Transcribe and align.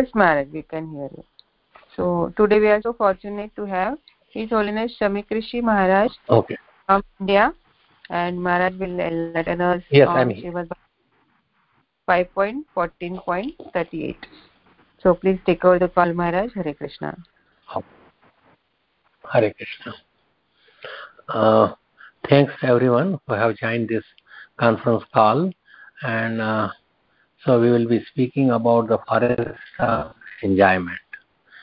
Yes, 0.00 0.08
Maharaj, 0.14 0.48
we 0.50 0.62
can 0.62 0.90
hear 0.90 1.10
you. 1.14 1.24
So 1.94 2.32
today 2.34 2.58
we 2.58 2.68
are 2.68 2.80
so 2.80 2.94
fortunate 2.94 3.54
to 3.56 3.66
have 3.66 3.98
His 4.30 4.48
Holiness 4.48 4.92
Shamik 4.98 5.28
Rishi 5.30 5.60
Maharaj 5.60 6.10
okay. 6.30 6.56
from 6.86 7.04
India, 7.20 7.52
and 8.08 8.42
Maharaj 8.42 8.78
will 8.78 8.98
enlighten 8.98 9.60
us 9.60 9.82
yes, 9.90 10.08
I'm 10.08 10.30
here. 10.30 10.66
5.14.38. 12.08 14.16
So 15.02 15.14
please 15.14 15.38
take 15.44 15.62
over 15.66 15.78
the 15.78 15.88
call, 15.88 16.14
Maharaj. 16.14 16.54
Hare 16.54 16.72
Krishna. 16.72 17.14
Hare 19.30 19.52
Krishna. 19.52 19.92
Uh, 21.28 21.74
thanks 22.30 22.54
everyone 22.62 23.20
who 23.26 23.34
have 23.34 23.54
joined 23.56 23.90
this 23.90 24.04
conference 24.58 25.04
call 25.12 25.50
and 26.02 26.40
uh, 26.40 26.70
so 27.43 27.59
we 27.59 27.69
will 27.69 27.87
be 27.87 27.99
speaking 28.11 28.51
about 28.51 28.87
the 28.87 28.99
forest 29.07 29.79
uh, 29.79 30.09
enjoyment 30.43 31.07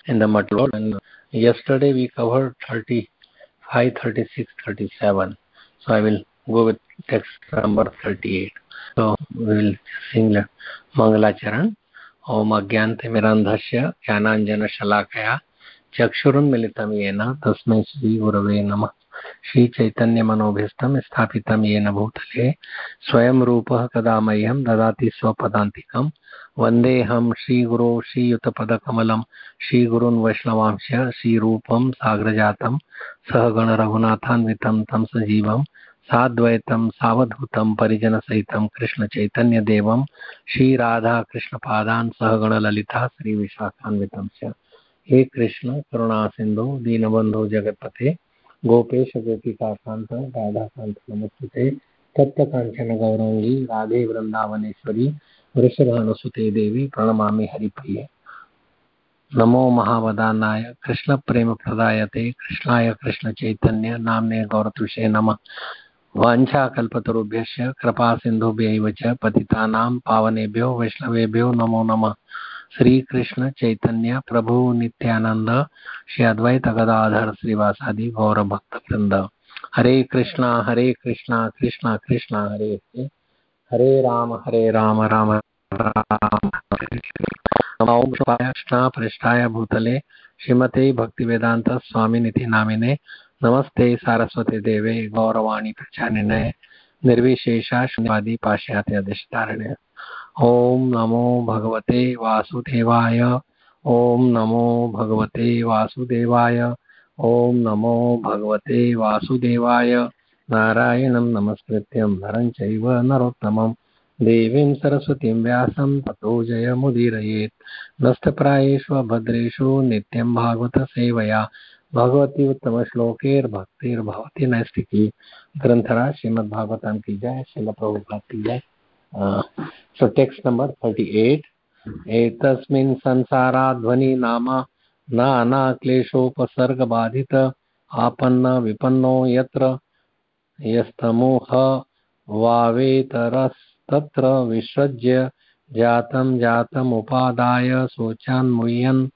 in 0.06 0.18
the 0.18 0.28
material 0.28 0.68
and 0.72 0.94
yesterday 1.32 1.92
we 1.92 2.08
covered 2.08 2.54
35 2.68 3.92
36 4.02 4.52
37 4.64 5.36
so 5.82 5.94
i 5.94 6.00
will 6.00 6.20
go 6.46 6.64
with 6.66 6.80
text 7.08 7.52
number 7.52 7.86
38 8.02 8.52
so 8.96 9.16
we 9.36 9.46
will 9.52 9.74
sing 10.10 10.34
mangalacharan 10.96 11.68
ॐ 12.30 12.50
अज्ञान्तमिरन्धस्य 12.56 13.78
ज्ञानाञ्जनशलाकया 14.06 15.30
चक्षुरुन्मिलितं 15.96 16.90
येन 17.02 17.22
तस्मै 17.44 17.80
श्रीगुरवे 17.88 18.60
नमः 18.68 18.92
श्रीचैतन्यमनोभीष्टं 19.43 20.99
स्थापितं 20.99 21.63
येन 21.63 21.91
भूतले, 21.91 22.51
स्वयं 23.01 23.41
रूपः 23.43 23.87
कदा 23.87 24.19
मह्यं 24.19 24.63
ददाति 24.63 25.09
स्वपदान्तिकं। 25.13 26.09
वन्देऽहं 26.59 27.33
श्रीगुरो 27.33 28.01
श्रीयुतपदकमलं, 28.05 29.21
श्रीगुरून् 29.61 30.23
वैष्णवांश 30.23 30.87
श्रीरूपं 31.15 31.91
साग्रजातं 31.91 32.77
सहगणरघुनाथान्वितं 33.33 34.83
तं 34.83 35.05
सजीवं, 35.05 35.63
साद्वैतं 36.11 36.89
सावधूतं 36.89 37.75
परिजनसहितं 37.75 38.67
कृष्णचैतन्यदेवं, 38.67 40.05
श्रीराधाकृष्णपादान् 40.47 42.09
सहगणललिता 42.09 43.07
श्रीविशाखान्वितं 43.07 44.27
च। 44.27 44.53
हे 45.09 45.23
कृष्ण, 45.23 45.79
करुणासिन्धो, 45.79 46.79
दीनबन्धो, 46.79 47.47
जगत्पते। 47.47 48.17
गोपेश 48.65 49.07
गोपिकान्त 49.17 50.07
राधाकान्त 50.13 50.95
नमस्ते 51.09 51.71
तप्तकाञ्चन 52.17 52.97
गौरङ्गी 52.97 53.65
राधे 53.65 54.05
वृन्दावनेश्वरी 54.05 55.07
वृषभानुसुते 55.57 56.51
देवी, 56.51 56.87
प्रणमामि 56.87 57.45
हरिप्रिये। 57.53 58.07
नमो 59.35 59.69
महावदानाय 59.69 60.73
कृष्णप्रेमप्रदायते 60.83 62.31
कृष्णाय 62.31 62.93
कृष्णचैतन्य 63.01 63.97
नाम्ने 63.97 64.45
गौरतुषे 64.45 65.07
नमः। 65.07 65.35
वाञ्छाकल्पतरुभ्यश्च 66.15 67.73
कृपासिन्धुभ्यैव 67.81 68.91
च, 68.91 69.17
पतितानां 69.21 69.99
पावनेभ्यो, 69.99 70.77
वैष्णवेभ्यो, 70.77 71.51
नमो 71.51 71.83
नमः। 71.83 72.13
श्रीकृष्ण 72.75 73.49
चैतन्य 73.49 74.21
प्रभु 74.27 74.73
नित्यानंद 74.73 75.65
श्री 76.09 76.25
अद्वैत 76.25 76.67
गदाधर 76.67 77.33
श्रीवासादि 77.33 78.09
गौर 78.09 78.43
भक्त 78.43 78.75
वृंद। 78.75 79.29
हरे 79.75 80.03
कृष्णा 80.03 80.63
हरे 80.63 80.93
कृष्णा 80.93 81.49
कृष्णा 81.49 81.97
कृष्णा, 81.97 82.49
हरे 82.49 82.73
हरे। 82.73 83.09
हरे 83.71 84.01
राम 84.01 84.33
हरे 84.33 84.71
राम 84.71 85.01
राम 85.01 85.31
राम 85.31 86.49
कृष्णा 88.11 88.89
पृष्ठाय 88.89 89.47
भूतले। 89.47 90.01
श्रीमते 90.39 90.93
भक्तिवेदांत 90.93 91.69
स्वामिनिधि 91.69 92.45
नामिने। 92.45 92.97
नमस्ते 93.43 93.95
सारस्वती 93.95 94.59
देवे। 94.59 95.07
गौरवाणी 95.07 95.71
प्रचारिणे। 95.71 96.51
निर्विशेषा 97.05 97.85
शून्यवादी 97.85 98.35
पाश्चात्य 98.35 98.95
अधिष्ठारणे 98.95 99.86
ॐ 100.43 100.89
नमो 100.89 101.45
भगवते 101.47 102.15
वासुदेवाय। 102.15 103.19
ॐ 103.85 104.27
नमो 104.31 104.91
भगवते 104.95 105.63
वासुदेवाय। 105.63 106.59
ॐ 107.19 107.55
नमो 107.55 108.21
भगवते 108.25 108.95
वासुदेवाय। 108.95 109.95
नारायणं 110.51 111.25
नमस्कृत्यं 111.31 112.09
नरं 112.09 112.49
चैव 112.49 112.91
नरोत्तमं। 113.01 113.73
देवीं 114.21 114.75
सरस्वतीं 114.75 115.33
व्यासं 115.33 116.01
ततो 116.01 116.43
जयमुदीरयेत्। 116.43 117.53
नस्तप्रायेष्व 118.01 119.01
भद्रेषु 119.03 119.81
नित्यं 119.81 120.35
भागवतसेवया 120.35 121.49
भगवती 121.95 122.47
उत्तमश्लोकैर्भक्तिर्भवति 122.47 124.45
नैष्टिकी 124.45 125.11
ग्रंथरा 125.57 126.11
श्रीमद्भागवतम 126.11 126.99
की 126.99 127.17
जय। 127.17 127.43
शिल 127.49 127.65
प्रभुपाद 127.65 128.21
की 128.31 128.43
जय। 128.43 128.61
So 129.13 130.09
text 130.09 130.45
number 130.45 130.73
38 130.83 131.41
एतस्मिन् 132.11 132.95
संसाराध्वनि 132.95 134.15
नाम 134.15 134.49
नानाक्लेशोपसर्गबाधित 135.07 137.35
आपन्न 137.91 138.59
विपन्नो 138.59 139.25
यत्र 139.27 139.77
यस्तमोह 140.59 141.77
वावेतरस्तत्र 142.27 144.43
विसृज्य 144.43 145.29
जातं 145.71 146.37
जातमुपादाय 146.39 147.87
शोचान्मुह्यन् 147.87 149.07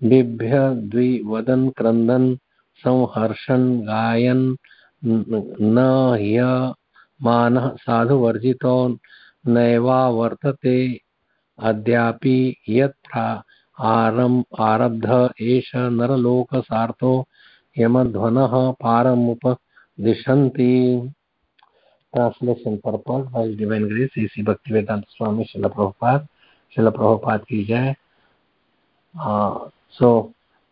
बिभ्य 0.00 0.74
द्विवदन् 0.90 1.70
क्रन्दन् 1.70 2.36
संहर्षन् 2.80 3.86
गायन् 3.86 4.56
न 5.02 5.78
ह्य 6.14 6.74
मानः 7.22 7.68
साधुवर्जितो 7.76 8.74
नैवा 9.46 10.08
वर्तते। 10.08 10.76
अद्यापि 11.58 12.56
यत्र 12.68 13.42
आरम् 13.78 14.42
आरब्ध 14.60 15.30
एष 15.40 15.70
नरलोकसार्थो 15.76 17.12
यमध्वनः 17.78 18.54
पारमुपदिशन्ति। 18.82 20.72
Translation 22.14 22.76
purpose 22.76 23.30
by 23.32 23.54
divine 23.56 23.84
grace 23.88 24.10
इसी 24.18 24.42
भक्तिवेदांत 24.42 25.04
स्वामी 25.08 25.44
शिल 25.44 25.68
प्रभुपाद 25.68 26.26
शिल 26.74 26.90
प्रभुपाद 26.90 27.44
की 27.48 27.64
जय 27.64 27.94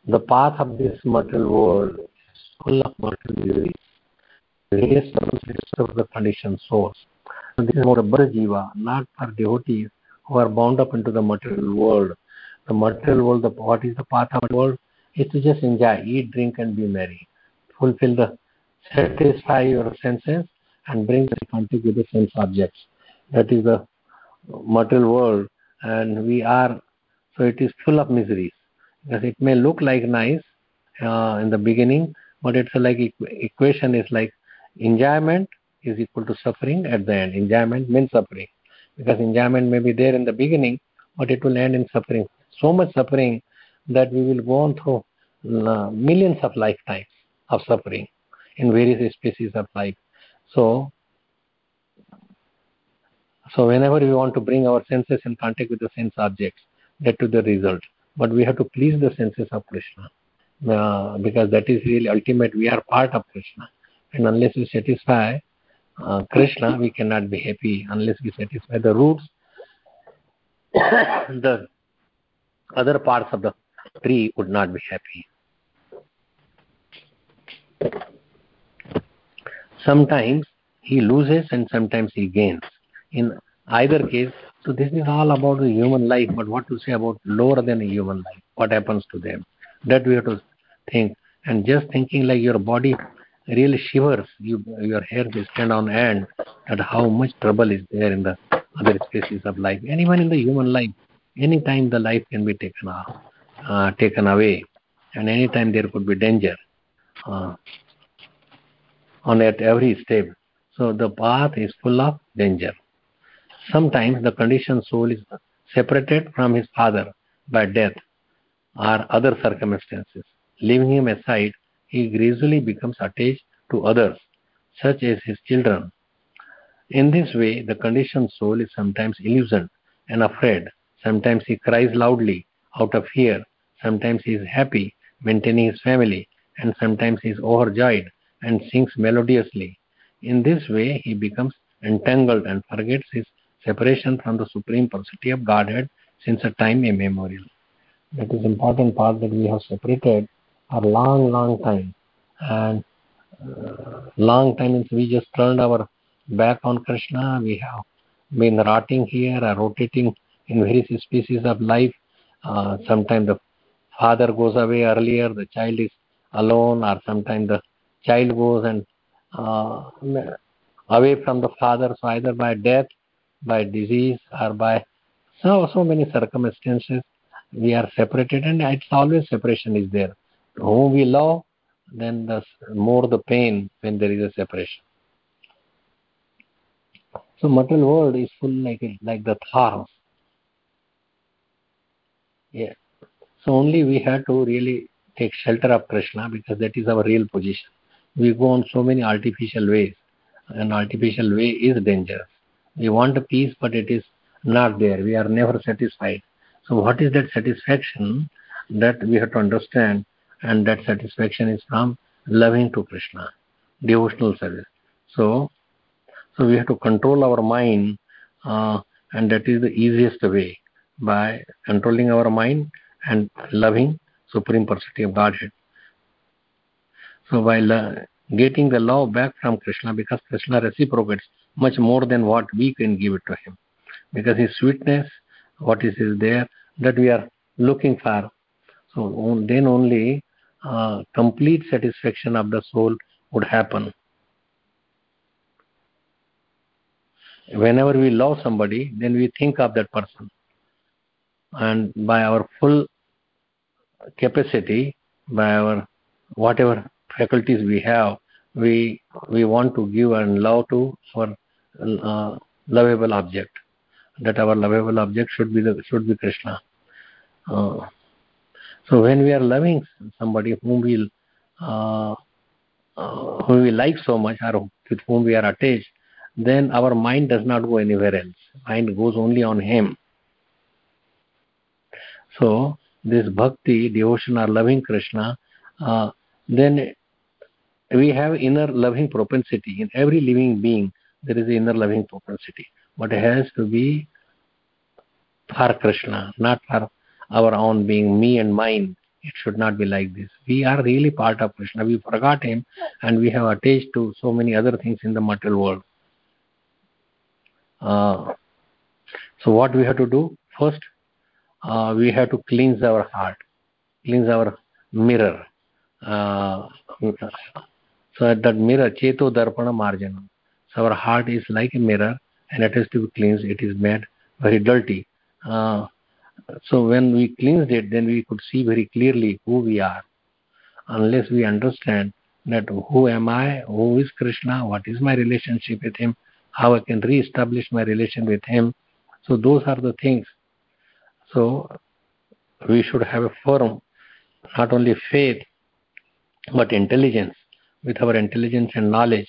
the 0.06 0.18
path 0.18 0.58
of 0.58 0.78
this 0.78 0.98
material 1.04 1.50
world 1.50 1.98
is 2.00 2.40
full 2.60 2.80
of 2.82 2.94
material. 2.98 3.68
Various 4.72 5.12
of 5.78 5.94
the 5.96 6.04
conditioned 6.12 6.60
souls. 6.68 6.96
And 7.58 7.66
this 7.66 7.76
is 7.76 7.84
more 7.84 7.98
a 7.98 8.02
Jiva, 8.02 8.70
not 8.76 9.06
for 9.18 9.30
devotees 9.32 9.88
who 10.26 10.38
are 10.38 10.48
bound 10.48 10.78
up 10.78 10.94
into 10.94 11.10
the 11.10 11.20
material 11.20 11.74
world. 11.74 12.12
The 12.68 12.74
material 12.74 13.26
world, 13.26 13.42
the, 13.42 13.48
what 13.50 13.84
is 13.84 13.96
the 13.96 14.04
path 14.04 14.28
of 14.32 14.42
the 14.48 14.56
world? 14.56 14.78
Is 15.16 15.26
to 15.32 15.40
just 15.40 15.64
enjoy, 15.64 16.04
eat, 16.06 16.30
drink, 16.30 16.58
and 16.58 16.76
be 16.76 16.86
merry. 16.86 17.26
Fulfill 17.78 18.14
the, 18.14 18.38
satisfy 18.94 19.62
your 19.62 19.92
senses 20.00 20.46
and 20.86 21.06
bring 21.06 21.26
the 21.26 21.46
contact 21.50 21.84
with 21.84 21.96
the 21.96 22.04
sense 22.12 22.30
objects. 22.36 22.78
That 23.32 23.50
is 23.50 23.64
the 23.64 23.84
material 24.48 25.12
world. 25.12 25.48
And 25.82 26.26
we 26.26 26.44
are, 26.44 26.80
so 27.36 27.44
it 27.44 27.60
is 27.60 27.72
full 27.84 27.98
of 27.98 28.08
miseries. 28.08 28.52
Because 29.04 29.24
it 29.24 29.36
may 29.40 29.56
look 29.56 29.80
like 29.80 30.04
nice 30.04 30.42
uh, 31.02 31.40
in 31.42 31.50
the 31.50 31.58
beginning, 31.58 32.14
but 32.40 32.54
it's 32.54 32.70
like 32.74 32.98
equation 33.20 33.96
is 33.96 34.06
like 34.12 34.32
enjoyment 34.76 35.48
is 35.82 35.98
equal 35.98 36.24
to 36.26 36.34
suffering 36.42 36.86
at 36.86 37.06
the 37.06 37.14
end. 37.14 37.34
Enjoyment 37.34 37.88
means 37.88 38.10
suffering. 38.10 38.46
Because 38.96 39.18
enjoyment 39.18 39.68
may 39.68 39.78
be 39.78 39.92
there 39.92 40.14
in 40.14 40.24
the 40.24 40.32
beginning, 40.32 40.78
but 41.16 41.30
it 41.30 41.42
will 41.44 41.56
end 41.56 41.74
in 41.74 41.86
suffering. 41.92 42.26
So 42.60 42.72
much 42.72 42.92
suffering 42.92 43.42
that 43.88 44.12
we 44.12 44.22
will 44.22 44.42
go 44.42 44.60
on 44.60 44.74
through 44.74 45.04
uh, 45.68 45.90
millions 45.90 46.36
of 46.42 46.54
lifetimes 46.54 47.06
of 47.48 47.62
suffering 47.66 48.06
in 48.56 48.72
various 48.72 49.12
species 49.14 49.52
of 49.54 49.66
life. 49.74 49.96
So, 50.54 50.92
so 53.54 53.66
whenever 53.68 53.98
we 53.98 54.12
want 54.12 54.34
to 54.34 54.40
bring 54.40 54.66
our 54.66 54.84
senses 54.88 55.20
in 55.24 55.36
contact 55.36 55.70
with 55.70 55.80
the 55.80 55.88
sense 55.94 56.12
objects, 56.18 56.60
that 57.00 57.18
to 57.20 57.28
the 57.28 57.42
result. 57.42 57.80
But 58.16 58.30
we 58.30 58.44
have 58.44 58.58
to 58.58 58.64
please 58.64 59.00
the 59.00 59.14
senses 59.16 59.48
of 59.52 59.64
Krishna. 59.66 60.10
Uh, 60.68 61.16
because 61.16 61.50
that 61.50 61.70
is 61.70 61.82
really 61.86 62.10
ultimate. 62.10 62.54
We 62.54 62.68
are 62.68 62.82
part 62.82 63.14
of 63.14 63.24
Krishna 63.32 63.70
and 64.12 64.26
unless 64.26 64.54
we 64.56 64.66
satisfy 64.66 65.38
uh, 66.04 66.22
Krishna, 66.32 66.76
we 66.78 66.90
cannot 66.90 67.30
be 67.30 67.40
happy. 67.40 67.86
Unless 67.90 68.16
we 68.24 68.32
satisfy 68.38 68.78
the 68.78 68.94
roots, 68.94 69.22
the 70.72 71.66
other 72.76 72.98
parts 72.98 73.28
of 73.32 73.42
the 73.42 73.52
tree 74.02 74.32
would 74.36 74.48
not 74.48 74.72
be 74.72 74.80
happy. 74.90 75.26
Sometimes 79.84 80.46
he 80.82 81.00
loses 81.00 81.46
and 81.50 81.68
sometimes 81.70 82.12
he 82.14 82.26
gains. 82.28 82.60
In 83.12 83.38
either 83.68 84.06
case, 84.06 84.32
So 84.64 84.72
this 84.72 84.92
is 84.92 85.04
all 85.08 85.30
about 85.30 85.60
the 85.60 85.70
human 85.70 86.06
life, 86.06 86.28
but 86.36 86.46
what 86.46 86.68
to 86.68 86.78
say 86.80 86.92
about 86.92 87.18
lower 87.24 87.62
than 87.62 87.80
human 87.80 88.18
life? 88.18 88.42
What 88.56 88.72
happens 88.72 89.04
to 89.12 89.18
them? 89.18 89.44
That 89.86 90.06
we 90.06 90.14
have 90.16 90.26
to 90.26 90.42
think. 90.92 91.16
And 91.46 91.64
just 91.64 91.86
thinking 91.90 92.26
like 92.26 92.42
your 92.42 92.58
body 92.58 92.94
really 93.48 93.78
shivers, 93.78 94.26
you, 94.38 94.62
your 94.80 95.02
hair 95.02 95.24
will 95.34 95.44
stand 95.54 95.72
on 95.72 95.88
end 95.88 96.26
at 96.68 96.80
how 96.80 97.08
much 97.08 97.32
trouble 97.40 97.70
is 97.70 97.82
there 97.90 98.12
in 98.12 98.22
the 98.22 98.36
other 98.78 98.98
species 99.06 99.40
of 99.44 99.58
life. 99.58 99.80
And 99.88 100.00
even 100.00 100.20
in 100.20 100.28
the 100.28 100.36
human 100.36 100.72
life, 100.72 100.90
anytime 101.38 101.90
the 101.90 101.98
life 101.98 102.24
can 102.30 102.44
be 102.44 102.54
taken 102.54 102.88
off, 102.88 103.16
uh, 103.68 103.90
taken 103.92 104.26
away, 104.26 104.64
and 105.14 105.28
anytime 105.28 105.72
there 105.72 105.88
could 105.88 106.06
be 106.06 106.14
danger 106.14 106.56
uh, 107.26 107.54
on 109.24 109.42
at 109.42 109.60
every 109.60 110.00
step. 110.02 110.26
So 110.76 110.92
the 110.92 111.10
path 111.10 111.52
is 111.56 111.74
full 111.82 112.00
of 112.00 112.20
danger. 112.36 112.72
Sometimes 113.70 114.22
the 114.22 114.32
conditioned 114.32 114.84
soul 114.84 115.10
is 115.10 115.20
separated 115.74 116.32
from 116.34 116.54
his 116.54 116.66
father 116.74 117.12
by 117.48 117.66
death 117.66 117.92
or 118.76 119.06
other 119.10 119.36
circumstances. 119.42 120.24
Leaving 120.62 120.92
him 120.92 121.08
aside, 121.08 121.52
he 121.90 122.08
gradually 122.08 122.60
becomes 122.60 122.96
attached 123.00 123.42
to 123.70 123.84
others, 123.84 124.16
such 124.80 125.02
as 125.02 125.18
his 125.24 125.38
children. 125.44 125.90
In 126.90 127.10
this 127.10 127.34
way, 127.34 127.62
the 127.62 127.74
conditioned 127.74 128.30
soul 128.32 128.60
is 128.60 128.70
sometimes 128.74 129.16
illusioned 129.20 129.68
and 130.08 130.22
afraid. 130.22 130.64
Sometimes 131.04 131.44
he 131.46 131.56
cries 131.56 131.94
loudly 131.94 132.46
out 132.78 132.94
of 132.94 133.06
fear. 133.08 133.44
Sometimes 133.82 134.22
he 134.24 134.34
is 134.34 134.46
happy, 134.48 134.94
maintaining 135.22 135.70
his 135.70 135.80
family, 135.82 136.28
and 136.58 136.74
sometimes 136.78 137.20
he 137.22 137.30
is 137.30 137.40
overjoyed 137.40 138.08
and 138.42 138.62
sings 138.70 138.92
melodiously. 138.96 139.78
In 140.22 140.42
this 140.42 140.68
way, 140.68 141.00
he 141.04 141.14
becomes 141.14 141.54
entangled 141.82 142.46
and 142.46 142.62
forgets 142.68 143.08
his 143.12 143.26
separation 143.64 144.18
from 144.18 144.36
the 144.36 144.46
Supreme 144.46 144.88
Personality 144.88 145.30
of 145.30 145.44
Godhead 145.44 145.88
since 146.24 146.40
a 146.44 146.50
time 146.52 146.84
immemorial. 146.84 147.44
That 148.12 148.32
is 148.32 148.44
important 148.44 148.96
part 148.96 149.20
that 149.20 149.30
we 149.30 149.46
have 149.48 149.62
separated 149.62 150.28
a 150.72 150.80
long, 150.80 151.30
long 151.30 151.60
time. 151.62 151.94
And 152.40 152.84
uh, 153.42 154.10
long 154.16 154.56
time 154.56 154.72
means 154.74 154.86
we 154.90 155.10
just 155.10 155.26
turned 155.36 155.60
our 155.60 155.88
back 156.28 156.60
on 156.64 156.84
Krishna. 156.84 157.40
We 157.42 157.58
have 157.58 157.82
been 158.38 158.56
rotting 158.58 159.06
here 159.06 159.42
or 159.42 159.54
rotating 159.56 160.14
in 160.48 160.62
various 160.62 161.02
species 161.02 161.40
of 161.44 161.60
life. 161.60 161.92
Uh, 162.44 162.78
sometimes 162.86 163.26
the 163.26 163.38
father 163.98 164.32
goes 164.32 164.56
away 164.56 164.82
earlier, 164.84 165.28
the 165.28 165.46
child 165.46 165.78
is 165.78 165.90
alone, 166.32 166.84
or 166.84 167.00
sometimes 167.04 167.48
the 167.48 167.60
child 168.04 168.34
goes 168.34 168.64
and 168.64 168.86
uh, 169.36 169.90
away 170.88 171.22
from 171.22 171.40
the 171.40 171.50
father, 171.58 171.94
so 172.00 172.08
either 172.08 172.32
by 172.32 172.54
death 172.54 172.86
by 173.42 173.64
disease 173.64 174.18
or 174.40 174.52
by 174.52 174.84
so 175.42 175.68
so 175.72 175.82
many 175.82 176.04
circumstances 176.12 177.00
we 177.52 177.74
are 177.74 177.90
separated 177.96 178.44
and 178.44 178.60
it's 178.60 178.86
always 178.90 179.28
separation 179.28 179.76
is 179.76 179.90
there 179.90 180.14
whom 180.60 180.92
we 180.92 181.04
love 181.04 181.42
then 181.92 182.26
the 182.26 182.40
more 182.74 183.06
the 183.08 183.18
pain 183.32 183.68
when 183.80 183.98
there 183.98 184.12
is 184.16 184.22
a 184.28 184.32
separation 184.32 184.82
so 187.40 187.48
material 187.48 187.88
world 187.92 188.16
is 188.16 188.30
full 188.40 188.56
like 188.68 188.82
like 189.10 189.22
the 189.24 189.36
thorns 189.50 189.88
yeah 192.52 192.74
so 193.44 193.52
only 193.52 193.82
we 193.84 193.98
have 194.08 194.24
to 194.30 194.44
really 194.44 194.78
take 195.18 195.32
shelter 195.44 195.72
of 195.76 195.86
krishna 195.88 196.28
because 196.36 196.58
that 196.58 196.76
is 196.82 196.88
our 196.88 197.04
real 197.12 197.26
position 197.36 197.70
we 198.16 198.32
go 198.42 198.48
on 198.56 198.64
so 198.72 198.82
many 198.82 199.02
artificial 199.02 199.68
ways 199.76 199.94
and 200.48 200.72
artificial 200.72 201.36
way 201.36 201.50
is 201.70 201.82
dangerous 201.84 202.30
we 202.76 202.88
want 202.88 203.28
peace, 203.28 203.54
but 203.60 203.74
it 203.74 203.90
is 203.90 204.02
not 204.44 204.78
there. 204.78 204.98
We 204.98 205.14
are 205.16 205.28
never 205.28 205.60
satisfied. 205.64 206.22
So, 206.64 206.76
what 206.76 207.00
is 207.00 207.12
that 207.12 207.30
satisfaction 207.32 208.30
that 208.70 209.02
we 209.02 209.16
have 209.16 209.32
to 209.32 209.38
understand? 209.38 210.04
And 210.42 210.66
that 210.66 210.78
satisfaction 210.86 211.48
is 211.48 211.62
from 211.68 211.98
loving 212.26 212.72
to 212.72 212.84
Krishna, 212.84 213.28
devotional 213.84 214.36
service. 214.38 214.64
So, 215.14 215.50
so 216.36 216.46
we 216.46 216.56
have 216.56 216.66
to 216.68 216.76
control 216.76 217.24
our 217.24 217.42
mind, 217.42 217.98
uh, 218.44 218.80
and 219.12 219.30
that 219.30 219.48
is 219.48 219.60
the 219.60 219.68
easiest 219.68 220.22
way 220.22 220.58
by 220.98 221.42
controlling 221.66 222.10
our 222.10 222.30
mind 222.30 222.70
and 223.06 223.30
loving 223.52 223.98
Supreme 224.30 224.66
Personality 224.66 225.02
of 225.02 225.14
Godhead. 225.14 225.50
So, 227.30 227.42
by 227.42 227.60
getting 228.36 228.68
the 228.68 228.80
love 228.80 229.12
back 229.12 229.34
from 229.40 229.58
Krishna, 229.58 229.92
because 229.92 230.20
Krishna 230.28 230.60
reciprocates 230.60 231.24
much 231.56 231.78
more 231.78 232.06
than 232.06 232.26
what 232.26 232.46
we 232.56 232.74
can 232.74 232.96
give 232.96 233.14
it 233.14 233.22
to 233.26 233.36
him 233.44 233.56
because 234.12 234.36
his 234.36 234.54
sweetness 234.56 235.08
what 235.58 235.84
is, 235.84 235.94
is 235.96 236.18
there 236.18 236.48
that 236.78 236.96
we 236.96 237.08
are 237.08 237.28
looking 237.58 237.98
for 237.98 238.30
so 238.94 239.44
then 239.46 239.66
only 239.66 240.22
complete 241.14 241.64
satisfaction 241.70 242.36
of 242.36 242.50
the 242.50 242.62
soul 242.70 242.94
would 243.32 243.44
happen. 243.44 243.92
Whenever 247.52 247.98
we 247.98 248.10
love 248.10 248.38
somebody 248.42 248.92
then 248.96 249.14
we 249.14 249.30
think 249.38 249.58
of 249.58 249.74
that 249.74 249.90
person. 249.90 250.30
And 251.52 251.92
by 252.06 252.22
our 252.22 252.48
full 252.60 252.86
capacity 254.18 254.96
by 255.28 255.54
our 255.56 255.88
whatever 256.34 256.88
faculties 257.16 257.64
we 257.66 257.80
have 257.80 258.18
we 258.54 259.02
we 259.28 259.44
want 259.44 259.74
to 259.74 259.86
give 259.88 260.12
and 260.12 260.40
love 260.40 260.68
to 260.70 260.96
our 261.14 261.34
uh, 261.80 262.38
lovable 262.68 263.12
object. 263.14 263.50
That 264.20 264.38
our 264.38 264.54
lovable 264.54 264.98
object 264.98 265.30
should 265.32 265.52
be 265.54 265.60
the 265.60 265.82
should 265.88 266.06
be 266.06 266.16
krishna. 266.16 266.60
Uh, 267.50 267.86
so 268.90 269.00
when 269.02 269.22
we 269.22 269.32
are 269.32 269.40
loving 269.40 269.82
somebody 270.18 270.56
whom 270.62 270.80
we 270.80 271.10
uh, 271.60 272.14
uh, 272.96 273.42
whom 273.44 273.62
we 273.62 273.70
like 273.70 273.96
so 274.04 274.18
much 274.18 274.36
or 274.42 274.68
with 274.90 275.00
whom 275.06 275.24
we 275.24 275.34
are 275.36 275.46
attached 275.46 275.88
then 276.36 276.70
our 276.72 276.94
mind 276.94 277.28
does 277.28 277.44
not 277.44 277.60
go 277.60 277.78
anywhere 277.78 278.14
else. 278.14 278.34
Mind 278.66 278.96
goes 278.96 279.14
only 279.16 279.42
on 279.42 279.60
him. 279.60 279.96
So 282.38 282.78
this 283.04 283.28
bhakti 283.28 283.88
devotion 283.88 284.38
or 284.38 284.46
loving 284.48 284.82
krishna 284.82 285.36
uh, 285.80 286.10
then 286.48 286.94
we 287.92 288.08
have 288.08 288.34
inner 288.34 288.68
loving 288.68 289.08
propensity. 289.08 289.80
In 289.80 289.90
every 289.94 290.20
living 290.20 290.60
being 290.60 290.92
there 291.22 291.38
is 291.38 291.48
inner 291.48 291.74
loving 291.74 292.06
propensity. 292.06 292.66
But 292.96 293.12
it 293.12 293.22
has 293.22 293.50
to 293.56 293.66
be 293.66 294.08
for 295.56 295.74
krishna 295.80 296.32
not 296.38 296.60
for 296.68 296.90
our 297.30 297.54
own 297.54 297.86
being 297.86 298.18
me 298.18 298.38
and 298.38 298.54
mine 298.54 298.96
it 299.22 299.34
should 299.42 299.58
not 299.58 299.76
be 299.76 299.84
like 299.84 300.14
this 300.14 300.28
we 300.48 300.64
are 300.64 300.82
really 300.82 301.10
part 301.10 301.40
of 301.40 301.54
krishna 301.56 301.84
we 301.84 301.98
forgot 301.98 302.42
him 302.42 302.64
and 303.02 303.18
we 303.18 303.30
have 303.30 303.46
attached 303.46 303.88
to 303.94 304.12
so 304.20 304.32
many 304.32 304.54
other 304.54 304.76
things 304.76 304.98
in 305.02 305.14
the 305.14 305.20
material 305.20 305.60
world 305.62 305.82
uh, 307.80 308.32
so 309.42 309.50
what 309.50 309.74
we 309.74 309.84
have 309.84 309.96
to 309.96 310.06
do 310.06 310.36
first 310.58 310.80
uh, 311.62 311.94
we 311.96 312.10
have 312.10 312.30
to 312.30 312.38
cleanse 312.48 312.82
our 312.82 313.04
heart 313.12 313.36
cleanse 314.04 314.28
our 314.28 314.56
mirror 314.92 315.46
uh, 316.02 316.68
so 318.20 318.34
that 318.34 318.56
mirror, 318.56 318.90
cheto 318.90 319.30
darpana 319.30 319.72
marjana. 319.72 320.22
So 320.74 320.84
our 320.84 320.94
heart 320.94 321.28
is 321.28 321.44
like 321.48 321.70
a 321.74 321.78
mirror 321.78 322.18
and 322.50 322.62
it 322.62 322.74
has 322.74 322.86
to 322.92 323.06
be 323.06 323.10
cleansed. 323.12 323.44
It 323.44 323.62
is 323.62 323.76
made 323.76 324.04
very 324.40 324.58
dirty. 324.58 325.06
Uh, 325.48 325.86
so 326.64 326.86
when 326.86 327.14
we 327.14 327.34
cleanse 327.36 327.70
it, 327.70 327.90
then 327.90 328.06
we 328.06 328.24
could 328.24 328.40
see 328.50 328.64
very 328.64 328.86
clearly 328.92 329.40
who 329.46 329.60
we 329.60 329.80
are. 329.80 330.02
Unless 330.88 331.30
we 331.30 331.44
understand 331.44 332.12
that 332.46 332.68
who 332.68 333.08
am 333.08 333.28
I, 333.28 333.60
who 333.66 333.98
is 333.98 334.10
Krishna, 334.12 334.66
what 334.66 334.82
is 334.86 335.00
my 335.00 335.14
relationship 335.14 335.80
with 335.82 335.96
him, 335.96 336.16
how 336.52 336.74
I 336.74 336.80
can 336.80 337.00
re-establish 337.00 337.66
my 337.70 337.82
relation 337.82 338.26
with 338.26 338.44
him. 338.44 338.74
So 339.24 339.36
those 339.36 339.62
are 339.66 339.80
the 339.80 339.94
things. 340.00 340.26
So 341.32 341.68
we 342.68 342.82
should 342.82 343.02
have 343.02 343.24
a 343.24 343.30
firm, 343.44 343.80
not 344.56 344.72
only 344.72 344.94
faith, 345.10 345.42
but 346.52 346.72
intelligence 346.72 347.34
with 347.84 348.00
our 348.02 348.14
intelligence 348.16 348.72
and 348.74 348.90
knowledge, 348.90 349.28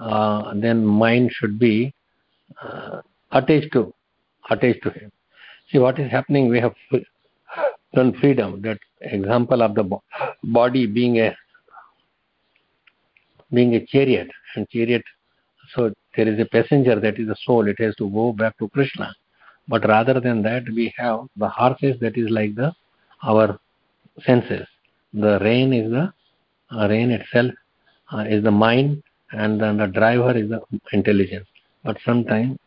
uh, 0.00 0.52
then 0.54 0.84
mind 0.84 1.32
should 1.32 1.58
be 1.58 1.94
uh, 2.62 3.00
attached 3.32 3.72
to 3.72 3.92
attached 4.50 4.82
to 4.82 4.90
him. 4.90 5.12
See 5.70 5.78
what 5.78 5.98
is 5.98 6.10
happening. 6.10 6.48
We 6.48 6.60
have 6.60 6.74
done 7.94 8.12
freedom. 8.20 8.62
That 8.62 8.78
example 9.00 9.62
of 9.62 9.74
the 9.74 9.84
body 10.44 10.86
being 10.86 11.18
a 11.20 11.36
being 13.52 13.74
a 13.74 13.84
chariot 13.86 14.28
and 14.54 14.68
chariot. 14.68 15.02
So 15.74 15.92
there 16.16 16.28
is 16.28 16.38
a 16.40 16.44
passenger 16.46 16.98
that 17.00 17.18
is 17.18 17.28
the 17.28 17.36
soul. 17.44 17.68
It 17.68 17.76
has 17.80 17.94
to 17.96 18.10
go 18.10 18.32
back 18.32 18.58
to 18.58 18.68
Krishna. 18.68 19.14
But 19.68 19.86
rather 19.88 20.20
than 20.20 20.42
that, 20.42 20.64
we 20.74 20.94
have 20.96 21.20
the 21.36 21.48
horses 21.48 21.96
that 22.00 22.16
is 22.16 22.30
like 22.30 22.54
the 22.54 22.72
our 23.24 23.58
senses. 24.24 24.66
The 25.12 25.38
rain 25.40 25.72
is 25.72 25.90
the 25.90 26.12
uh, 26.70 26.88
rain 26.88 27.10
itself 27.10 27.52
uh, 28.12 28.24
is 28.28 28.42
the 28.42 28.50
mind 28.50 29.02
and 29.32 29.60
then 29.60 29.76
the 29.78 29.86
driver 29.86 30.36
is 30.36 30.48
the 30.48 30.60
intelligence 30.92 31.46
but 31.84 31.96
sometimes 32.04 32.58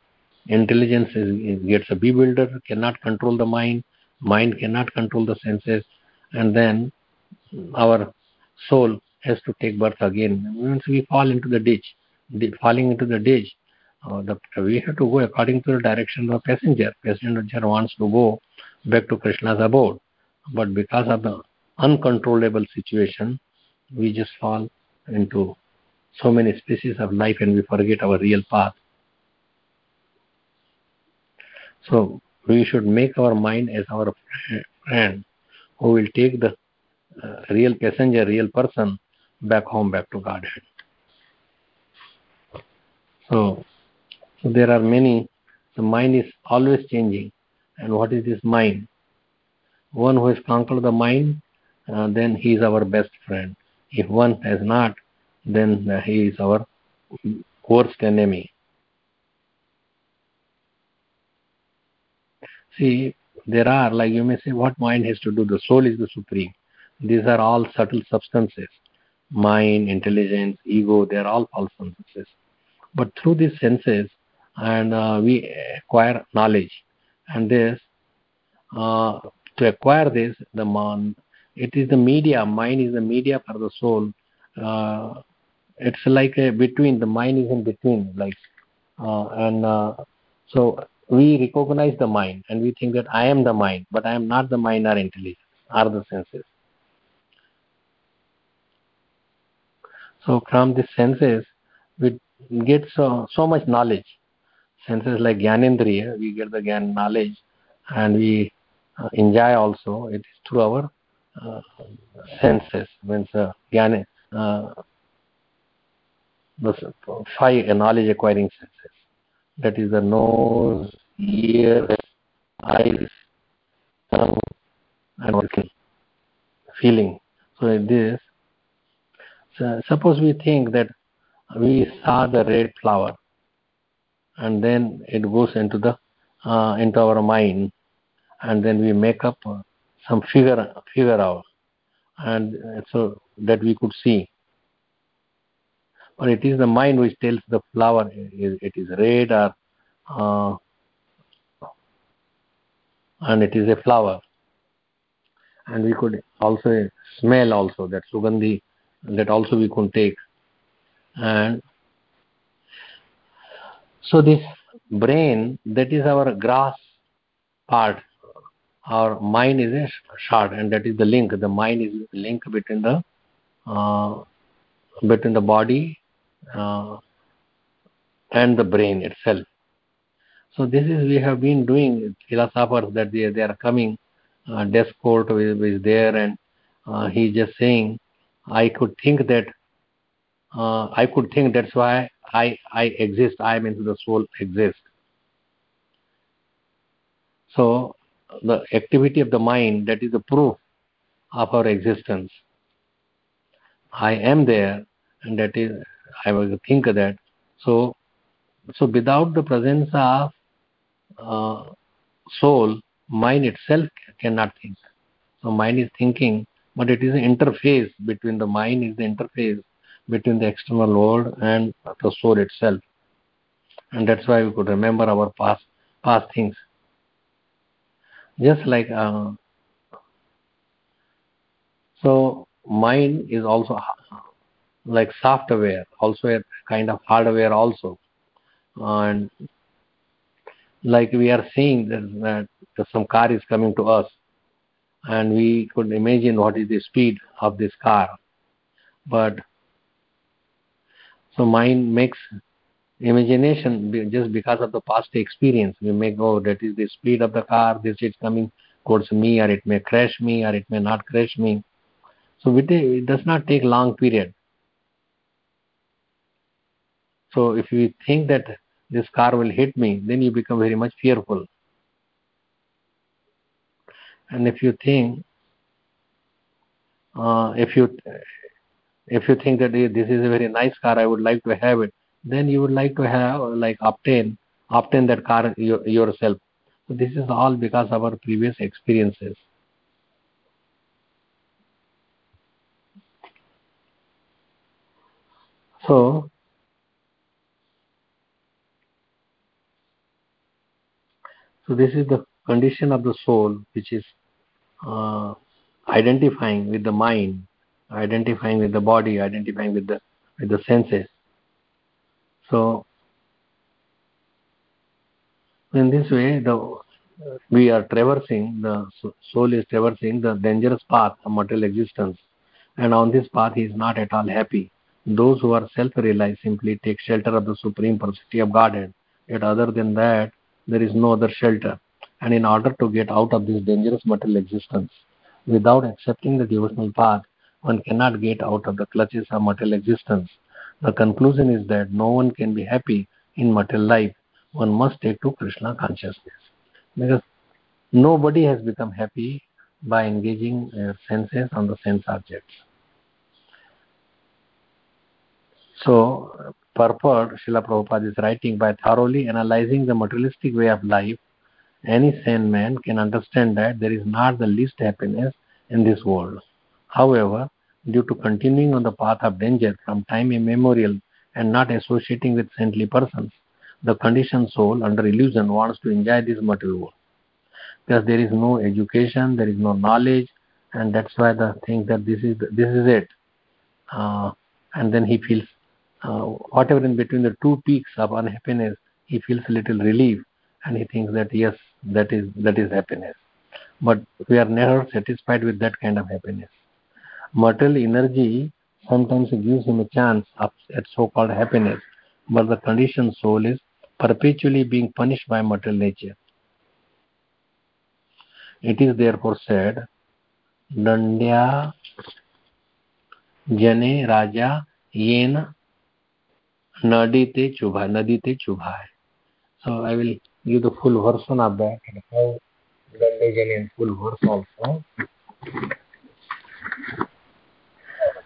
intelligence 0.48 1.10
is, 1.16 1.60
gets 1.64 1.86
a 1.90 1.96
bewildered, 1.96 2.62
cannot 2.68 3.00
control 3.02 3.38
the 3.38 3.46
mind, 3.46 3.84
mind 4.20 4.58
cannot 4.60 4.92
control 4.94 5.26
the 5.26 5.36
senses, 5.44 5.84
and 6.34 6.56
then 6.56 6.92
our 7.76 8.14
soul 8.68 9.00
has 9.22 9.42
to 9.44 9.54
take 9.62 9.80
birth 9.80 10.00
again. 10.02 10.54
Once 10.56 10.88
we 10.88 11.06
fall 11.10 11.30
into 11.30 11.48
the 11.48 11.60
ditch, 11.60 11.86
falling 12.62 12.92
into 12.92 13.06
the 13.06 13.20
ditch, 13.20 13.48
uh, 14.10 14.22
the, 14.22 14.40
we 14.58 14.80
have 14.86 14.96
to 14.98 15.06
go 15.06 15.20
according 15.20 15.62
to 15.64 15.74
the 15.74 15.82
direction 15.82 16.30
of 16.30 16.42
the 16.42 16.56
passenger. 16.56 16.94
Passenger 17.04 17.68
wants 17.68 17.94
to 17.96 18.10
go 18.10 18.40
back 18.86 19.10
to 19.10 19.18
Krishna's 19.18 19.60
abode, 19.60 20.00
but 20.54 20.74
because 20.74 21.08
of 21.10 21.22
the 21.24 21.42
uncontrollable 21.78 22.66
situation, 22.74 23.40
we 23.96 24.14
just 24.14 24.32
fall 24.40 24.70
into 25.08 25.56
so 26.22 26.32
many 26.32 26.58
species 26.60 26.96
of 27.00 27.12
life 27.12 27.38
and 27.40 27.56
we 27.56 27.62
forget 27.64 28.02
our 28.04 28.18
real 28.20 28.42
path. 28.50 28.74
So 31.88 32.22
we 32.48 32.66
should 32.66 32.86
make 32.86 33.18
our 33.18 33.36
mind 33.36 33.70
as 33.70 33.86
our 33.92 34.14
friend 34.88 35.24
who 35.78 35.92
will 35.94 36.08
take 36.16 36.40
the 36.40 36.56
uh, 37.24 37.42
real 37.50 37.76
passenger, 37.76 38.26
real 38.26 38.48
person 38.50 38.98
back 39.42 39.66
home, 39.66 39.92
back 39.92 40.10
to 40.12 40.20
Godhead. 40.20 40.64
So, 43.30 43.64
so 44.42 44.50
there 44.50 44.72
are 44.72 44.80
many, 44.80 45.28
the 45.76 45.82
mind 45.82 46.16
is 46.16 46.32
always 46.46 46.86
changing. 46.88 47.32
And 47.78 47.94
what 47.94 48.12
is 48.12 48.26
this 48.26 48.40
mind? 48.44 48.88
One 49.92 50.16
who 50.18 50.28
has 50.28 50.38
conquered 50.46 50.82
the 50.82 50.92
mind, 50.92 51.42
uh, 51.92 52.08
then 52.08 52.36
he 52.36 52.54
is 52.56 52.62
our 52.62 52.84
best 52.84 53.10
friend. 53.26 53.56
If 53.92 54.08
one 54.10 54.42
has 54.42 54.60
not, 54.62 54.96
then 55.46 56.02
he 56.06 56.28
is 56.28 56.40
our 56.40 56.66
worst 57.68 58.02
enemy. 58.02 58.52
See, 62.80 63.16
there 63.46 63.68
are, 63.68 63.92
like 63.92 64.12
you 64.14 64.24
may 64.24 64.38
say, 64.38 64.54
what 64.54 64.80
mind 64.80 65.06
has 65.06 65.20
to 65.22 65.32
do? 65.32 65.46
The 65.46 65.60
soul 65.68 65.86
is 65.86 66.00
the 66.00 66.08
supreme. 66.14 66.54
These 67.02 67.26
are 67.26 67.40
all 67.40 67.68
subtle 67.76 68.02
substances. 68.10 68.68
Mind, 69.30 69.90
intelligence, 69.90 70.58
ego, 70.66 71.06
they 71.06 71.18
are 71.18 71.28
all 71.28 71.48
false 71.54 71.72
substances. 71.78 72.28
But 72.96 73.12
through 73.22 73.36
these 73.36 73.60
senses, 73.60 74.10
and 74.56 74.94
uh, 74.94 75.22
we 75.24 75.54
acquire 75.78 76.26
knowledge. 76.34 76.72
And 77.28 77.50
this, 77.52 77.80
uh, 78.76 79.20
to 79.58 79.68
acquire 79.68 80.10
this, 80.10 80.36
the 80.54 80.66
mind 80.66 81.16
it 81.60 81.76
is 81.76 81.90
the 81.90 81.98
media. 81.98 82.46
Mind 82.46 82.80
is 82.82 82.94
the 82.94 83.02
media 83.02 83.42
for 83.46 83.60
the 83.60 83.70
soul. 83.80 84.12
Uh, 84.62 85.22
it's 85.78 86.00
like 86.06 86.38
a 86.38 86.52
between. 86.52 87.00
The 87.00 87.06
mind 87.06 87.38
is 87.46 87.52
in 87.52 87.64
between, 87.64 88.14
like, 88.16 88.34
uh, 88.98 89.28
and 89.46 89.66
uh, 89.66 89.94
so 90.48 90.82
we 91.10 91.40
recognize 91.40 91.98
the 91.98 92.08
mind 92.08 92.44
and 92.50 92.62
we 92.62 92.74
think 92.80 92.94
that 92.94 93.08
I 93.14 93.26
am 93.26 93.44
the 93.44 93.54
mind, 93.54 93.88
but 93.92 94.06
I 94.06 94.14
am 94.14 94.28
not 94.28 94.50
the 94.50 94.58
mind 94.58 94.86
or 94.86 94.98
intelligence 94.98 95.38
or 95.74 95.86
the 95.86 96.04
senses. 96.10 96.44
So 100.26 100.42
from 100.50 100.76
the 100.76 100.88
senses, 100.96 101.46
we 102.00 102.20
get 102.66 102.86
so, 102.94 103.28
so 103.32 103.48
much 103.48 103.68
knowledge. 103.68 104.06
Senses 104.88 105.20
like 105.20 105.38
Gyanendriya, 105.38 106.18
we 106.20 106.34
get 106.34 106.52
the 106.52 106.60
Gyan 106.60 106.94
knowledge 106.94 107.36
and 107.90 108.16
we 108.16 108.54
uh, 109.00 109.10
enjoy 109.14 109.56
also. 109.56 110.08
It 110.08 110.18
is 110.18 110.26
through 110.48 110.62
our 110.62 110.92
uh, 111.42 111.62
senses. 112.40 112.88
Means 113.04 113.28
uh, 113.34 113.52
Gyan, 113.74 114.06
uh, 114.32 114.74
the 116.62 116.94
five 117.38 117.66
knowledge 117.76 118.10
acquiring 118.10 118.50
senses. 118.60 118.99
That 119.62 119.78
is 119.78 119.92
the 119.92 120.02
nose, 120.02 120.96
ears, 121.18 121.90
eyes, 122.64 123.08
tongue, 124.14 124.40
and 125.18 125.36
working, 125.36 125.70
feeling. 126.82 127.20
So 127.60 127.78
this 127.78 128.20
so 129.60 129.82
suppose 129.88 130.22
we 130.22 130.34
think 130.34 130.72
that 130.72 130.88
we 131.60 131.92
saw 132.06 132.28
the 132.28 132.46
red 132.46 132.72
flower 132.82 133.14
and 134.38 134.64
then 134.64 135.04
it 135.08 135.24
goes 135.24 135.50
into 135.56 135.78
the 135.78 135.98
uh, 136.50 136.76
into 136.80 137.00
our 137.00 137.22
mind 137.22 137.72
and 138.42 138.64
then 138.64 138.80
we 138.80 138.94
make 138.94 139.26
up 139.26 139.38
some 140.08 140.22
figure 140.32 140.74
figure 140.96 141.20
out 141.20 141.44
and 142.20 142.56
so 142.92 143.22
that 143.38 143.62
we 143.62 143.76
could 143.76 143.92
see 144.02 144.29
but 146.20 146.28
it 146.28 146.44
is 146.44 146.58
the 146.58 146.68
mind 146.68 147.00
which 147.00 147.18
tells 147.22 147.40
the 147.48 147.62
flower 147.74 148.10
it 148.14 148.74
is 148.76 148.90
red 148.98 149.32
or 149.32 149.56
uh, 150.10 150.56
and 153.22 153.42
it 153.44 153.56
is 153.56 153.70
a 153.70 153.82
flower. 153.84 154.20
And 155.68 155.84
we 155.86 155.94
could 155.94 156.22
also 156.42 156.90
smell 157.20 157.54
also 157.54 157.88
that 157.88 158.04
sugandhi 158.14 158.62
that 159.04 159.30
also 159.30 159.56
we 159.58 159.70
could 159.70 159.94
take. 159.94 160.16
And 161.16 161.62
so 164.02 164.22
this 164.22 164.42
brain 164.92 165.58
that 165.68 165.94
is 165.94 166.06
our 166.06 166.34
grass 166.34 166.76
part. 167.70 167.98
Our 168.88 169.20
mind 169.20 169.62
is 169.62 169.72
a 169.72 169.88
shard 170.18 170.52
and 170.52 170.72
that 170.74 170.86
is 170.86 170.98
the 170.98 171.06
link. 171.06 171.32
The 171.40 171.48
mind 171.48 171.82
is 171.82 171.94
the 172.12 172.20
link 172.20 172.44
between 172.52 172.82
the 172.82 173.04
uh, 173.68 174.24
between 175.08 175.34
the 175.34 175.42
body 175.42 175.99
uh, 176.54 176.98
and 178.32 178.58
the 178.58 178.64
brain 178.64 179.02
itself 179.02 179.46
so 180.56 180.66
this 180.66 180.84
is 180.86 181.08
we 181.08 181.16
have 181.16 181.40
been 181.40 181.66
doing 181.66 182.16
philosophers 182.28 182.94
that 182.94 183.12
they, 183.12 183.30
they 183.30 183.42
are 183.42 183.56
coming 183.58 183.98
uh, 184.52 184.66
is 184.66 185.82
there 185.82 186.16
and 186.16 186.38
uh, 186.88 187.08
he 187.08 187.28
is 187.28 187.36
just 187.36 187.58
saying 187.58 188.00
I 188.48 188.70
could 188.70 188.96
think 189.04 189.28
that 189.28 189.46
uh, 190.56 190.90
I 190.96 191.06
could 191.06 191.32
think 191.32 191.54
that's 191.54 191.76
why 191.76 192.10
I 192.34 192.58
I 192.72 192.86
exist. 192.86 193.36
I 193.40 193.60
mean 193.60 193.84
the 193.84 193.96
soul 194.04 194.26
exists. 194.40 194.82
So 197.56 197.96
the 198.44 198.64
activity 198.74 199.20
of 199.22 199.32
the 199.32 199.40
mind 199.40 199.88
that 199.88 200.02
is 200.02 200.12
the 200.12 200.20
proof 200.22 200.58
of 201.34 201.54
our 201.54 201.68
existence. 201.68 202.32
I 203.92 204.14
am 204.14 204.46
there, 204.46 204.86
and 205.24 205.38
that 205.40 205.56
is 205.56 205.72
I 206.26 206.32
will 206.32 206.58
think 206.68 206.86
that. 206.86 207.18
So 207.60 207.96
so 208.76 208.86
without 208.86 209.34
the 209.34 209.44
presence 209.44 209.90
of 209.94 210.32
uh, 211.18 211.64
soul, 212.40 212.80
mind 213.10 213.46
itself 213.46 213.88
cannot 214.20 214.54
think. 214.62 214.78
So 215.42 215.52
mind 215.52 215.80
is 215.80 215.90
thinking 215.98 216.46
but 216.76 216.90
it 216.90 217.04
is 217.04 217.14
an 217.14 217.22
interface 217.36 217.90
between 218.06 218.38
the 218.38 218.48
mind 218.48 218.84
is 218.84 218.96
the 218.96 219.04
interface 219.04 219.62
between 220.10 220.40
the 220.40 220.48
external 220.48 220.94
world 221.00 221.36
and 221.42 221.74
the 222.02 222.12
soul 222.22 222.38
itself 222.38 222.80
and 223.92 224.08
that's 224.08 224.28
why 224.28 224.44
we 224.44 224.52
could 224.52 224.70
remember 224.70 225.04
our 225.06 225.32
past 225.38 225.64
past 226.04 226.28
things 226.34 226.56
just 228.40 228.66
like 228.66 228.90
uh, 228.92 229.32
so 232.02 232.48
mind 232.66 233.28
is 233.30 233.44
also 233.44 233.78
like 234.86 235.12
software 235.22 235.86
also 236.00 236.28
a 236.28 236.40
kind 236.68 236.90
of 236.90 237.00
hardware 237.06 237.54
also 237.54 237.98
and 238.78 239.30
like 240.84 241.12
we 241.12 241.30
are 241.30 241.46
seeing 241.54 241.90
that, 241.90 242.48
that 242.78 242.88
some 242.92 243.06
car 243.08 243.32
is 243.32 243.42
coming 243.50 243.76
to 243.76 243.84
us 243.88 244.10
and 245.06 245.34
we 245.34 245.70
could 245.74 245.92
imagine 245.92 246.40
what 246.40 246.58
is 246.58 246.68
the 246.70 246.80
speed 246.80 247.18
of 247.42 247.58
this 247.58 247.72
car. 247.82 248.10
But 249.06 249.40
so 251.36 251.46
mind 251.46 251.94
makes 251.94 252.18
imagination 253.00 254.10
just 254.12 254.32
because 254.32 254.60
of 254.62 254.72
the 254.72 254.82
past 254.82 255.10
experience. 255.14 255.78
We 255.82 255.92
may 255.92 256.12
go, 256.12 256.40
that 256.42 256.62
is 256.62 256.76
the 256.76 256.88
speed 256.88 257.22
of 257.22 257.34
the 257.34 257.44
car, 257.44 257.80
this 257.84 257.98
is 258.02 258.14
coming 258.22 258.52
towards 258.86 259.12
me, 259.12 259.40
or 259.40 259.50
it 259.50 259.66
may 259.66 259.80
crash 259.80 260.20
me, 260.20 260.44
or 260.44 260.54
it 260.54 260.66
may 260.70 260.80
not 260.80 261.06
crash 261.06 261.38
me. 261.38 261.64
So 262.42 262.58
it 262.58 263.06
does 263.06 263.26
not 263.26 263.48
take 263.48 263.64
long 263.64 263.96
period. 263.96 264.34
So 267.34 267.56
if 267.56 267.72
you 267.72 267.94
think 268.06 268.28
that 268.30 268.46
this 268.90 269.08
car 269.10 269.36
will 269.36 269.50
hit 269.50 269.76
me, 269.78 270.02
then 270.04 270.22
you 270.22 270.32
become 270.32 270.60
very 270.60 270.76
much 270.76 270.94
fearful. 271.02 271.46
And 274.32 274.48
if 274.48 274.62
you 274.62 274.76
think, 274.84 275.24
uh, 277.16 277.54
if 277.58 277.76
you 277.76 277.98
if 279.08 279.28
you 279.28 279.36
think 279.36 279.60
that 279.60 279.72
this 279.72 280.08
is 280.10 280.26
a 280.26 280.30
very 280.30 280.48
nice 280.48 280.78
car, 280.80 280.98
I 281.00 281.06
would 281.06 281.22
like 281.22 281.44
to 281.44 281.56
have 281.56 281.82
it, 281.82 281.94
then 282.24 282.48
you 282.48 282.62
would 282.62 282.72
like 282.72 282.96
to 282.96 283.04
have 283.08 283.42
like 283.42 283.78
obtain 283.82 284.38
obtain 284.70 285.08
that 285.08 285.24
car 285.26 285.54
yourself. 285.58 286.38
So 286.88 286.94
this 286.94 287.12
is 287.12 287.30
all 287.30 287.56
because 287.56 287.90
of 287.92 288.04
our 288.04 288.16
previous 288.18 288.56
experiences. 288.60 289.36
So 295.88 296.30
So 301.70 301.76
this 301.76 301.94
is 301.94 302.08
the 302.08 302.26
condition 302.48 302.92
of 302.92 303.04
the 303.04 303.14
soul, 303.24 303.60
which 303.74 303.94
is 303.94 304.04
uh, 304.86 305.36
identifying 305.88 306.72
with 306.72 306.84
the 306.84 306.92
mind, 306.92 307.44
identifying 307.92 308.58
with 308.58 308.72
the 308.72 308.82
body, 308.82 309.22
identifying 309.22 309.76
with 309.76 309.86
the 309.86 310.02
with 310.40 310.50
the 310.50 310.58
senses. 310.66 311.06
So 312.50 312.88
in 315.76 315.92
this 315.92 316.10
way, 316.10 316.40
the 316.40 316.78
we 317.52 317.70
are 317.70 317.84
traversing 317.84 318.62
the 318.64 318.90
soul 319.32 319.54
is 319.54 319.64
traversing 319.70 320.22
the 320.22 320.34
dangerous 320.34 320.82
path 320.90 321.18
of 321.24 321.32
material 321.32 321.66
existence, 321.66 322.18
and 322.78 322.96
on 322.96 323.12
this 323.12 323.28
path 323.28 323.54
he 323.54 323.66
is 323.66 323.76
not 323.76 324.00
at 324.00 324.12
all 324.12 324.28
happy. 324.28 324.72
Those 325.06 325.40
who 325.40 325.52
are 325.52 325.70
self-realized 325.76 326.40
simply 326.42 326.80
take 326.84 327.00
shelter 327.00 327.38
of 327.38 327.46
the 327.46 327.56
supreme 327.58 328.00
personality 328.00 328.40
of 328.40 328.52
Godhead. 328.52 328.92
Yet 329.28 329.44
other 329.44 329.68
than 329.68 329.94
that, 329.94 330.34
there 330.70 330.84
is 330.84 330.94
no 330.94 331.14
other 331.14 331.30
shelter. 331.30 331.80
And 332.22 332.34
in 332.34 332.46
order 332.46 332.76
to 332.80 332.90
get 332.90 333.10
out 333.10 333.34
of 333.34 333.48
this 333.48 333.62
dangerous 333.64 334.06
material 334.06 334.38
existence, 334.38 334.92
without 335.48 335.84
accepting 335.84 336.38
the 336.38 336.46
devotional 336.46 336.92
path, 336.94 337.24
one 337.62 337.82
cannot 337.82 338.22
get 338.22 338.42
out 338.44 338.68
of 338.68 338.78
the 338.78 338.86
clutches 338.88 339.26
of 339.32 339.42
material 339.42 339.74
existence. 339.74 340.30
The 340.82 340.94
conclusion 340.94 341.50
is 341.50 341.68
that 341.68 341.92
no 341.92 342.10
one 342.10 342.32
can 342.32 342.54
be 342.54 342.64
happy 342.64 343.08
in 343.36 343.54
material 343.54 343.88
life. 343.88 344.16
One 344.52 344.70
must 344.70 345.02
take 345.02 345.22
to 345.22 345.32
Krishna 345.34 345.76
consciousness. 345.76 346.42
Because 346.98 347.22
nobody 347.92 348.44
has 348.44 348.62
become 348.62 348.92
happy 348.92 349.42
by 349.84 350.06
engaging 350.06 350.70
their 350.74 350.98
senses 351.08 351.50
on 351.54 351.68
the 351.68 351.78
sense 351.84 352.04
objects. 352.08 352.54
So, 355.84 356.54
purport 356.80 357.38
Srila 357.42 357.62
Prabhupada 357.68 358.10
is 358.10 358.18
writing 358.24 358.58
by 358.58 358.74
thoroughly 358.84 359.28
analyzing 359.28 359.86
the 359.86 359.96
materialistic 359.96 360.56
way 360.56 360.68
of 360.68 360.84
life, 360.84 361.18
any 361.86 362.12
sane 362.24 362.50
man 362.50 362.78
can 362.78 362.98
understand 362.98 363.58
that 363.58 363.80
there 363.80 363.92
is 363.92 364.06
not 364.06 364.38
the 364.40 364.48
least 364.48 364.76
happiness 364.80 365.34
in 365.70 365.84
this 365.84 366.04
world. 366.06 366.40
However, 366.88 367.50
due 367.92 368.04
to 368.04 368.16
continuing 368.16 368.74
on 368.74 368.84
the 368.84 368.92
path 368.92 369.20
of 369.22 369.40
danger 369.40 369.76
from 369.86 370.06
time 370.06 370.32
immemorial 370.32 370.96
and 371.36 371.52
not 371.52 371.72
associating 371.72 372.36
with 372.36 372.50
saintly 372.58 372.86
persons, 372.86 373.32
the 373.84 373.96
conditioned 373.96 374.50
soul 374.52 374.84
under 374.84 375.06
illusion 375.06 375.52
wants 375.52 375.80
to 375.80 375.90
enjoy 375.90 376.22
this 376.22 376.42
material 376.42 376.80
world. 376.80 376.94
Because 377.86 378.06
there 378.06 378.20
is 378.20 378.32
no 378.32 378.60
education, 378.60 379.36
there 379.36 379.48
is 379.48 379.58
no 379.58 379.74
knowledge, 379.74 380.28
and 380.74 380.94
that's 380.94 381.14
why 381.18 381.34
the 381.34 381.56
think 381.66 381.88
that 381.88 382.06
this 382.06 382.20
is 382.24 382.38
this 382.60 382.70
is 382.80 382.88
it. 382.88 383.08
Uh, 383.92 384.32
and 384.76 384.94
then 384.94 385.06
he 385.06 385.18
feels 385.28 385.48
uh, 386.04 386.22
whatever 386.56 386.84
in 386.84 386.96
between 386.96 387.24
the 387.24 387.36
two 387.42 387.62
peaks 387.66 387.92
of 387.98 388.14
unhappiness, 388.14 388.76
he 389.06 389.20
feels 389.22 389.42
a 389.50 389.52
little 389.52 389.78
relief, 389.80 390.20
and 390.66 390.78
he 390.78 390.86
thinks 390.86 391.12
that 391.14 391.34
yes, 391.34 391.56
that 391.84 392.12
is 392.12 392.26
that 392.38 392.58
is 392.58 392.72
happiness. 392.72 393.16
But 393.82 394.02
we 394.28 394.38
are 394.38 394.46
never 394.46 394.88
satisfied 394.94 395.44
with 395.44 395.60
that 395.60 395.80
kind 395.80 395.98
of 395.98 396.10
happiness. 396.10 396.50
Material 397.34 397.84
energy 397.84 398.52
sometimes 398.90 399.30
gives 399.32 399.66
him 399.66 399.80
a 399.80 399.88
chance 399.90 400.26
of, 400.38 400.52
at 400.76 400.84
so-called 400.96 401.30
happiness, 401.30 401.80
but 402.30 402.50
the 402.50 402.58
conditioned 402.58 403.16
soul 403.22 403.46
is 403.46 403.60
perpetually 404.00 404.64
being 404.64 404.92
punished 404.94 405.28
by 405.28 405.42
material 405.42 405.80
nature. 405.80 406.16
It 408.62 408.82
is 408.82 408.98
therefore 408.98 409.38
said, 409.46 409.86
Dandya 410.76 411.74
Jane 413.56 414.08
Raja 414.08 414.66
Yen 414.92 415.48
Nadite 416.84 417.58
Chubha, 417.58 417.90
Nadite 417.90 418.38
Chubhai. 418.40 418.84
So 419.66 419.84
I 419.84 419.96
will 419.96 420.16
give 420.46 420.62
the 420.62 420.72
full 420.82 421.02
version 421.02 421.40
of 421.42 421.58
that 421.58 421.80
and 421.88 422.02
how 422.12 422.40
Dandya 422.94 423.58
in 423.58 423.72
full 423.76 423.96
verse 423.96 424.20
also. 424.26 424.84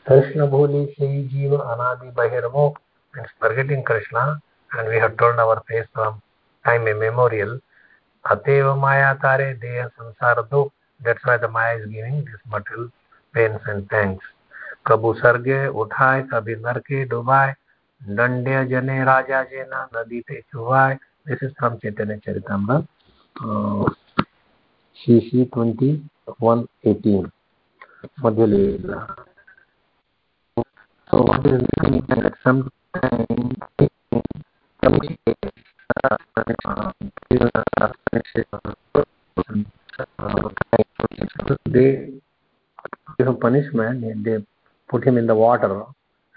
Krishna 0.06 0.47
Bholi 0.47 0.95
Sei 0.95 1.27
Jiva 1.34 1.65
Anadi 1.65 2.13
Bahirmukh 2.13 2.75
means 3.15 3.27
forgetting 3.39 3.84
Krishna 3.84 4.39
and 4.77 4.88
we 4.88 4.97
have 4.97 5.17
turned 5.17 5.39
our 5.39 5.63
face 5.67 5.88
from 5.93 6.21
time 6.63 6.88
immemorial. 6.88 7.60
Ateva 8.25 8.80
Maya 8.80 9.17
Tare 9.19 9.56
Deya 9.56 9.89
Sansara 9.97 10.47
Dukh. 10.51 10.71
That's 11.04 11.25
why 11.25 11.38
the 11.38 11.47
Maya 11.47 11.80
is 11.80 11.88
giving 11.88 12.23
this 12.25 12.39
material 12.47 12.89
pains 13.34 13.62
and 13.67 13.89
thanks. 13.89 14.23
कबू 14.88 15.13
सर्गे 15.13 15.67
उठाए 15.80 16.21
कभी 16.32 16.56
नरके 16.60 17.04
डुबाए 17.08 17.54
दंड्य 18.07 18.65
जने 18.69 19.03
राजा 19.05 19.43
जेना 19.51 19.89
नदीते 19.95 20.39
चुवाय 20.51 20.99
this 21.27 21.41
is 21.41 21.51
from 21.57 21.75
chaitanya 21.81 22.15
charitamrita 22.23 22.77
uh, 23.35 23.85
cc 24.97 25.43
2118 25.53 27.29
madhyalila 28.23 28.99
so 31.07 31.21
what 31.29 31.47
is 31.53 31.63
meaning 31.79 32.03
that 32.09 32.35
sometimes 32.43 33.63
they 41.65 42.11
give 43.17 43.27
him 43.27 43.37
punishment 43.37 44.23
they 44.25 44.37
put 44.89 45.03
him 45.05 45.17
in 45.17 45.25
the 45.25 45.35
water 45.35 45.73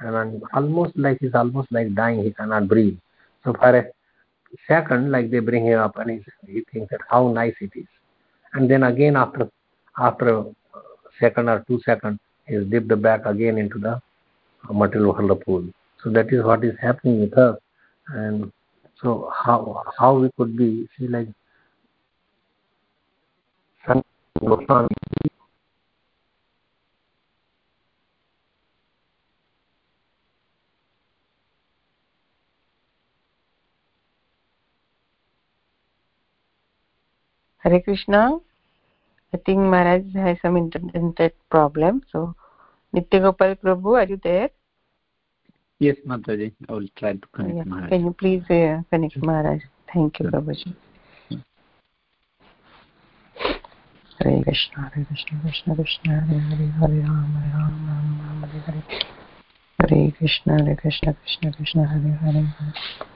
and 0.01 0.43
almost 0.53 0.97
like 0.97 1.19
he's 1.21 1.35
almost 1.35 1.71
like 1.73 1.95
dying, 1.95 2.23
he 2.23 2.33
cannot 2.33 2.69
breathe. 2.69 2.99
So 3.45 3.53
for 3.55 3.77
a 3.77 3.87
second, 4.67 5.11
like 5.11 5.31
they 5.31 5.39
bring 5.39 5.67
him 5.67 5.79
up 5.81 5.97
and 5.99 6.11
he, 6.11 6.53
he 6.53 6.65
thinks 6.73 6.91
that 6.91 7.01
how 7.09 7.29
nice 7.29 7.55
it 7.61 7.71
is. 7.75 7.87
And 8.55 8.71
then 8.71 8.83
again 8.83 9.17
after 9.17 9.51
after 9.99 10.39
a 10.39 10.45
second 11.21 11.49
or 11.49 11.65
two 11.67 11.81
seconds, 11.85 12.19
dipped 12.49 13.03
back 13.03 13.25
again 13.27 13.59
into 13.59 13.79
the 13.79 14.01
material 14.71 15.13
water 15.13 15.35
pool. 15.35 15.65
So 16.03 16.11
that 16.11 16.33
is 16.33 16.45
what 16.45 16.65
is 16.65 16.75
happening 16.81 17.21
with 17.21 17.37
us. 17.39 17.59
And 18.09 18.53
so 19.03 19.31
how 19.35 19.83
how 19.99 20.19
we 20.19 20.31
could 20.37 20.57
be 20.57 20.89
see 20.99 21.09
like 21.09 21.29
Hare 37.67 37.81
Krishna. 37.81 38.39
I 39.35 39.39
think 39.45 39.59
Maharaj 39.59 40.15
has 40.15 40.37
some 40.41 40.57
internet 40.57 41.35
problem. 41.51 42.03
So, 42.13 42.37
Nitya 42.95 43.23
Gopal 43.23 43.57
Prabhu, 43.57 43.97
are 44.01 44.09
you 44.09 44.21
there? 44.23 44.51
Yes, 45.81 45.97
Mataji. 46.07 46.53
I 46.69 46.73
will 46.73 46.87
try 46.97 47.15
to 47.15 47.27
connect 47.33 47.57
yeah. 47.57 47.65
Maharaj. 47.65 47.91
Can 47.91 48.05
you 48.05 48.13
please 48.13 48.45
uh, 48.51 48.83
connect 48.89 49.15
sure. 49.15 49.25
Maharaj? 49.25 49.63
Thank 49.93 50.21
you, 50.21 50.31
sure. 50.31 50.41
Prabhuji. 50.41 50.77
Hare 54.21 54.43
Krishna, 54.45 54.91
Hare 54.95 55.05
Krishna, 55.05 55.41
Krishna 55.43 55.75
Krishna, 55.75 56.21
Hare 56.21 56.39
Hare, 56.39 56.71
Hare 56.79 57.01
Ram, 57.03 57.35
Hare 57.35 57.53
Ram, 57.53 57.75
Ram 57.89 58.07
Ram, 58.23 58.49
Hare 58.49 58.61
Hare. 58.61 58.83
Hare 59.81 60.13
Krishna, 60.13 60.53
Hare 60.63 60.77
Krishna, 60.77 61.15
Krishna 61.15 61.53
Krishna, 61.53 61.87
Hare 61.89 62.19
Hare, 62.23 62.43
Hare. 62.43 63.16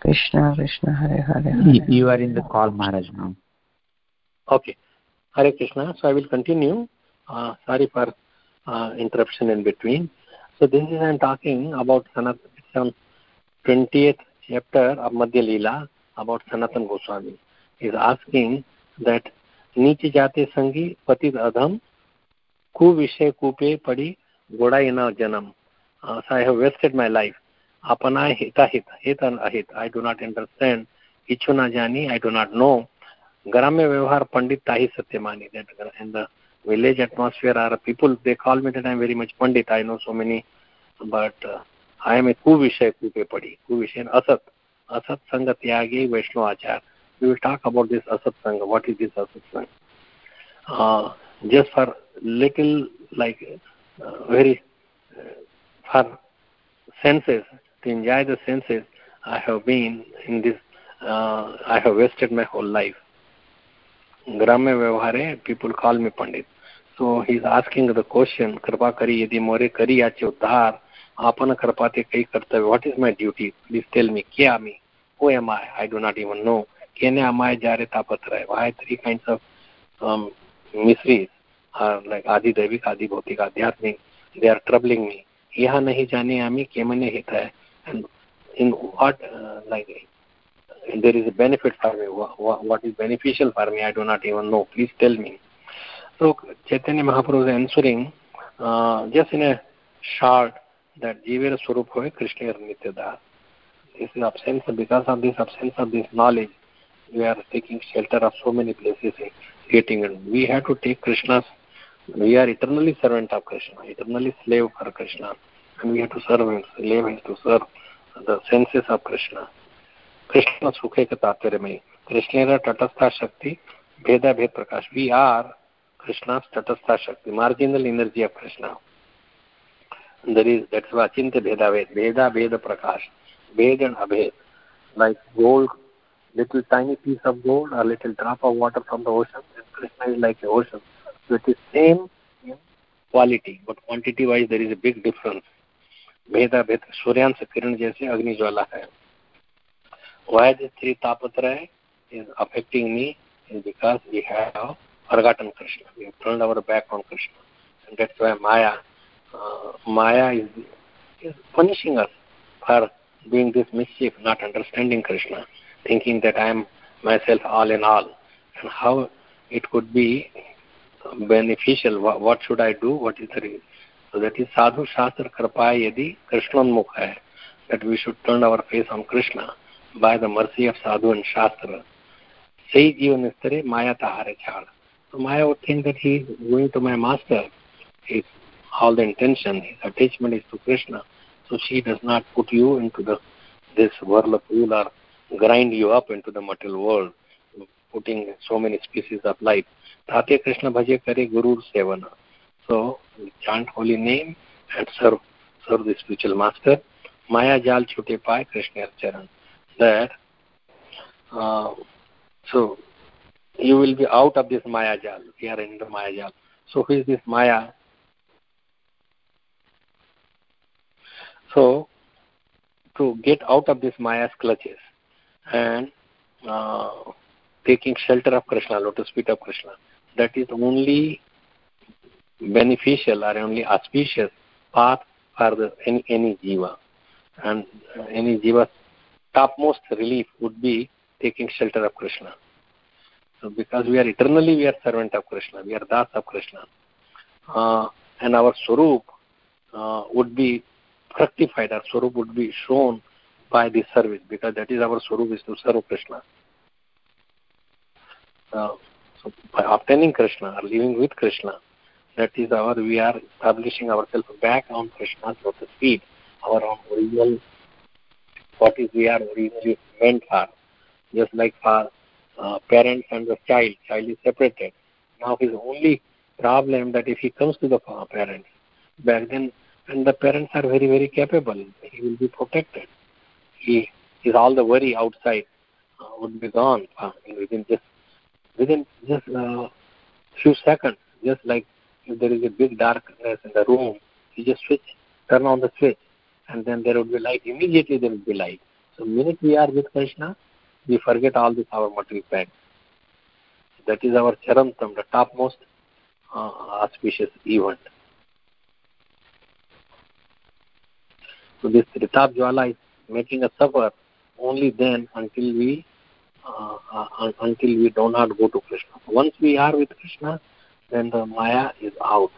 Krishna, 0.00 0.54
Krishna, 0.54 0.94
Hare 0.94 1.22
Hare. 1.22 1.42
Hare 1.42 1.84
you 1.88 2.08
are 2.08 2.16
in 2.16 2.34
the 2.34 2.42
call, 2.42 2.70
Maharaj, 2.70 3.08
now. 3.16 3.34
Okay. 4.50 4.76
Hare 5.34 5.52
Krishna. 5.52 5.94
So 6.00 6.08
I 6.08 6.12
will 6.12 6.26
continue. 6.26 6.88
Uh, 7.28 7.54
sorry 7.66 7.88
for 7.92 8.12
uh, 8.66 8.92
interruption 8.98 9.50
in 9.50 9.62
between. 9.62 10.10
So 10.58 10.66
this 10.66 10.82
is 10.90 11.00
I'm 11.00 11.18
talking 11.18 11.74
about 11.74 12.06
Sanatan, 12.14 12.94
20th 13.66 14.18
chapter 14.48 14.90
of 14.90 15.12
Madhya 15.12 15.42
Leela 15.42 15.88
about 16.16 16.42
Sanatan 16.50 16.86
Goswami. 16.86 17.38
Is 17.80 17.94
asking 17.94 18.64
that 18.98 19.30
नीचे 19.76 20.08
जाते 20.14 20.44
संगी 20.54 20.84
पतित 21.08 21.36
अधम 21.38 21.78
कु 22.74 22.92
विषय 22.92 23.30
कूपे 23.40 23.74
पड़ी 23.86 24.08
गोड़ाई 24.50 24.90
न 24.90 25.10
जन्म 25.18 25.52
so 26.02 26.34
I 26.34 26.40
have 26.44 26.56
wasted 26.56 26.94
my 26.94 27.08
life 27.08 27.36
अपना 27.84 28.24
हित 28.24 28.60
हित 28.74 28.84
हित 29.06 29.22
अहित 29.24 29.72
आई 29.76 29.88
डो 29.88 30.00
नॉट 30.00 30.22
अंडरस्टैंड 30.22 30.86
इच्छु 31.28 31.52
ना 31.52 31.68
जानी 31.68 32.06
आई 32.06 32.18
डू 32.18 32.30
नॉट 32.30 32.54
नो 32.54 32.70
ग्राम्य 33.46 33.86
व्यवहार 33.88 34.22
पंडित 34.34 34.60
ताही 34.66 34.86
सत्य 34.96 35.18
मानी 35.18 35.48
that 35.54 36.00
in 36.00 36.10
the 36.12 36.26
village 36.64 37.00
atmosphere 37.00 37.58
are 37.58 37.74
people 37.84 38.16
they 38.24 38.34
call 38.34 38.62
me 38.62 38.70
that 38.70 38.86
I 38.86 38.92
am 38.92 38.98
very 38.98 39.14
much 39.14 39.32
pandit. 39.40 39.70
I 39.72 39.82
know 39.82 39.96
so 39.98 40.12
many 40.12 40.42
but 41.00 41.46
I 42.00 42.18
am 42.18 42.28
a 42.28 42.32
कु 42.44 42.56
विषय 42.58 42.90
कुपे 42.90 43.24
पड़ी 43.32 43.56
कु 43.68 43.76
विषय 43.76 44.04
असत. 44.12 44.42
असत 44.88 45.20
संग 45.32 45.48
त्यागे, 45.48 46.06
वैष्णव 46.06 46.44
आचार. 46.44 46.78
We 47.20 47.28
will 47.28 47.36
talk 47.42 47.66
about 47.66 47.88
this 47.88 48.08
asat 48.08 48.34
sanga. 48.44 48.62
What 48.62 48.88
is 48.88 48.96
this 48.98 49.18
asat 49.18 49.56
sanga? 49.56 49.66
Just 51.42 51.72
for 51.72 51.92
little 52.22 52.70
like 53.18 53.42
very 54.30 54.54
for 55.86 56.04
senses 57.02 57.42
to 57.82 57.88
enjoy 57.88 58.24
the 58.24 58.38
senses 58.46 58.84
I 59.24 59.38
have 59.38 59.64
been 59.64 60.04
in 60.26 60.42
this, 60.42 60.56
uh, 61.02 61.56
I 61.66 61.80
have 61.82 61.96
wasted 61.96 62.32
my 62.32 62.44
whole 62.44 62.64
life. 62.64 62.94
Gramya 64.28 64.74
Vyavahare, 64.76 65.42
people 65.44 65.72
call 65.72 65.98
me 65.98 66.10
Pandit. 66.10 66.46
So 66.98 67.22
he 67.26 67.34
is 67.34 67.44
asking 67.44 67.92
the 67.92 68.02
question, 68.02 68.58
Kripa 68.58 68.92
Kari 68.98 69.26
Yadi 69.26 69.40
More 69.40 69.68
Kari 69.68 69.98
Yache 69.98 70.22
Uddhar, 70.22 70.78
Apana 71.18 71.56
Kripate 71.56 72.04
Kai 72.10 72.24
Karta, 72.30 72.66
what 72.66 72.84
is 72.86 72.92
my 72.98 73.12
duty? 73.12 73.54
Please 73.68 73.84
tell 73.92 74.06
me, 74.08 74.24
Kya 74.36 74.56
Ami? 74.56 74.80
Who 75.18 75.30
am 75.30 75.50
I? 75.50 75.68
I 75.78 75.86
do 75.86 75.98
not 76.00 76.18
even 76.18 76.44
know. 76.44 76.66
Kene 77.00 77.18
Amai 77.18 77.60
Jare 77.60 77.86
Tapatraya. 77.86 78.46
Why 78.46 78.74
three 78.84 78.98
kinds 78.98 79.22
of 79.26 79.40
um, 80.00 80.32
mysteries 80.74 81.28
are 81.74 82.02
like 82.02 82.26
Adi 82.26 82.52
Devik, 82.52 82.86
Adi 82.86 83.08
Bhautik, 83.08 83.38
Adhyatmik, 83.38 83.98
they 84.40 84.48
are 84.48 84.60
troubling 84.66 85.08
me. 85.08 85.26
यह 85.58 85.78
नहीं 85.80 86.06
जाने 86.06 86.38
आमी 86.40 86.64
के 86.64 86.70
केमने 86.74 87.08
हित 87.10 87.30
है 87.30 87.50
and 87.90 88.04
in 88.58 88.72
what 88.72 89.22
like 89.70 89.98
there 91.02 91.16
is 91.18 91.26
a 91.28 91.32
benefit 91.38 91.74
for 91.80 91.90
me. 91.96 92.06
What, 92.44 92.64
what 92.68 92.84
is 92.88 92.94
beneficial 93.00 93.50
for 93.56 93.64
me? 93.70 93.82
I 93.88 93.90
do 93.98 94.04
not 94.04 94.24
even 94.30 94.50
know. 94.54 94.60
Please 94.74 94.90
tell 95.02 95.16
me. 95.24 95.30
So 96.18 96.30
Chaitanya 96.70 97.04
Mahaprabhu 97.04 97.42
is 97.44 97.50
answering 97.52 98.00
uh, 98.58 99.06
just 99.08 99.32
in 99.32 99.42
a 99.42 99.60
short 100.14 100.54
that 101.02 101.24
Jivera 101.26 101.58
Swarup 101.64 101.90
Hoy 101.90 102.10
Krishna 102.10 102.54
Nityada. 102.54 103.18
This 103.98 104.10
is 104.14 104.22
absence 104.30 104.62
because 104.82 105.04
of 105.14 105.22
this 105.22 105.34
absence 105.44 105.74
of 105.84 105.92
this 105.92 106.06
knowledge, 106.12 106.50
we 107.14 107.24
are 107.24 107.36
taking 107.52 107.80
shelter 107.92 108.18
of 108.30 108.32
so 108.44 108.52
many 108.52 108.74
places 108.74 109.14
getting 109.70 110.04
it. 110.04 110.20
We 110.24 110.46
have 110.46 110.66
to 110.66 110.74
take 110.74 111.00
Krishna's 111.02 111.44
we 112.16 112.36
are 112.36 112.48
eternally 112.48 112.96
servant 113.00 113.32
of 113.32 113.44
Krishna, 113.44 113.76
eternally 113.82 114.34
slave 114.44 114.68
for 114.78 114.90
Krishna, 114.90 115.32
and 115.82 115.92
we 115.92 116.00
have 116.00 116.10
to 116.10 116.20
serve 116.28 116.40
and 116.40 116.64
slave 116.76 117.04
has 117.04 117.20
to 117.26 117.36
serve 117.42 117.62
the 118.26 118.40
senses 118.50 118.84
of 118.88 119.02
Krishna. 119.04 119.48
Krishna 120.28 120.72
Sukheka 120.72 121.16
Tatvarame. 121.16 121.80
Krishna 122.06 122.58
Tatastha 122.58 123.12
Shakti, 123.12 123.60
Veda 124.04 124.34
Bhed 124.34 124.52
Prakash. 124.52 124.84
We 124.94 125.10
are 125.10 125.54
Krishna's 125.98 126.42
Tatastha 126.54 126.98
Shakti, 126.98 127.30
marginal 127.30 127.86
energy 127.86 128.22
of 128.22 128.34
Krishna. 128.34 128.76
And 130.24 130.36
there 130.36 130.46
is, 130.46 130.66
that's 130.72 130.86
why 130.90 131.08
Achintya 131.08 131.42
Veda 131.42 131.70
Ved, 131.70 131.88
Veda 131.94 132.30
Veda 132.34 132.58
Prakash, 132.58 133.02
Ved 133.56 133.80
and 133.80 133.96
Abhed. 133.96 134.32
Like 134.96 135.16
gold, 135.36 135.70
little 136.34 136.62
tiny 136.64 136.96
piece 136.96 137.20
of 137.24 137.42
gold 137.44 137.72
or 137.72 137.84
little 137.84 138.12
drop 138.14 138.40
of 138.42 138.56
water 138.56 138.82
from 138.88 139.04
the 139.04 139.10
ocean, 139.10 139.40
and 139.56 139.64
Krishna 139.72 140.14
is 140.14 140.20
like 140.20 140.40
the 140.40 140.48
ocean. 140.48 140.80
So 141.28 141.36
it 141.36 141.42
is 141.46 141.56
same 141.72 142.10
quality, 143.10 143.60
but 143.66 143.80
quantity 143.86 144.26
wise 144.26 144.48
there 144.48 144.60
is 144.60 144.72
a 144.72 144.76
big 144.76 145.02
difference. 145.02 145.44
भेदा 146.30 146.62
भेद 146.62 146.80
सूर्यांश 146.94 147.42
किरण 147.52 147.74
जैसे 147.76 148.06
अग्नि 148.06 148.34
ज्वाला 148.34 148.66
है 148.74 148.84
वायद 150.28 150.68
three 150.78 150.92
तापत्र 151.02 151.56
is 152.12 152.30
affecting 152.38 152.90
me 152.90 153.14
because 153.50 154.10
we 154.12 154.22
have 154.26 154.74
forgotten 155.10 155.48
Krishna 155.58 155.82
we 155.98 156.04
have 156.04 156.12
turned 156.24 156.58
back 156.68 156.92
on 156.94 157.00
Krishna 157.10 157.88
and 157.88 157.98
that's 157.98 158.40
Maya 158.42 158.72
Maya 159.88 160.30
is 160.30 160.60
is 161.22 161.34
punishing 161.56 161.98
us 161.98 162.14
for 162.62 162.90
doing 163.26 163.52
this 163.52 163.74
mischief 163.74 164.20
not 164.26 164.42
understanding 164.42 165.02
Krishna 165.02 165.42
thinking 165.86 166.20
that 166.22 166.36
I 166.36 166.50
am 166.50 166.64
my 167.04 167.18
self 167.26 167.46
all 167.58 167.72
in 167.72 167.84
all 167.84 168.10
and 168.54 168.70
how 168.72 169.04
it 169.50 169.66
could 169.66 169.90
be 169.92 170.08
beneficial 171.02 171.96
what 171.98 172.42
should 172.42 172.60
I 172.60 172.72
do 172.82 172.94
what 172.96 173.20
is 173.20 173.28
the 173.30 173.42
reason 173.42 173.69
So 174.12 174.18
that 174.20 174.38
is 174.38 174.48
sadhu 174.54 174.86
shastra 174.86 175.30
kripa 175.30 175.72
yadi 175.84 176.16
krishnanmukha 176.32 176.96
hai. 176.96 177.18
That 177.70 177.84
we 177.84 177.96
should 177.96 178.16
turn 178.26 178.42
our 178.42 178.62
face 178.70 178.86
on 178.90 179.04
Krishna 179.04 179.54
by 180.00 180.18
the 180.18 180.28
mercy 180.28 180.66
of 180.66 180.74
sadhu 180.82 181.12
and 181.12 181.24
shastra. 181.24 181.84
Say 182.72 182.92
Jivan 182.94 183.32
Istare 183.32 183.64
Maya 183.64 183.94
Tahare 183.94 184.36
Chad. 184.44 184.64
So 185.10 185.18
Maya 185.18 185.46
would 185.48 185.60
think 185.62 185.84
that 185.84 185.96
he 185.96 186.16
is 186.16 186.28
going 186.50 186.70
to 186.72 186.80
my 186.80 186.96
master. 186.96 187.42
His 188.04 188.24
all 188.78 188.94
the 188.94 189.02
intention, 189.02 189.60
his 189.60 189.76
attachment 189.82 190.34
is 190.34 190.42
to 190.50 190.58
Krishna. 190.58 191.02
So 191.48 191.58
she 191.66 191.80
does 191.80 191.98
not 192.02 192.24
put 192.34 192.52
you 192.52 192.78
into 192.78 193.02
the 193.02 193.18
this 193.76 193.92
whirlpool 194.02 194.74
or 194.74 194.90
grind 195.36 195.72
you 195.72 195.90
up 195.90 196.10
into 196.10 196.30
the 196.30 196.40
material 196.40 196.84
world, 196.84 197.12
putting 197.92 198.34
so 198.48 198.58
many 198.58 198.80
species 198.82 199.20
of 199.24 199.36
life. 199.40 199.64
Tate 200.08 200.42
Krishna 200.42 200.70
Bhaje 200.72 201.04
Kare 201.04 201.26
Guru 201.26 201.56
Sevana. 201.74 202.10
So 202.70 203.00
chant 203.44 203.68
holy 203.70 203.96
name 203.96 204.36
and 204.78 204.88
serve 205.00 205.18
serve 205.68 205.84
the 205.84 205.94
spiritual 205.98 206.36
master. 206.36 206.80
Maya 207.28 207.58
Jal 207.60 207.84
Chute 207.88 208.22
Pai 208.22 208.44
Krishna 208.44 208.86
Charan 209.00 209.28
that 209.80 210.10
uh, 211.32 211.74
so 212.52 212.78
you 213.58 213.76
will 213.76 213.96
be 213.96 214.06
out 214.06 214.36
of 214.36 214.48
this 214.48 214.62
Maya 214.66 214.96
Jal. 215.02 215.18
We 215.42 215.48
are 215.48 215.60
in 215.60 215.78
the 215.78 215.88
Maya 215.88 216.14
Jal. 216.14 216.32
So 216.72 216.84
who 216.84 216.94
is 216.94 217.06
this 217.06 217.20
Maya? 217.26 217.70
So 221.52 221.88
to 222.98 223.16
get 223.24 223.42
out 223.48 223.68
of 223.68 223.80
this 223.80 223.94
Maya's 223.98 224.30
clutches 224.40 224.78
and 225.52 225.90
uh, 226.48 226.90
taking 227.66 227.96
shelter 228.06 228.30
of 228.30 228.46
Krishna, 228.46 228.78
lotus 228.78 229.08
feet 229.12 229.28
of 229.28 229.40
Krishna, 229.40 229.72
that 230.16 230.36
is 230.36 230.46
only 230.52 231.20
beneficial 232.40 233.24
or 233.24 233.38
only 233.38 233.64
auspicious 233.64 234.30
path 234.74 235.00
for 235.36 235.54
the, 235.54 235.72
any, 235.86 236.04
any 236.08 236.38
jiva. 236.42 236.76
And 237.42 237.64
any 238.10 238.38
jiva 238.38 238.68
topmost 239.34 239.80
relief 239.90 240.26
would 240.40 240.60
be 240.60 240.90
taking 241.20 241.48
shelter 241.56 241.84
of 241.84 241.94
Krishna. 241.94 242.34
So 243.40 243.50
because 243.50 243.86
we 243.86 243.98
are 243.98 244.06
eternally 244.06 244.56
we 244.56 244.66
are 244.66 244.74
servant 244.84 245.14
of 245.14 245.24
Krishna, 245.26 245.62
we 245.64 245.74
are 245.74 245.86
das 245.88 246.08
of 246.14 246.26
Krishna. 246.26 246.60
Uh, 247.54 247.88
and 248.20 248.36
our 248.36 248.54
Swarup 248.66 249.04
uh, 249.72 250.04
would 250.12 250.34
be 250.34 250.62
fructified, 251.16 251.72
our 251.72 251.82
Swarup 251.90 252.14
would 252.14 252.34
be 252.34 252.52
shown 252.66 253.02
by 253.50 253.68
this 253.68 253.86
service 253.94 254.20
because 254.28 254.54
that 254.54 254.70
is 254.70 254.80
our 254.80 255.00
Swarup 255.06 255.32
is 255.32 255.40
to 255.46 255.56
serve 255.64 255.86
Krishna. 255.88 256.22
Uh, 258.52 258.70
so 259.22 259.32
by 259.52 259.64
obtaining 259.66 260.12
Krishna 260.12 260.56
or 260.56 260.62
living 260.62 260.98
with 260.98 261.10
Krishna, 261.10 261.52
that 262.20 262.32
is 262.36 262.52
our, 262.52 262.74
we 262.74 262.98
are 263.00 263.16
establishing 263.28 263.90
ourselves 263.90 264.28
back 264.42 264.66
on 264.70 264.90
Krishna's 264.96 265.36
lotus 265.42 265.68
feet, 265.80 266.02
our 266.46 266.62
own 266.62 266.78
original 266.92 267.38
what 268.58 268.78
is 268.78 268.90
we 268.92 269.08
are 269.08 269.20
originally 269.22 269.78
meant 270.00 270.22
for. 270.28 270.46
Just 271.14 271.32
like 271.32 271.54
for 271.62 271.88
uh, 272.38 272.58
parents 272.68 273.06
and 273.10 273.26
the 273.26 273.36
child, 273.48 273.72
child 273.88 274.10
is 274.10 274.18
separated. 274.22 274.72
Now 275.20 275.38
his 275.40 275.50
only 275.64 276.02
problem 276.38 276.92
that 276.92 277.08
if 277.08 277.18
he 277.18 277.30
comes 277.30 277.56
to 277.62 277.68
the 277.68 277.78
parents, 278.10 278.48
back 278.98 279.28
then, 279.30 279.50
and 279.88 280.06
the 280.06 280.12
parents 280.12 280.50
are 280.52 280.62
very, 280.62 280.86
very 280.86 281.08
capable, 281.08 281.64
he 281.80 282.02
will 282.02 282.18
be 282.18 282.28
protected. 282.28 282.86
He, 283.58 283.88
is 284.24 284.34
all 284.34 284.54
the 284.54 284.64
worry 284.64 284.94
outside 284.94 285.44
uh, 285.98 286.20
would 286.20 286.38
be 286.38 286.48
gone 286.48 286.86
uh, 286.98 287.12
within 287.38 287.64
just 287.70 287.82
within 288.58 288.86
just 289.08 289.26
uh, 289.30 289.68
few 290.42 290.54
seconds. 290.62 290.98
Just 291.24 291.40
like 291.46 291.66
if 292.06 292.18
there 292.18 292.32
is 292.32 292.42
a 292.44 292.48
big 292.48 292.78
darkness 292.78 293.38
in 293.44 293.50
the 293.54 293.64
room, 293.66 293.98
you 294.34 294.44
just 294.44 294.62
switch, 294.66 294.82
turn 295.28 295.46
on 295.46 295.60
the 295.60 295.70
switch, 295.78 295.98
and 296.48 296.64
then 296.64 296.82
there 296.82 296.94
would 296.98 297.10
be 297.10 297.18
light. 297.18 297.42
Immediately 297.44 297.98
there 297.98 298.10
would 298.10 298.24
be 298.24 298.34
light. 298.34 298.60
So 298.96 299.04
minute 299.04 299.38
we 299.42 299.56
are 299.56 299.70
with 299.70 299.90
Krishna, 299.92 300.36
we 300.88 300.98
forget 301.04 301.36
all 301.36 301.54
this 301.54 301.66
our 301.72 301.90
material 301.90 302.24
facts. 302.30 302.50
That 303.86 304.04
is 304.04 304.14
our 304.14 304.36
charantam, 304.46 304.94
the 304.94 305.04
topmost 305.12 305.56
uh, 306.34 306.38
auspicious 306.38 307.30
event. 307.44 307.78
So 311.62 311.68
this 311.68 311.84
Tritap 311.94 312.34
Jwala 312.36 312.70
is 312.70 312.76
making 313.08 313.44
us 313.44 313.50
suffer 313.58 313.90
only 314.38 314.70
then 314.70 315.08
until 315.14 315.52
we 315.54 315.84
uh, 316.46 316.76
uh, 316.92 317.32
until 317.42 317.68
we 317.68 317.90
do 317.90 318.10
not 318.10 318.36
go 318.38 318.48
to 318.48 318.60
Krishna. 318.60 318.92
Once 319.06 319.34
we 319.40 319.58
are 319.58 319.76
with 319.76 319.90
Krishna, 320.00 320.40
then 320.90 321.10
the 321.10 321.26
Maya 321.26 321.70
is 321.80 321.92
out. 322.04 322.30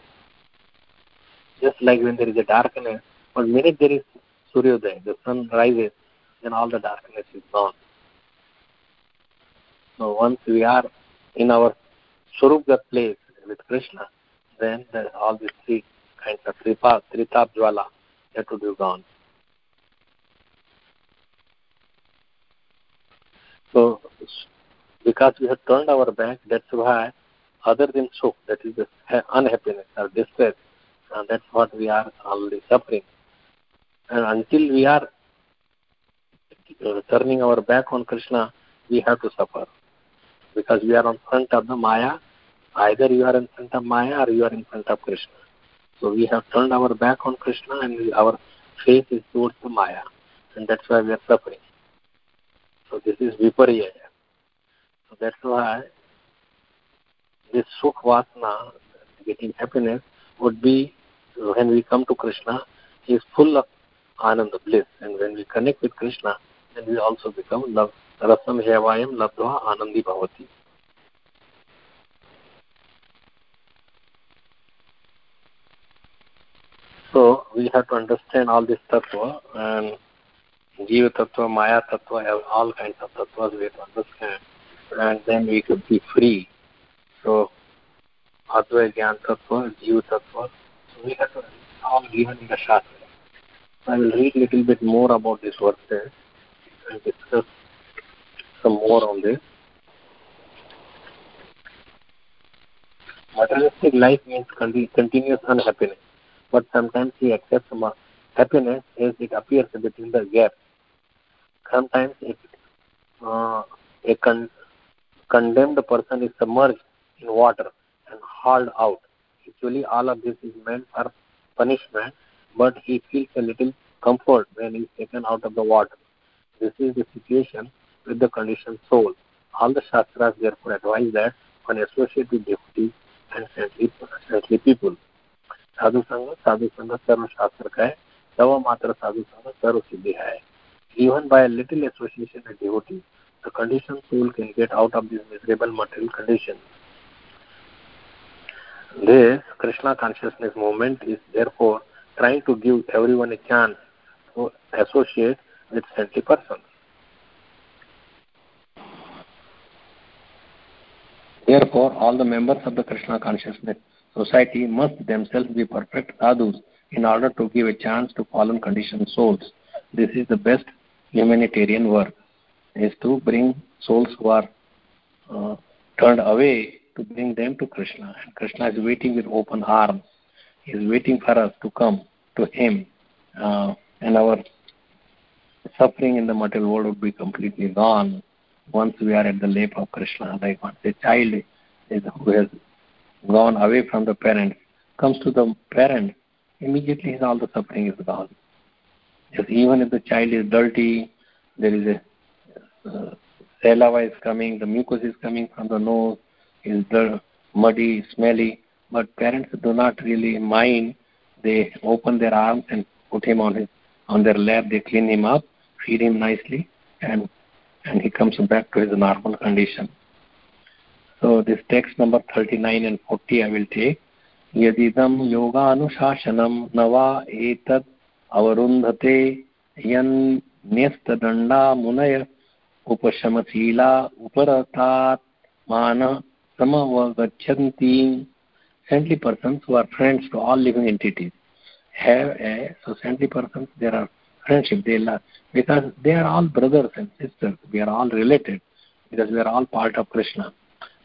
Just 1.60 1.80
like 1.80 2.00
when 2.00 2.16
there 2.16 2.28
is 2.28 2.36
a 2.36 2.42
darkness, 2.42 3.00
but 3.34 3.48
minute 3.48 3.76
there 3.78 3.92
is 3.92 4.02
Suryodaya, 4.54 5.02
the 5.04 5.14
sun 5.24 5.48
rises, 5.52 5.92
then 6.42 6.52
all 6.52 6.68
the 6.68 6.78
darkness 6.78 7.24
is 7.34 7.42
gone. 7.52 7.74
So 9.98 10.14
once 10.14 10.38
we 10.46 10.64
are 10.64 10.84
in 11.36 11.50
our 11.50 11.74
Swarup 12.38 12.66
place, 12.90 13.16
with 13.46 13.58
Krishna, 13.68 14.08
then 14.60 14.84
the, 14.92 15.14
all 15.14 15.36
these 15.36 15.50
three 15.64 15.84
kinds 16.22 16.40
of 16.46 16.54
tripa, 16.62 17.02
tritap 17.12 17.50
jwala, 17.56 17.84
that 18.34 18.50
would 18.50 18.60
be 18.60 18.74
gone. 18.78 19.04
So, 23.72 24.00
because 25.04 25.34
we 25.40 25.48
have 25.48 25.58
turned 25.66 25.88
our 25.88 26.10
back, 26.12 26.38
that's 26.48 26.64
why 26.70 27.12
other 27.64 27.86
than 27.86 28.08
sukh, 28.22 28.34
that 28.48 28.58
is 28.64 28.74
the 28.76 28.86
unhappiness 29.34 29.86
or 29.96 30.08
distress, 30.08 30.54
and 31.14 31.28
that's 31.28 31.44
what 31.52 31.76
we 31.76 31.88
are 31.88 32.10
already 32.24 32.60
suffering. 32.68 33.02
And 34.10 34.24
until 34.26 34.72
we 34.72 34.84
are 34.84 35.08
uh, 36.84 37.00
turning 37.10 37.42
our 37.42 37.60
back 37.60 37.92
on 37.92 38.04
Krishna, 38.04 38.52
we 38.90 39.02
have 39.06 39.20
to 39.22 39.30
suffer. 39.36 39.66
Because 40.54 40.82
we 40.82 40.94
are 40.94 41.06
on 41.06 41.18
front 41.28 41.52
of 41.52 41.66
the 41.66 41.76
Maya, 41.76 42.18
either 42.74 43.06
you 43.06 43.24
are 43.24 43.36
in 43.36 43.48
front 43.54 43.74
of 43.74 43.84
Maya 43.84 44.24
or 44.24 44.30
you 44.30 44.44
are 44.44 44.52
in 44.52 44.64
front 44.64 44.86
of 44.88 45.00
Krishna. 45.00 45.32
So 46.00 46.12
we 46.12 46.26
have 46.26 46.44
turned 46.52 46.72
our 46.72 46.94
back 46.94 47.24
on 47.24 47.36
Krishna 47.36 47.80
and 47.80 48.12
our 48.14 48.38
face 48.84 49.06
is 49.10 49.22
towards 49.32 49.54
the 49.62 49.68
Maya. 49.68 50.02
And 50.56 50.66
that's 50.68 50.86
why 50.88 51.00
we 51.00 51.12
are 51.12 51.20
suffering. 51.26 51.58
So 52.90 53.00
this 53.04 53.16
is 53.20 53.34
Viparya. 53.34 53.86
So 55.08 55.16
that's 55.20 55.36
why 55.40 55.82
this 57.52 57.66
Sukh 57.82 57.94
Vasana, 58.04 58.72
getting 59.26 59.52
happiness, 59.58 60.02
would 60.40 60.60
be 60.60 60.94
when 61.36 61.68
we 61.68 61.82
come 61.82 62.04
to 62.06 62.14
Krishna, 62.14 62.60
he 63.02 63.14
is 63.14 63.22
full 63.34 63.56
of 63.56 63.64
ananda 64.22 64.58
bliss. 64.64 64.84
And 65.00 65.18
when 65.18 65.34
we 65.34 65.44
connect 65.44 65.82
with 65.82 65.94
Krishna, 65.96 66.36
then 66.74 66.86
we 66.86 66.98
also 66.98 67.30
become 67.30 67.64
love. 67.68 67.92
Rasam 68.20 68.64
Hevayam 68.64 69.14
Labdva 69.14 69.62
Anandi 69.64 70.04
Bhavati. 70.04 70.46
So 77.12 77.46
we 77.54 77.70
have 77.74 77.88
to 77.88 77.96
understand 77.96 78.48
all 78.48 78.64
this 78.64 78.78
tattva 78.90 79.40
and 79.54 79.98
Jiva 80.88 81.10
tattva, 81.10 81.50
Maya 81.50 81.82
tattva, 81.92 82.40
all 82.50 82.72
kinds 82.72 82.94
of 83.02 83.10
tattvas 83.12 83.52
we 83.58 83.64
have 83.64 83.74
to 83.74 83.82
understand 83.82 84.40
and 84.98 85.20
then 85.26 85.46
we 85.46 85.62
could 85.62 85.86
be 85.88 86.00
free. 86.14 86.48
So 87.22 87.50
Advai 88.50 88.92
Gyan 88.94 89.18
tattva, 89.22 89.74
Jiva 89.80 90.02
tattva, 90.02 90.48
so 90.50 91.04
we 91.04 91.14
have 91.14 91.32
to 91.34 91.44
all 91.84 92.06
given 92.12 92.38
in 92.38 92.48
the 92.48 92.56
Shastra. 92.56 93.06
I 93.86 93.98
will 93.98 94.10
read 94.12 94.34
a 94.36 94.40
little 94.40 94.64
bit 94.64 94.82
more 94.82 95.12
about 95.12 95.40
this 95.42 95.54
verse 95.60 95.76
and 95.90 97.02
discuss 97.04 97.44
some 98.62 98.74
more 98.74 99.08
on 99.08 99.22
this. 99.22 99.38
Materialistic 103.36 103.94
life 103.94 104.20
means 104.26 104.46
continuous 104.94 105.40
unhappiness, 105.48 105.96
but 106.50 106.66
sometimes 106.72 107.12
he 107.18 107.32
accepts 107.32 107.72
happiness 108.34 108.82
as 109.00 109.14
it 109.18 109.32
appears 109.32 109.66
between 109.80 110.10
the 110.10 110.24
gaps. 110.32 110.56
Sometimes 111.70 112.14
it, 112.20 112.38
uh, 113.24 113.62
a 114.04 114.14
con- 114.16 114.50
condemned 115.28 115.78
person 115.88 116.22
is 116.22 116.30
submerged 116.38 116.78
in 117.21 117.31
water 117.31 117.65
and 118.11 118.19
hauled 118.21 118.69
out. 118.79 119.01
Actually, 119.47 119.85
all 119.85 120.09
of 120.09 120.21
this 120.21 120.35
is 120.43 120.51
meant 120.65 120.85
for 120.93 121.11
punishment, 121.57 122.13
but 122.57 122.77
he 122.83 123.01
feels 123.11 123.27
a 123.35 123.41
little 123.41 123.73
comfort 124.01 124.47
when 124.55 124.75
he 124.75 124.81
is 124.81 124.87
taken 124.97 125.25
out 125.29 125.43
of 125.43 125.55
the 125.55 125.63
water. 125.63 125.97
This 126.59 126.73
is 126.79 126.95
the 126.95 127.05
situation 127.13 127.71
with 128.05 128.19
the 128.19 128.29
conditioned 128.29 128.79
soul. 128.89 129.13
All 129.59 129.73
the 129.73 129.81
Shastras 129.89 130.35
therefore 130.39 130.73
advise 130.73 131.11
that 131.13 131.33
one 131.65 131.79
associate 131.79 132.29
with 132.31 132.45
devotees 132.45 132.91
and 133.35 133.47
saintly, 133.55 133.91
saintly 134.29 134.57
people. 134.59 134.95
साधु 135.79 136.01
संग 136.01 136.29
साधु 136.45 136.67
संग 136.67 136.91
सर्व 137.07 137.25
शास्त्र 137.27 137.69
का 137.69 137.83
है 137.83 137.95
तव 138.37 138.57
मात्र 138.59 138.93
साधु 138.93 139.21
संग 139.21 139.51
सर्व 139.61 139.79
सिद्धि 139.89 140.13
है 140.19 140.37
even 140.97 141.27
by 141.27 141.41
a 141.41 141.47
little 141.47 141.83
association 141.87 142.41
with 142.47 142.59
devotee 142.59 143.03
the 143.43 143.51
conditioned 143.51 144.01
soul 144.09 144.31
can 144.31 144.51
get 144.53 144.71
out 144.73 144.95
of 144.95 145.09
this 145.09 145.21
miserable 145.31 145.71
material 145.71 146.09
condition 146.09 146.55
this 149.06 149.40
krishna 149.58 149.94
consciousness 149.96 150.52
movement 150.56 151.02
is 151.06 151.18
therefore 151.34 151.80
trying 152.16 152.42
to 152.42 152.56
give 152.56 152.82
everyone 152.92 153.32
a 153.32 153.36
chance 153.48 153.76
to 154.34 154.50
associate 154.72 155.38
with 155.70 155.84
saintly 155.96 156.22
persons 156.22 156.62
Therefore, 161.46 161.92
all 161.92 162.16
the 162.16 162.24
members 162.24 162.58
of 162.64 162.76
the 162.76 162.84
Krishna 162.84 163.18
consciousness 163.18 163.76
society 164.16 164.66
must 164.66 164.94
themselves 165.06 165.48
be 165.48 165.64
perfect 165.64 166.12
sadhus 166.20 166.56
in 166.92 167.04
order 167.04 167.30
to 167.30 167.48
give 167.48 167.66
a 167.66 167.74
chance 167.74 168.12
to 168.14 168.24
fallen 168.32 168.60
conditioned 168.60 169.08
souls. 169.08 169.52
This 169.92 170.10
is 170.14 170.26
the 170.28 170.36
best 170.36 170.64
humanitarian 171.10 171.88
work, 171.88 172.14
is 172.74 172.92
to 173.02 173.20
bring 173.20 173.60
souls 173.80 174.08
who 174.18 174.28
are 174.28 174.48
uh, 175.30 175.56
turned 175.98 176.20
away 176.20 176.80
to 176.96 177.04
bring 177.04 177.34
them 177.34 177.56
to 177.58 177.66
Krishna. 177.66 178.14
And 178.24 178.34
Krishna 178.34 178.68
is 178.68 178.78
waiting 178.78 179.16
with 179.16 179.26
open 179.26 179.62
arms. 179.64 180.02
He 180.64 180.72
is 180.72 180.88
waiting 180.88 181.20
for 181.20 181.32
us 181.38 181.52
to 181.62 181.70
come 181.70 182.02
to 182.36 182.46
Him. 182.52 182.86
Uh, 183.40 183.74
and 184.00 184.16
our 184.16 184.38
suffering 185.78 186.16
in 186.16 186.26
the 186.26 186.34
material 186.34 186.72
world 186.72 186.86
would 186.86 187.00
be 187.00 187.12
completely 187.12 187.68
gone 187.68 188.22
once 188.72 188.94
we 189.00 189.12
are 189.12 189.26
at 189.26 189.40
the 189.40 189.46
lap 189.46 189.70
of 189.76 189.90
Krishna, 189.92 190.38
like 190.40 190.62
once 190.62 190.76
a 190.84 190.92
child 190.94 191.34
is, 191.90 192.02
who 192.24 192.30
has 192.32 192.46
gone 193.28 193.56
away 193.56 193.88
from 193.88 194.04
the 194.04 194.14
parents 194.14 194.56
comes 194.98 195.18
to 195.20 195.30
the 195.30 195.54
parent, 195.72 196.14
immediately 196.60 197.18
all 197.18 197.38
the 197.38 197.48
suffering 197.52 197.88
is 197.88 198.06
gone. 198.06 198.28
Yes, 199.32 199.46
even 199.48 199.80
if 199.80 199.90
the 199.90 200.00
child 200.00 200.32
is 200.32 200.46
dirty, 200.48 201.10
there 201.58 201.74
is 201.74 201.96
a 201.96 202.88
uh, 202.88 203.14
saliva 203.62 203.98
is 203.98 204.12
coming, 204.22 204.58
the 204.58 204.66
mucus 204.66 205.00
is 205.02 205.14
coming 205.22 205.48
from 205.54 205.68
the 205.68 205.78
nose, 205.78 206.18
is 206.63 206.83
the 206.91 207.21
muddy, 207.53 208.05
smelly, 208.13 208.61
but 208.91 209.13
parents 209.15 209.49
do 209.63 209.73
not 209.73 210.01
really 210.01 210.37
mind. 210.37 210.95
They 211.43 211.73
open 211.83 212.17
their 212.17 212.33
arms 212.33 212.63
and 212.69 212.85
put 213.11 213.25
him 213.25 213.39
on 213.41 213.55
his 213.55 213.67
on 214.09 214.23
their 214.23 214.33
lap. 214.35 214.65
They 214.69 214.79
clean 214.79 215.09
him 215.09 215.25
up, 215.25 215.43
feed 215.85 216.01
him 216.01 216.19
nicely, 216.19 216.67
and 217.01 217.29
and 217.85 218.01
he 218.01 218.09
comes 218.09 218.37
back 218.37 218.71
to 218.73 218.81
his 218.81 218.97
normal 218.97 219.37
condition. 219.37 219.89
So 221.21 221.41
this 221.41 221.59
text 221.69 221.97
number 221.97 222.21
39 222.35 222.85
and 222.85 222.99
40 223.07 223.43
I 223.43 223.47
will 223.49 223.65
take. 223.71 223.99
यदिदं 224.55 225.13
योगानुशासनं 225.29 226.53
न 226.75 226.83
वा 226.91 227.07
एतत् 227.29 227.85
अवरुन्धते 228.31 229.17
यन्यस्तदण्डा 229.85 231.61
मुनय 231.81 232.15
उपशमशीला 232.87 233.89
उपरतात् 234.27 235.21
मान 235.69 236.01
samavagachanti 236.62 238.26
saintly 238.88 239.16
persons 239.16 239.62
who 239.66 239.74
are 239.74 239.86
friends 239.96 240.28
to 240.30 240.38
all 240.38 240.56
living 240.56 240.86
entities. 240.88 241.32
Have 241.92 242.28
a 242.40 242.74
so 242.84 242.94
saintly 243.02 243.26
persons 243.26 243.68
there 243.78 243.94
are 243.94 244.08
friendship 244.46 244.84
they 244.84 244.98
love 244.98 245.20
because 245.52 245.84
they 246.02 246.12
are 246.12 246.24
all 246.24 246.46
brothers 246.46 246.90
and 246.96 247.10
sisters 247.20 247.56
we 247.72 247.80
are 247.80 247.90
all 247.90 248.08
related 248.08 248.60
because 249.10 249.30
we 249.30 249.38
are 249.38 249.48
all 249.48 249.66
part 249.66 249.96
of 249.96 250.08
krishna. 250.08 250.52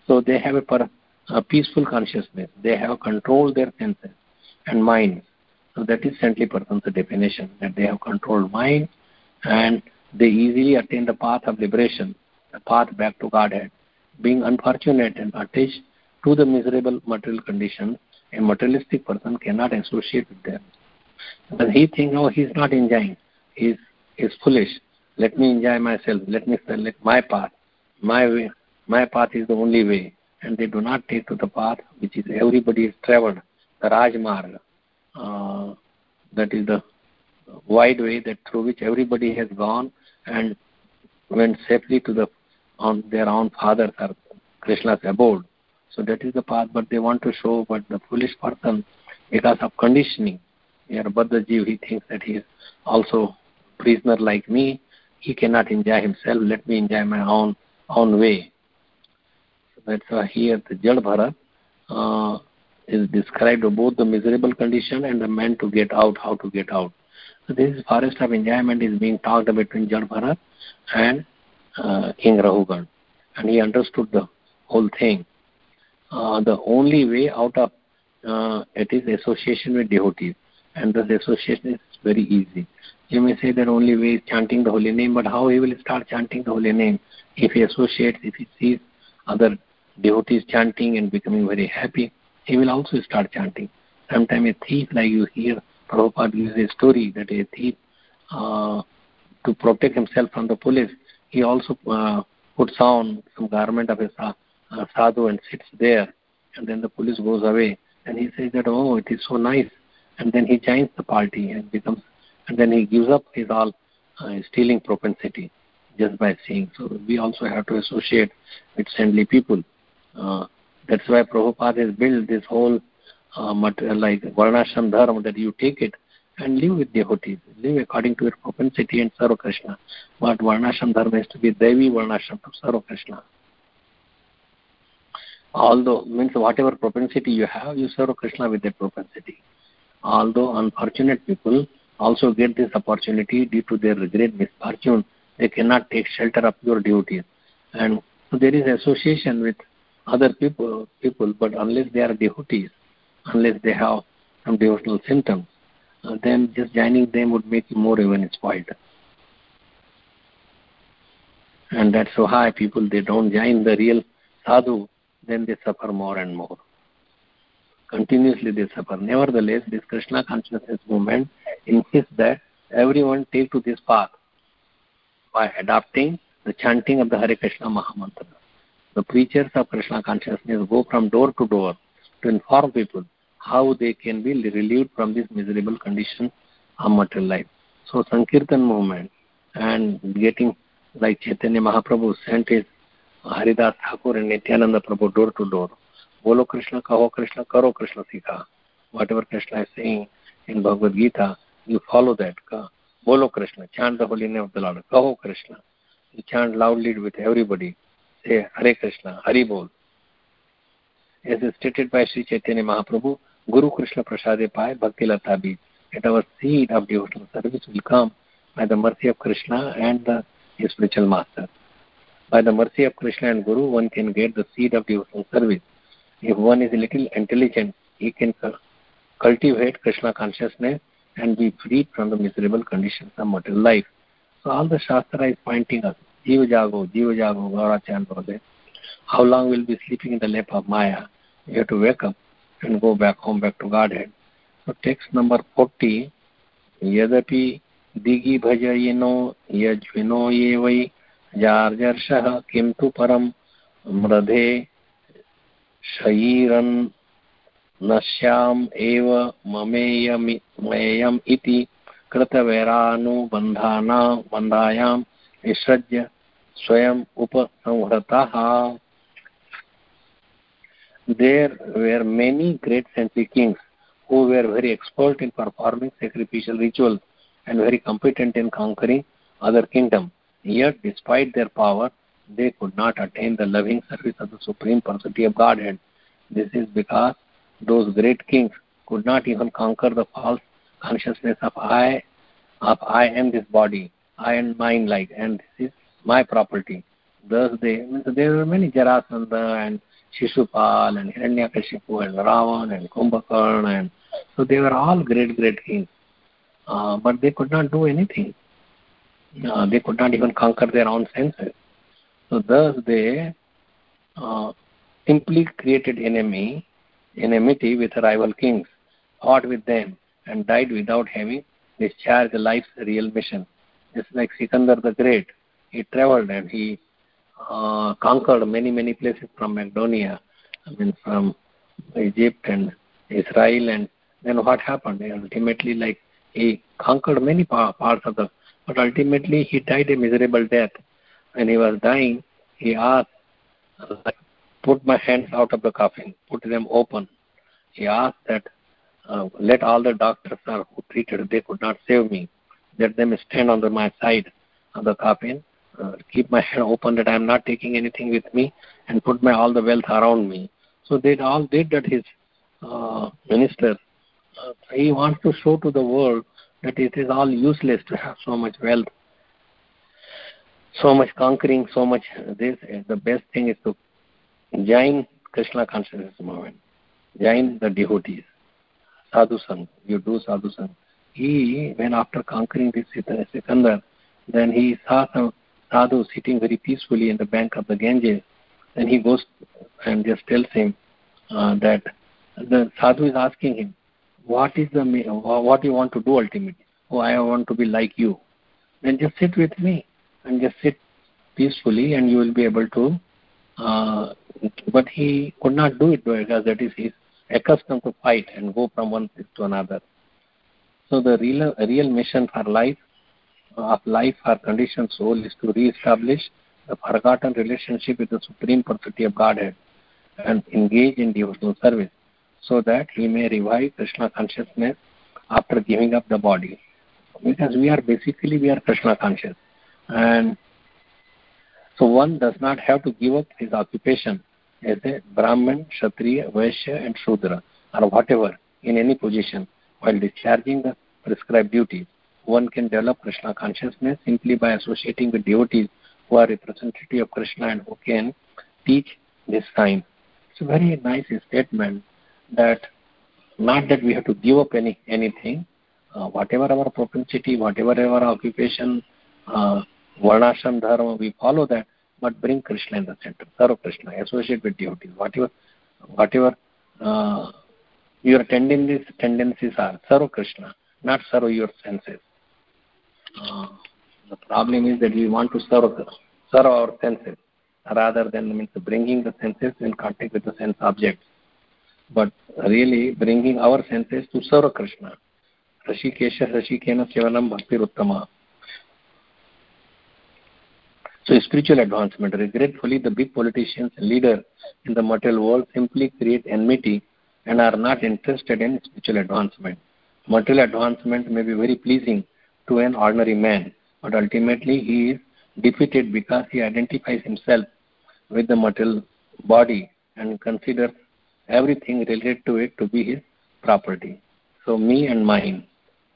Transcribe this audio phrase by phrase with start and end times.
[0.08, 0.90] So they have a, per,
[1.30, 4.12] a peaceful consciousness they have controlled their senses
[4.66, 5.26] and minds.
[5.76, 8.90] So that is saintly persons definition that they have controlled mind
[9.44, 9.82] and
[10.14, 12.16] they easily attain the path of liberation
[12.54, 13.72] the path back to godhead
[14.22, 15.82] being unfortunate and attached
[16.24, 17.98] to the miserable material condition
[18.34, 20.62] a materialistic person cannot associate with them
[21.58, 23.16] but he thinks oh he's not enjoying
[23.56, 23.78] is
[24.18, 24.70] is foolish.
[25.18, 26.22] Let me enjoy myself.
[26.28, 27.52] Let me select my path.
[28.02, 28.52] My way,
[28.88, 30.14] my path is the only way.
[30.42, 33.42] And they do not take to the path which is everybody has traveled,
[33.82, 34.58] the Rajmarg.
[35.16, 35.74] Uh,
[36.34, 36.84] that is the
[37.66, 39.92] wide way that through which everybody has gone
[40.28, 40.56] and
[41.30, 42.28] went safely to the
[42.80, 43.92] on their own fathers
[44.62, 45.46] Krishna's abode.
[45.92, 48.86] So that is the path, but they want to show, but the foolish person,
[49.32, 50.40] because of conditioning,
[50.88, 52.44] here Bhadrajiv, he thinks that he is
[52.86, 53.36] also
[53.80, 54.82] prisoner like me,
[55.20, 56.38] he cannot enjoy himself.
[56.42, 57.56] Let me enjoy my own
[57.90, 58.52] own way.
[59.76, 61.36] So that's why here the Jad Bharat.
[61.90, 62.40] uh,
[62.88, 66.72] is described both the miserable condition and the man to get out, how to get
[66.72, 66.94] out.
[67.48, 70.38] So this forest of enjoyment is being talked between Jad Bharat
[70.94, 71.26] and
[71.78, 72.88] uh, King Rahugan.
[73.36, 74.28] And he understood the
[74.66, 75.26] whole thing.
[76.12, 77.72] Uh, the only way out of
[78.28, 80.36] uh, it is association with devotees.
[80.76, 82.68] And this association is very easy.
[83.10, 85.74] You may say that only way is chanting the holy name, but how he will
[85.80, 87.00] start chanting the holy name
[87.36, 88.80] if he associates, if he sees
[89.28, 89.58] other
[90.02, 92.12] devotees chanting and becoming very happy,
[92.46, 93.70] he will also start chanting.
[94.12, 97.76] Sometimes a thief, like you hear Prabhupada gives a story that a thief,
[98.32, 98.82] uh,
[99.46, 100.92] to protect himself from the police,
[101.30, 102.22] he also uh,
[102.56, 104.10] puts on some garment of a
[104.72, 106.14] uh, sadhu and sits there,
[106.56, 109.70] and then the police goes away, and he says that, oh, it is so nice,
[110.20, 112.02] and then he joins the party and becomes,
[112.48, 113.74] and then he gives up his all
[114.20, 115.52] uh, stealing propensity
[115.98, 116.72] just by seeing.
[116.78, 118.32] So we also have to associate
[118.76, 119.64] with friendly people.
[120.16, 120.46] Uh,
[120.88, 122.80] that's why Prabhupada has built this whole
[123.36, 125.94] uh, material like Varnashram Dharma that you take it
[126.40, 129.78] and live with devotees, live according to your propensity and serve Krishna.
[130.20, 133.24] But Varnashram Dharma has to be Devi Varnashram to serve Krishna.
[135.54, 139.42] Although, means whatever propensity you have, you serve Krishna with that propensity.
[140.04, 141.66] Although unfortunate people
[142.00, 145.04] also get this opportunity due to their great misfortune,
[145.40, 147.24] they cannot take shelter of your devotees.
[147.74, 149.56] And there is association with
[150.06, 152.70] other people, people, but unless they are devotees,
[153.26, 154.02] unless they have
[154.46, 155.46] some devotional symptoms,
[156.08, 158.70] Uh, then just joining them would make you more even spoiled.
[161.72, 164.02] And that's why people they don't join the real
[164.46, 164.88] sadhu,
[165.28, 166.58] then they suffer more and more.
[167.90, 168.96] Continuously they suffer.
[168.96, 171.28] Nevertheless, this Krishna consciousness movement
[171.66, 172.40] insists that
[172.72, 174.12] everyone take to this path
[175.34, 178.28] by adopting the chanting of the Hare Krishna Mahamantra.
[178.96, 181.78] The preachers of Krishna consciousness go from door to door
[182.22, 183.04] to inform people
[183.40, 186.32] how they can be relieved from this miserable condition
[186.80, 187.48] of material life.
[187.92, 189.12] So Sankirtan movement
[189.56, 190.56] and getting
[190.96, 192.66] like Chaitanya Mahaprabhu sent his
[193.24, 195.70] Haridas Thakur and Nityananda Prabhu door to door.
[196.24, 198.46] Bolo Krishna, Kaho Krishna, Karo Krishna Sikha.
[198.92, 200.08] Whatever Krishna is saying
[200.48, 202.36] in Bhagavad Gita, you follow that.
[203.06, 204.84] Bolo Krishna, chant the holy name of the Lord.
[204.92, 205.58] Kaho Krishna.
[206.12, 207.76] You chant loudly with everybody.
[208.26, 209.70] Say Hare Krishna, Hari Bol.
[211.26, 213.20] As stated by Sri Chaitanya Mahaprabhu,
[213.50, 215.60] Guru Krishna Prasade Pai Bhakti Lata Beat.
[215.94, 218.12] That our seed of devotional service will come
[218.56, 220.24] by the mercy of Krishna and the,
[220.58, 221.48] his spiritual master.
[222.30, 225.62] By the mercy of Krishna and Guru, one can get the seed of devotional service.
[226.22, 228.34] If one is a little intelligent, he can
[229.22, 230.82] cultivate Krishna consciousness
[231.16, 233.86] and be freed from the miserable conditions of material life.
[234.44, 238.42] So all the Shastra is pointing us, Jiva Jago, Jiva Jago, Gaurachan
[239.06, 241.04] How long will be sleeping in the lap of Maya?
[241.46, 242.16] You have to wake up
[242.64, 244.12] and go back home, back to Godhead.
[244.68, 246.12] So text number 40,
[246.82, 247.44] यद्यपि
[247.96, 249.14] दिगि भजयिनो
[249.52, 250.80] यज्विनो ये वै
[251.34, 252.92] जार्जर्षः किं तु
[253.86, 254.48] मृधे
[255.84, 256.74] शयीरन्
[257.82, 259.08] नश्याम् एव
[259.48, 261.68] ममेयम् इति
[262.12, 264.98] कृतवैरानुबन्धानां बन्धायां
[265.44, 266.08] विसृज्य
[266.58, 268.34] स्वयम् उपसंहृतः
[271.08, 273.58] there were many great saintly kings
[274.10, 277.00] who were very expert in performing sacrificial rituals
[277.46, 279.04] and very competent in conquering
[279.42, 280.12] other kingdoms.
[280.44, 281.92] Yet, despite their power,
[282.36, 285.80] they could not attain the loving service of the Supreme Personality of Godhead.
[286.30, 287.16] This is because
[287.62, 288.52] those great kings
[288.86, 290.42] could not even conquer the false
[290.82, 292.04] consciousness of I,
[292.62, 296.84] of I am this body, I am mine like, and this is my property.
[297.30, 299.82] Thus, they there were many Jarasandha and
[300.20, 303.92] Shishupal and Hiranyakashipu and Ravan and Kumbhakarna and
[304.36, 305.88] so they were all great, great kings.
[306.68, 308.34] Uh, but they could not do anything.
[309.50, 311.54] Uh, they could not even conquer their own senses.
[312.30, 313.34] So thus they
[314.16, 314.52] uh,
[315.06, 316.66] simply created enemy,
[317.16, 318.68] enmity with rival kings,
[319.22, 321.44] fought with them, and died without having
[321.80, 323.46] discharged life's real mission.
[323.96, 325.28] Just like Sikandar the Great,
[325.70, 326.80] he traveled and he
[327.50, 330.20] uh, conquered many, many places from Macedonia,
[330.66, 331.36] I mean from
[331.96, 332.74] Egypt and
[333.10, 333.90] Israel and
[334.24, 335.02] then what happened?
[335.02, 336.00] Ultimately, like
[336.34, 338.30] he conquered many parts of the,
[338.66, 340.72] but ultimately he died a miserable death.
[341.34, 342.24] When he was dying,
[342.58, 343.10] he asked,
[344.64, 347.08] put my hands out of the coffin, put them open.
[347.72, 348.44] He asked that,
[349.08, 352.28] uh, let all the doctors who treated, they could not save me.
[352.78, 354.32] Let them stand on the, my side
[354.76, 355.44] of the coffin
[355.82, 358.54] uh, keep my head open that I am not taking anything with me
[358.88, 360.50] and put my all the wealth around me
[360.84, 362.04] So they all did that his
[362.62, 363.78] uh, minister.
[364.42, 366.26] Uh, he wants to show to the world
[366.64, 368.88] that it is all useless to have so much wealth,
[370.82, 372.04] so much conquering, so much
[372.40, 372.58] this.
[372.88, 373.76] The best thing is to
[374.64, 376.58] join Krishna consciousness movement,
[377.20, 378.24] join the devotees,
[379.14, 379.68] sadhu sang.
[379.86, 380.50] You do sadhu.
[381.14, 382.86] He, when after conquering this
[383.34, 383.82] Sikandar,
[384.32, 385.34] then he saw some
[385.72, 388.22] sadhu sitting very peacefully in the bank of the Ganges.
[388.76, 389.26] and he goes
[389.86, 390.76] and just tells him
[391.32, 391.84] uh, that
[392.38, 393.76] the sadhu is asking him,
[394.26, 396.66] what is the what you want to do ultimately?
[396.92, 398.20] Oh, I want to be like you.
[398.82, 399.86] Then just sit with me
[400.24, 400.78] and just sit
[401.36, 403.00] peacefully, and you will be able to.
[403.58, 404.14] Uh,
[404.72, 406.92] but he could not do it because that is his
[407.30, 409.82] accustomed to fight and go from one place to another.
[410.90, 412.78] So the real real mission for life
[413.58, 416.22] of life for conditioned soul is to re-establish
[416.68, 419.56] the forgotten relationship with the supreme personality of Godhead
[420.24, 421.90] and engage in devotional service
[422.42, 424.76] so that he may revive Krishna consciousness
[425.30, 426.60] after giving up the body.
[427.24, 429.36] Because we are basically we are Krishna conscious.
[429.90, 430.38] And
[431.78, 434.24] so one does not have to give up his occupation
[434.64, 437.44] as a Brahman, Kshatriya, Vaishya and Shudra
[437.74, 439.48] or whatever in any position
[439.80, 441.86] while discharging the prescribed duties.
[442.28, 445.70] One can develop Krishna consciousness simply by associating with devotees
[446.10, 448.14] who are representative of Krishna and who can
[448.66, 448.88] teach
[449.30, 449.82] this kind.
[450.32, 451.84] It's a very nice statement
[452.36, 452.60] that
[453.40, 455.46] not that we have to give up any anything,
[455.96, 458.84] uh, whatever our propensity, whatever our occupation,
[459.28, 459.62] uh,
[460.04, 461.66] varnashram dharma, we follow that,
[462.02, 465.30] but bring Krishna in the center, serve Krishna, associate with devotees, whatever,
[465.96, 466.36] whatever
[466.82, 467.32] uh,
[468.02, 470.54] your tendencies, tendencies are, serve Krishna,
[470.84, 472.00] not serve your senses.
[474.10, 475.72] The problem is that we want to serve,
[476.32, 477.18] serve our senses
[477.76, 481.04] rather than means bringing the senses in contact with the sense objects
[481.90, 482.12] but
[482.48, 484.94] really bringing our senses to serve Krishna.
[485.68, 488.08] Rashikesha Rashikena Sevanam Bhakti Uttama.
[491.06, 492.14] So spiritual advancement.
[492.14, 494.24] Regretfully, the big politicians and leaders
[494.66, 496.84] in the material world simply create enmity
[497.26, 499.58] and are not interested in spiritual advancement.
[500.08, 502.04] Material advancement may be very pleasing
[502.48, 505.00] to an ordinary man, but ultimately he is
[505.42, 507.46] defeated because he identifies himself
[508.10, 508.84] with the material
[509.26, 510.72] body and considers
[511.28, 513.00] everything related to it to be his
[513.42, 514.02] property.
[514.46, 515.46] So me and mine,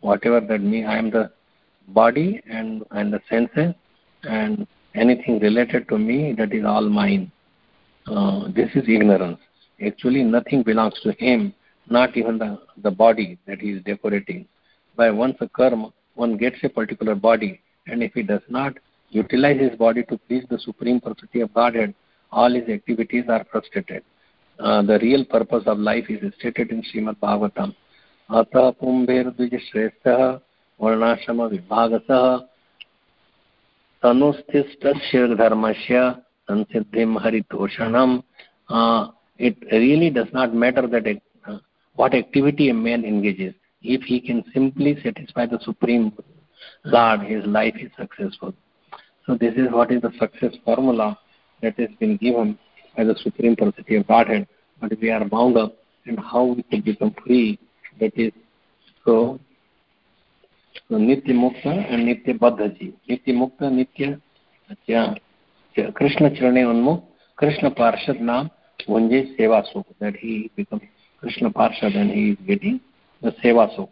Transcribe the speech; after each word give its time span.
whatever 0.02 0.42
that 0.42 0.62
me, 0.62 0.86
I 0.86 0.98
am 0.98 1.10
the 1.12 1.32
body 1.90 2.42
and, 2.50 2.84
and 2.92 3.14
the 3.14 3.22
senses 3.30 3.74
and 4.24 4.68
anything 4.96 5.40
related 5.40 5.88
to 5.90 5.98
me, 5.98 6.34
that 6.38 6.54
is 6.54 6.66
all 6.66 6.88
mine. 6.90 7.32
Uh, 8.08 8.48
this 8.54 8.70
is 8.76 8.84
ignorance. 8.88 9.40
Actually, 9.86 10.24
nothing 10.24 10.64
belongs 10.64 11.00
to 11.04 11.12
him, 11.14 11.54
not 11.90 12.16
even 12.18 12.38
the, 12.38 12.60
the 12.84 12.92
body 12.92 13.38
that 13.48 13.60
he 13.60 13.72
is 13.72 13.84
decorating. 13.84 14.48
By 14.96 15.12
once 15.12 15.38
a 15.40 15.48
karma, 15.48 15.92
one 16.21 16.37
gets 16.37 16.57
a 16.63 16.69
particular 16.69 17.15
body, 17.15 17.61
and 17.87 18.03
if 18.03 18.13
he 18.15 18.23
does 18.23 18.43
not 18.49 18.75
utilize 19.11 19.61
his 19.61 19.77
body 19.77 20.03
to 20.05 20.19
please 20.19 20.45
the 20.51 20.59
Supreme 20.59 21.01
Personality 21.01 21.41
of 21.41 21.55
Godhead, 21.55 21.95
all 22.33 22.53
his 22.53 22.69
activities 22.69 23.25
are 23.29 23.45
frustrated. 23.51 24.03
Uh, 24.59 24.83
the 24.83 24.99
real 25.01 25.25
purpose 25.25 25.65
of 25.67 25.79
life 25.79 26.07
is 26.09 26.33
stated 26.39 26.71
in 26.71 26.83
Srimad 26.83 27.17
Bhagavatam. 27.19 27.75
अतः 28.31 28.71
पुम्भेर्द्विजश्रेष्ठः 28.81 30.21
वर्णाश्रमविभागतः 30.81 32.23
तनुस्थिष्टस्य 34.03 35.27
धर्मस्य 35.37 36.01
संसिद्धिं 36.49 37.11
हरितोषणम् 37.23 38.23
it 39.39 39.57
really 39.71 40.11
does 40.11 40.29
not 40.33 40.55
matter 40.55 40.87
that 40.87 41.07
it, 41.07 41.23
uh, 41.47 41.59
what 41.95 42.15
activity 42.15 42.71
a 42.71 42.75
man 42.75 43.05
engages. 43.05 43.55
if 43.84 44.04
he 44.04 44.20
can 44.22 44.44
simply 44.54 44.98
satisfy 45.04 45.48
the 45.48 45.60
Supreme 45.64 46.14
God, 46.92 47.22
his 47.24 47.46
life 47.46 47.76
is 47.80 47.92
successful. 47.98 48.54
So 49.26 49.36
this 49.36 49.54
is 49.56 49.72
what 49.72 49.92
is 49.92 50.02
the 50.02 50.12
success 50.20 50.56
formula 50.66 51.18
that 51.62 51.80
has 51.80 51.90
been 52.00 52.18
given 52.18 52.58
as 52.98 53.08
a 53.08 53.16
supreme 53.20 53.56
personality 53.56 53.96
of 53.96 54.08
Godhead, 54.08 54.48
but 54.80 54.92
we 55.00 55.10
are 55.10 55.24
bound 55.26 55.58
up 55.58 55.76
and 56.06 56.20
how 56.20 56.44
we 56.46 56.64
can 56.64 56.82
become 56.82 57.16
free. 57.26 57.60
That 58.00 58.18
is 58.18 58.32
so. 59.06 59.40
So 60.90 60.96
Nitya 60.96 61.30
Mukta 61.30 61.68
and 61.68 62.08
Nitya 62.08 62.38
Baddhaji. 62.40 62.94
Nitya 63.10 63.30
Mukta, 63.30 63.70
Nitya 63.70 64.20
Krishna 65.94 66.30
Charane 66.32 66.66
Unmuk, 66.66 67.04
Krishna 67.36 67.72
Parshad 67.72 68.20
Nam, 68.20 68.50
Vunje 68.88 69.38
Seva 69.38 69.64
Sukh, 69.74 69.86
that 70.00 70.16
he 70.16 70.52
becomes 70.56 70.82
Krishna 71.20 71.50
Parshad 71.50 71.96
and 71.96 72.12
he 72.12 72.32
is 72.32 72.38
getting 72.48 72.82
the 73.22 73.32
Seva 73.44 73.76
Sukh. 73.78 73.90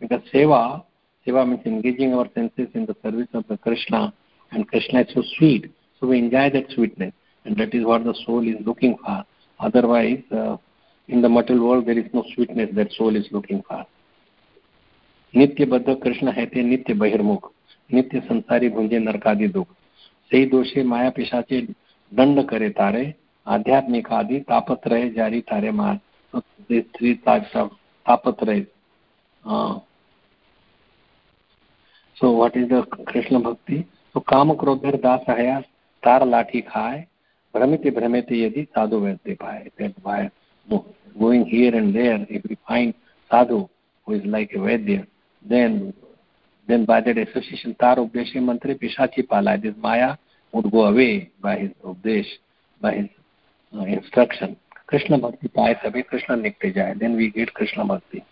Because 0.00 0.22
Seva, 0.32 0.84
Seva 1.26 1.48
means 1.48 1.64
engaging 1.66 2.14
our 2.14 2.28
senses 2.34 2.68
in 2.74 2.86
the 2.86 2.96
service 3.02 3.28
of 3.34 3.46
the 3.48 3.56
Krishna, 3.56 4.12
and 4.52 4.68
Krishna 4.68 5.00
is 5.00 5.08
so 5.14 5.22
sweet, 5.38 5.72
so 6.00 6.06
we 6.06 6.18
enjoy 6.18 6.50
that 6.50 6.70
sweetness 6.74 7.12
and 7.44 7.56
that 7.56 7.74
is 7.74 7.84
what 7.84 8.04
the 8.04 8.14
soul 8.26 8.46
is 8.46 8.56
looking 8.66 8.96
for. 9.04 9.24
Otherwise, 9.60 10.22
uh, 10.32 10.56
in 11.08 11.22
the 11.22 11.28
material 11.28 11.68
world, 11.68 11.86
there 11.86 11.98
is 11.98 12.06
no 12.12 12.24
sweetness 12.34 12.70
that 12.74 12.92
soul 12.92 13.16
is 13.16 13.26
looking 13.30 13.62
for. 13.68 13.84
नित्य 15.34 15.64
बद्ध 15.66 15.94
कृष्ण 16.02 16.32
है 16.32 16.44
ते 16.46 16.62
नित्य 16.62 16.94
बहिर्मुख 16.94 17.50
नित्य 17.94 18.20
संसारी 18.28 18.68
भुंजे 18.68 18.98
नरकादि 18.98 19.48
दुख 19.48 19.72
सही 20.30 20.46
दोषे 20.50 20.82
माया 20.82 21.10
पिशाचे 21.16 21.60
दंड 22.12 22.42
करे 22.48 22.68
तारे 22.78 23.04
आध्यात्मिक 23.46 24.12
आदि 24.12 24.38
तापत 24.48 24.86
रहे 24.88 25.10
जारी 25.10 25.40
तारे 25.50 25.70
मार 25.80 25.98
थ्री 26.70 27.12
तापत 28.08 28.44
रहे 28.44 28.64
so 32.20 32.30
what 32.30 32.56
is 32.56 32.68
the 32.68 32.82
krishna 33.06 33.40
bhakti 33.40 33.86
so 34.12 34.20
kama 34.20 34.54
krodhir 34.56 35.00
das 35.02 35.20
haya 35.26 35.64
tar 36.02 36.20
lathi 36.20 36.66
khai 36.68 37.06
Bhramite 37.56 37.90
Bhramite 37.90 38.32
Yadi 38.32 38.68
Sadhu 38.74 39.00
Vedipaya. 39.00 39.70
That 39.78 40.02
by 40.02 40.30
going 41.18 41.46
here 41.46 41.74
and 41.74 41.94
there, 41.94 42.26
if 42.28 42.44
we 42.48 42.58
find 42.68 42.92
Sadhu 43.30 43.68
who 44.04 44.12
is 44.12 44.24
like 44.26 44.52
a 44.52 44.58
Vedya, 44.58 45.06
then 45.48 45.94
then 46.68 46.84
by 46.84 47.00
that 47.00 47.16
association, 47.16 47.74
Tar 47.76 47.96
Updeshi 47.96 48.42
Mantra 48.42 48.74
Pishachi 48.74 49.26
Pala, 49.26 49.56
this 49.56 49.74
Maya 49.78 50.16
would 50.52 50.70
go 50.70 50.86
away 50.86 51.30
by 51.40 51.56
his 51.56 51.70
Updesh, 51.84 52.26
by 52.80 52.94
his 52.94 53.08
uh, 53.74 53.84
instruction. 53.84 54.56
Krishna 54.88 55.18
भक्ति 55.20 55.48
पाए 55.56 55.74
तभी 55.84 56.02
कृष्ण 56.02 56.36
निकटे 56.40 56.70
जाए 56.70 56.94
then 56.94 57.16
we 57.16 57.26
get 57.36 57.50
Krishna 57.50 57.84
भक्ति. 57.88 58.22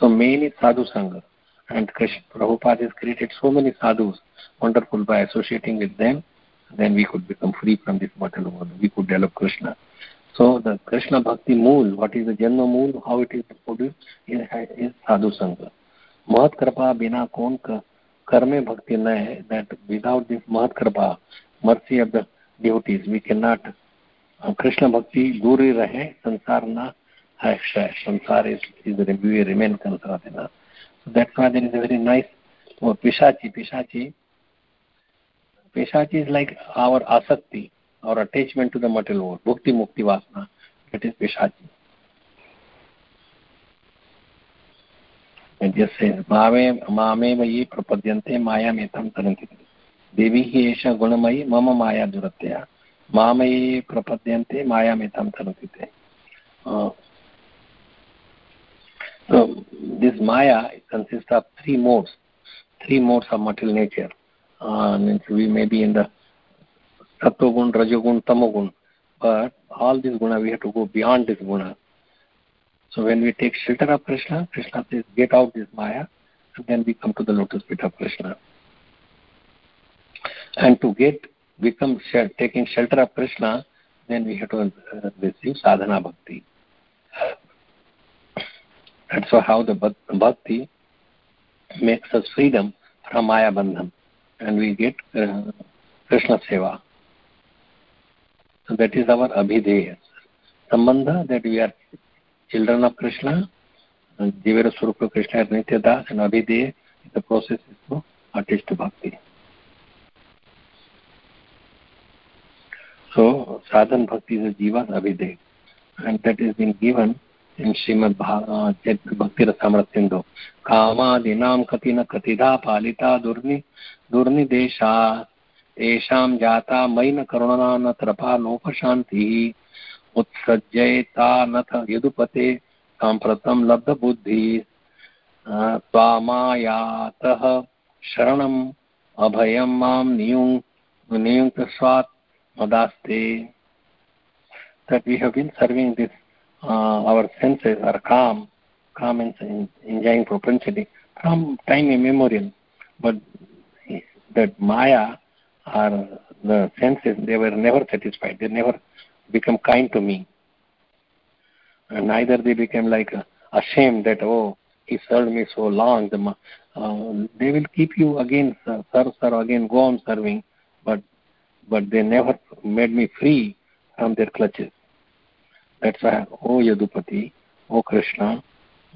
So 0.00 0.08
many 0.08 0.48
sadhu 0.48 0.84
sanga 0.84 1.14
and 1.68 1.90
Krishna 1.90 2.20
Prabhupada 2.32 2.82
is 2.82 2.90
created 2.98 3.32
so 3.32 3.50
many 3.50 3.70
sadhu 3.72 4.12
wonderful 4.62 5.04
by 5.04 5.22
associating 5.22 5.78
with 5.78 5.94
them 5.98 6.20
then 6.70 6.94
we 6.94 7.04
could 7.04 7.26
become 7.28 7.50
free 7.60 7.74
from 7.84 7.98
this 7.98 8.10
mortal 8.22 8.44
world 8.44 8.80
we 8.82 8.88
could 8.88 9.06
develop 9.08 9.32
Krishna 9.38 9.72
so 10.36 10.58
the 10.58 10.78
Krishna 10.88 11.22
bhakti 11.22 11.54
मूल 11.56 11.92
what 11.94 12.16
is 12.16 12.28
the 12.30 12.36
जन्म 12.40 12.62
मूल 12.68 12.92
how 13.06 13.22
it 13.22 13.34
is 13.34 13.42
produce 13.54 13.92
is 14.30 14.90
sadhu 14.90 15.30
sanga 15.32 15.56
महत 16.28 16.54
कृपा 16.60 16.92
बिना 16.92 17.24
कौन 17.32 17.58
कर्मे 18.28 18.60
भक्ति 18.60 18.96
न 18.96 19.08
है 19.08 19.34
दैट 19.50 19.74
विदाउट 19.88 20.28
दिस 20.28 20.40
महत 20.50 20.72
कृपा 20.76 21.10
mercy 21.64 22.00
of 22.00 22.08
the 22.08 22.24
duties 22.60 23.10
we 23.10 23.18
can 23.18 23.38
not 23.38 23.68
Krishna 24.42 24.90
bhakti 24.92 25.22
दूर 25.42 25.60
ही 25.62 25.70
रहे, 25.72 26.04
संसार 26.04 26.66
ना 26.66 26.92
है 27.40 27.54
क्षय 27.56 27.90
संसार 27.96 28.46
इज़ 28.48 28.66
इज़ 28.88 29.10
वी 29.22 29.42
रिमेन 29.42 29.74
संसार 29.76 30.20
है 30.26 30.34
ना। 30.36 30.44
So 30.44 31.10
that 31.10 31.38
was 31.38 31.52
there 31.52 31.64
is 31.64 31.76
very 31.76 31.98
nice 31.98 32.24
वो 32.82 32.92
पिशाची 32.94 33.48
पिशाची 33.48 34.04
पिशाची 35.76 36.18
इज़ 36.20 36.28
लाइक 36.30 36.56
आवर 36.76 37.02
आसक्ति 37.02 37.68
और 38.02 38.18
attachment 38.18 38.72
to 38.72 38.78
the 38.78 38.84
material 38.84 39.22
world 39.22 39.50
भक्ति 39.50 39.72
मुक्ति 39.72 40.02
वासना 40.02 40.42
दैट 40.92 41.06
इज़ 41.06 41.12
पिशाची। 41.20 41.68
एंड 45.60 45.74
जस्ट 45.74 45.98
से 45.98 46.10
मामे 46.30 46.70
मामे 46.90 47.34
मई 47.34 47.66
प्रपद्यंते 47.74 48.38
माया 48.38 48.72
मेतम 48.72 49.08
तरंति 49.08 49.46
देवी 50.14 50.42
ही 50.42 50.70
ऐसा 50.72 50.92
गुणमयी, 50.94 51.44
मम 51.44 51.76
माया 51.78 52.06
दुरत्या। 52.06 52.64
Taranti. 55.32 55.68
Uh, 56.64 56.90
so 59.28 59.64
this 60.00 60.14
maya 60.20 60.68
consists 60.90 61.26
of 61.30 61.44
three 61.62 61.76
modes, 61.76 62.10
three 62.84 63.00
modes 63.00 63.26
of 63.30 63.40
material 63.40 63.74
nature. 63.74 64.10
Uh, 64.60 64.98
means 64.98 65.20
we 65.28 65.46
may 65.46 65.66
be 65.66 65.82
in 65.82 65.92
the 65.92 66.10
sattvagun, 67.22 67.72
rajagun, 67.72 68.22
tamagun, 68.24 68.72
but 69.20 69.52
all 69.70 70.00
these 70.00 70.18
guna 70.18 70.40
we 70.40 70.50
have 70.50 70.60
to 70.60 70.72
go 70.72 70.86
beyond 70.86 71.26
this 71.26 71.38
guna. 71.38 71.76
So 72.90 73.04
when 73.04 73.22
we 73.22 73.32
take 73.32 73.54
shelter 73.54 73.86
of 73.92 74.04
Krishna, 74.04 74.48
Krishna 74.52 74.86
says, 74.90 75.04
get 75.16 75.34
out 75.34 75.54
this 75.54 75.66
maya, 75.74 76.06
and 76.56 76.66
then 76.66 76.84
we 76.86 76.94
come 76.94 77.12
to 77.14 77.24
the 77.24 77.32
lotus 77.32 77.62
feet 77.68 77.80
of 77.80 77.94
Krishna. 77.96 78.36
And 80.56 80.80
to 80.80 80.94
get 80.94 81.20
become 81.60 82.00
taking 82.38 82.66
shelter 82.66 83.00
of 83.00 83.14
Krishna, 83.14 83.64
then 84.08 84.24
we 84.26 84.36
have 84.36 84.50
to 84.50 84.60
uh, 84.60 85.10
receive 85.20 85.56
sadhana 85.56 86.00
bhakti. 86.00 86.44
That's 89.12 89.30
how 89.30 89.62
the 89.62 89.94
bhakti 90.14 90.68
makes 91.80 92.12
us 92.12 92.24
freedom 92.34 92.74
from 93.10 93.26
Maya 93.26 93.52
Bandham 93.52 93.92
and 94.40 94.58
we 94.58 94.74
get 94.74 94.94
uh, 95.14 95.50
Krishna 96.08 96.40
Seva. 96.50 96.80
So 98.68 98.76
that 98.76 98.94
is 98.94 99.08
our 99.08 99.28
Abhideya. 99.28 99.96
Sambandha 100.72 101.26
that 101.28 101.44
we 101.44 101.60
are 101.60 101.72
children 102.50 102.84
of 102.84 102.96
Krishna, 102.96 103.48
Jivera 104.20 104.72
Surupa 104.80 105.10
Krishna 105.10 105.46
Nitya 105.46 105.82
Das 105.82 106.04
and 106.08 106.18
Abhideya, 106.18 106.74
the 107.14 107.20
process 107.22 107.58
is 107.70 107.76
to 107.88 108.02
to 108.68 108.74
Bhakti. 108.74 109.18
So 113.16 113.62
sadhan 113.72 114.06
bhakti 114.06 114.36
is 114.36 114.52
a 114.52 114.62
jivan 114.62 114.90
avidev, 114.90 115.38
and 115.98 116.20
that 116.22 116.38
is 116.38 116.54
being 116.54 116.74
given 116.80 117.18
in 117.58 117.74
Srimad 117.74 118.18
Bhakti 118.18 119.44
Rasamrita 119.46 119.86
Sindhu. 119.94 120.22
Kamadinam 120.66 121.66
katina 121.66 122.04
katida 122.04 122.62
palita 122.62 123.18
durni 123.24 123.64
durni 124.12 124.46
desha 124.46 125.26
esham 125.78 126.38
jata 126.38 126.92
maina 126.92 127.24
karunana 127.24 127.80
na 127.80 127.92
trapa 127.94 128.38
lopa 128.38 128.70
shanti 128.72 129.54
उत्सज्जयता 130.16 131.28
नथ 131.52 131.70
यदुपते 131.92 132.46
साम्प्रतं 133.00 133.64
लब्धबुद्धि 133.70 134.44
त्वामायातः 135.92 137.42
शरणम् 138.02 138.58
अभयं 139.18 139.70
माँ 139.80 140.04
नियुङ् 140.04 140.52
नियुङ्क्तस्वात् 141.10 142.15
Madaste, 142.58 143.52
that 144.88 145.04
we 145.06 145.18
have 145.18 145.34
been 145.34 145.52
serving 145.58 145.94
this, 145.96 146.10
uh, 146.62 147.04
our 147.04 147.28
senses 147.40 147.76
are 147.82 148.00
calm, 148.00 148.48
calm 148.94 149.20
and 149.20 149.68
enjoying 149.84 150.24
propensity 150.24 150.88
from 151.20 151.58
time 151.68 151.90
immemorial. 151.90 152.52
But 153.00 153.16
that 154.34 154.58
Maya 154.60 155.16
or 155.74 156.08
the 156.44 156.70
senses, 156.78 157.16
they 157.26 157.36
were 157.36 157.50
never 157.50 157.84
satisfied. 157.90 158.38
They 158.40 158.48
never 158.48 158.78
become 159.30 159.58
kind 159.58 159.90
to 159.92 160.00
me. 160.00 160.26
And 161.90 162.06
neither 162.08 162.36
they 162.38 162.54
became 162.54 162.86
like 162.86 163.12
uh, 163.12 163.22
ashamed 163.52 164.06
that, 164.06 164.22
oh, 164.22 164.56
he 164.86 164.98
served 165.08 165.32
me 165.32 165.46
so 165.54 165.62
long. 165.66 166.08
The, 166.08 166.34
uh, 166.80 167.26
they 167.38 167.50
will 167.52 167.66
keep 167.74 167.96
you 167.96 168.18
again, 168.18 168.56
sir, 168.64 168.84
sir, 168.92 169.12
sir, 169.20 169.40
again, 169.40 169.66
go 169.66 169.78
on 169.78 170.00
serving 170.06 170.42
but 171.68 171.90
they 171.90 172.02
never 172.02 172.38
made 172.64 172.92
me 172.92 173.08
free 173.18 173.56
from 173.96 174.14
their 174.14 174.30
clutches 174.30 174.70
that's 175.82 176.02
why, 176.02 176.26
O 176.42 176.58
Yadupati, 176.58 177.32
O 177.70 177.82
Krishna, 177.82 178.42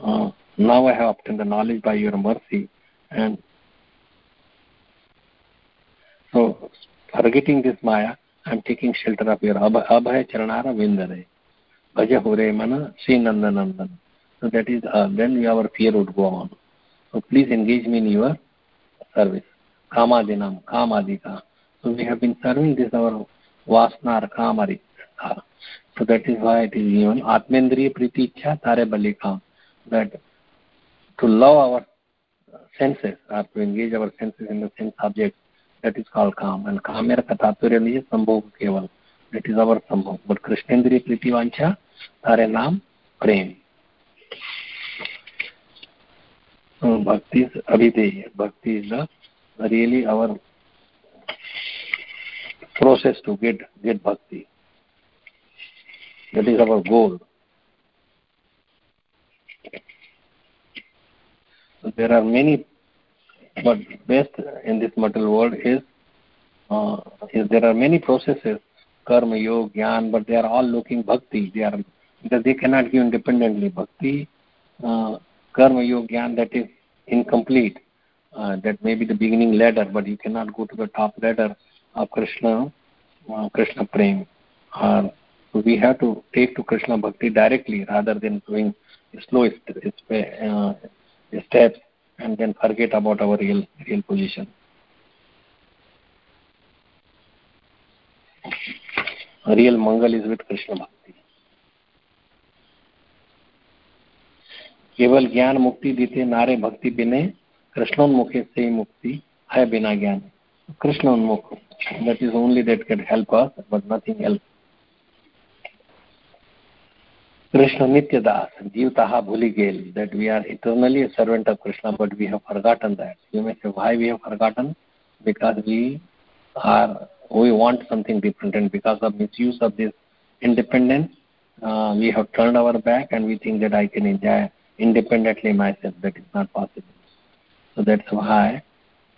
uh, 0.03 0.31
now 0.57 0.87
I 0.87 0.95
have 0.95 1.11
obtained 1.11 1.41
the 1.41 1.45
knowledge 1.45 1.83
by 1.83 1.95
your 1.95 2.16
mercy. 2.16 2.68
And 3.11 3.39
so, 6.33 6.71
forgetting 7.14 7.62
this 7.62 7.77
Maya, 7.83 8.14
I 8.47 8.53
am 8.53 8.62
taking 8.62 8.95
shelter 8.95 9.31
of 9.31 9.43
your 9.43 9.55
Abhay 9.55 10.31
Charanara 10.31 10.75
Vindare. 10.75 11.27
Bhaja 11.97 12.23
Hore 12.23 12.53
Mana 12.53 12.95
Sri 13.05 13.18
Nandanandan. 13.18 13.91
So 14.41 14.49
that 14.51 14.68
is, 14.68 14.83
uh, 14.93 15.09
then 15.12 15.45
our 15.47 15.68
fear 15.77 15.93
would 15.93 16.14
go 16.14 16.25
on. 16.25 16.51
So 17.12 17.21
please 17.21 17.51
engage 17.51 17.87
me 17.87 17.99
in 17.99 18.07
your 18.07 18.39
service. 19.14 19.43
Kamadinam, 19.93 20.62
Kamadika. 20.64 21.43
So 21.83 21.93
we 21.93 22.05
have 22.05 22.20
been 22.20 22.37
serving 22.43 22.76
this 22.76 22.93
our 22.93 23.26
Vasna 23.66 24.22
or 24.22 24.28
Kamari. 24.28 24.81
So 25.99 26.05
that 26.05 26.28
is 26.28 26.37
why 26.39 26.62
it 26.64 26.74
is 26.74 26.93
given 26.93 27.20
Atmendriya 27.22 27.93
Priti 27.93 28.33
Ichha 28.33 28.61
Tare 28.62 28.87
Balikam. 28.87 29.41
That 29.91 30.20
to 31.18 31.26
love 31.26 31.57
our 31.57 31.87
senses 32.78 33.16
or 33.31 33.45
to 33.55 33.61
engage 33.61 33.93
our 33.95 34.12
senses 34.18 34.47
in 34.49 34.61
the 34.61 34.70
sense 34.78 34.95
objects, 35.01 35.39
that 35.83 35.97
is 35.97 36.07
called 36.12 36.37
Kam. 36.37 36.66
And 36.66 36.83
Kamera 36.83 37.22
Kataturya 37.22 37.99
is 37.99 38.05
Sambhog 38.12 38.45
Keval. 38.61 38.89
That 39.33 39.47
is 39.47 39.57
our 39.57 39.81
Sambhog. 39.91 40.20
But 40.26 40.43
Krishnendriya 40.43 41.07
Priti 41.07 41.26
Vancha 41.26 41.76
Tare 42.24 42.47
Nam 42.47 42.83
Prem. 43.20 43.57
So 46.81 47.03
Bhakti. 47.03 47.51
Bhakti 48.37 48.76
is 48.78 48.91
the, 48.91 49.09
really 49.59 50.07
our 50.07 50.39
process 52.81 53.16
to 53.26 53.37
get 53.37 53.59
get 53.83 54.03
bhakti. 54.03 54.47
That 56.33 56.49
is 56.49 56.61
our 56.61 56.81
goal. 56.83 57.20
So 61.83 61.93
there 61.97 62.12
are 62.12 62.22
many, 62.22 62.66
but 63.64 63.78
best 64.07 64.31
in 64.64 64.78
this 64.78 64.93
material 64.97 65.33
world 65.37 65.55
is, 65.64 65.81
uh, 66.70 67.01
is 67.33 67.49
there 67.49 67.64
are 67.64 67.74
many 67.74 67.99
processes, 67.99 68.59
karma, 69.07 69.37
yoga, 69.37 69.78
jnana, 69.78 70.12
but 70.12 70.26
they 70.26 70.37
are 70.37 70.47
all 70.47 70.64
looking 70.64 71.03
bhakti. 71.03 71.51
They 71.55 71.62
are 71.62 71.78
because 72.22 72.45
they 72.45 72.55
cannot 72.55 72.93
give 72.93 73.03
independently. 73.03 73.70
Bhakti, 73.70 74.28
uh, 74.85 75.18
karma, 75.53 75.83
yoga, 75.83 76.14
jnana, 76.14 76.37
that 76.37 76.55
is 76.55 76.68
incomplete. 77.07 77.78
Uh, 78.33 78.57
that 78.62 78.83
may 78.85 78.95
be 78.95 79.05
the 79.05 79.14
beginning 79.14 79.55
ladder, 79.55 79.87
but 79.93 80.07
you 80.07 80.16
cannot 80.16 80.55
go 80.55 80.64
to 80.64 80.76
the 80.76 80.87
top 80.89 81.14
ladder 81.20 81.57
Krishna, 82.12 82.72
uh, 83.34 83.49
Krishna 83.51 83.84
Prem. 83.84 84.26
Or 84.80 85.12
we 85.53 85.76
have 85.78 85.99
to 86.01 86.22
take 86.34 86.57
to 86.57 86.62
Krishna 86.62 86.99
Bhakti 86.99 87.30
directly 87.30 87.84
rather 87.88 88.14
than 88.14 88.43
doing 88.49 88.74
slow 89.28 89.47
uh, 89.47 90.74
steps 91.49 91.78
and 92.18 92.38
then 92.38 92.55
forget 92.61 92.95
about 92.95 93.20
our 93.20 93.36
real 93.36 93.66
real 93.88 94.03
position. 94.03 94.47
Real 99.47 99.76
Mangal 99.78 100.14
is 100.14 100.28
with 100.28 100.41
Krishna 100.47 100.76
Bhakti. 100.76 101.14
केवल 104.99 105.26
ज्ञान 105.32 105.59
मुक्ति 105.59 105.93
देते 105.93 106.24
नारे 106.24 106.57
भक्ति 106.57 106.91
बिने 106.91 107.22
कृष्णोन्मुखे 107.76 108.43
से 108.43 108.62
ही 108.62 108.70
मुक्ति 108.70 109.12
है 109.53 109.64
बिना 109.70 109.95
ज्ञान 109.95 110.20
कृष्ण 110.80 111.09
उन्मुख 111.09 111.53
that 112.07 112.20
is 112.20 112.31
only 112.35 112.62
that 112.62 112.87
can 112.87 112.99
help 112.99 113.33
us 113.33 113.51
but 113.70 113.85
nothing 113.87 114.24
else 114.24 114.41
Krishna 117.53 117.89
Nityadas, 117.89 118.49
Jivtaha 118.72 119.26
Bhuligel, 119.26 119.93
that 119.95 120.14
we 120.14 120.28
are 120.28 120.47
eternally 120.47 121.03
a 121.03 121.12
servant 121.14 121.49
of 121.49 121.59
Krishna, 121.59 121.91
but 121.91 122.16
we 122.16 122.28
have 122.28 122.43
forgotten 122.47 122.95
that. 122.95 123.16
You 123.33 123.43
may 123.43 123.55
say, 123.55 123.70
why 123.70 123.97
we 123.97 124.07
have 124.07 124.20
forgotten? 124.20 124.76
Because 125.24 125.57
we 125.66 126.01
are, 126.55 127.09
we 127.28 127.51
want 127.51 127.89
something 127.89 128.20
different, 128.20 128.55
and 128.55 128.70
because 128.70 128.99
of 129.03 129.16
misuse 129.16 129.59
of 129.62 129.76
this 129.76 129.91
independence, 130.43 131.11
uh, 131.61 131.95
we 131.99 132.12
have 132.12 132.31
turned 132.33 132.57
our 132.57 132.78
back 132.78 133.09
and 133.11 133.26
we 133.26 133.37
think 133.37 133.61
that 133.62 133.74
I 133.74 133.89
can 133.89 134.07
enjoy 134.07 134.49
independently 134.78 135.53
myself. 135.53 135.95
That 136.03 136.16
is 136.16 136.24
not 136.33 136.53
possible. 136.53 136.83
So 137.74 137.83
that's 137.83 138.11
why 138.11 138.62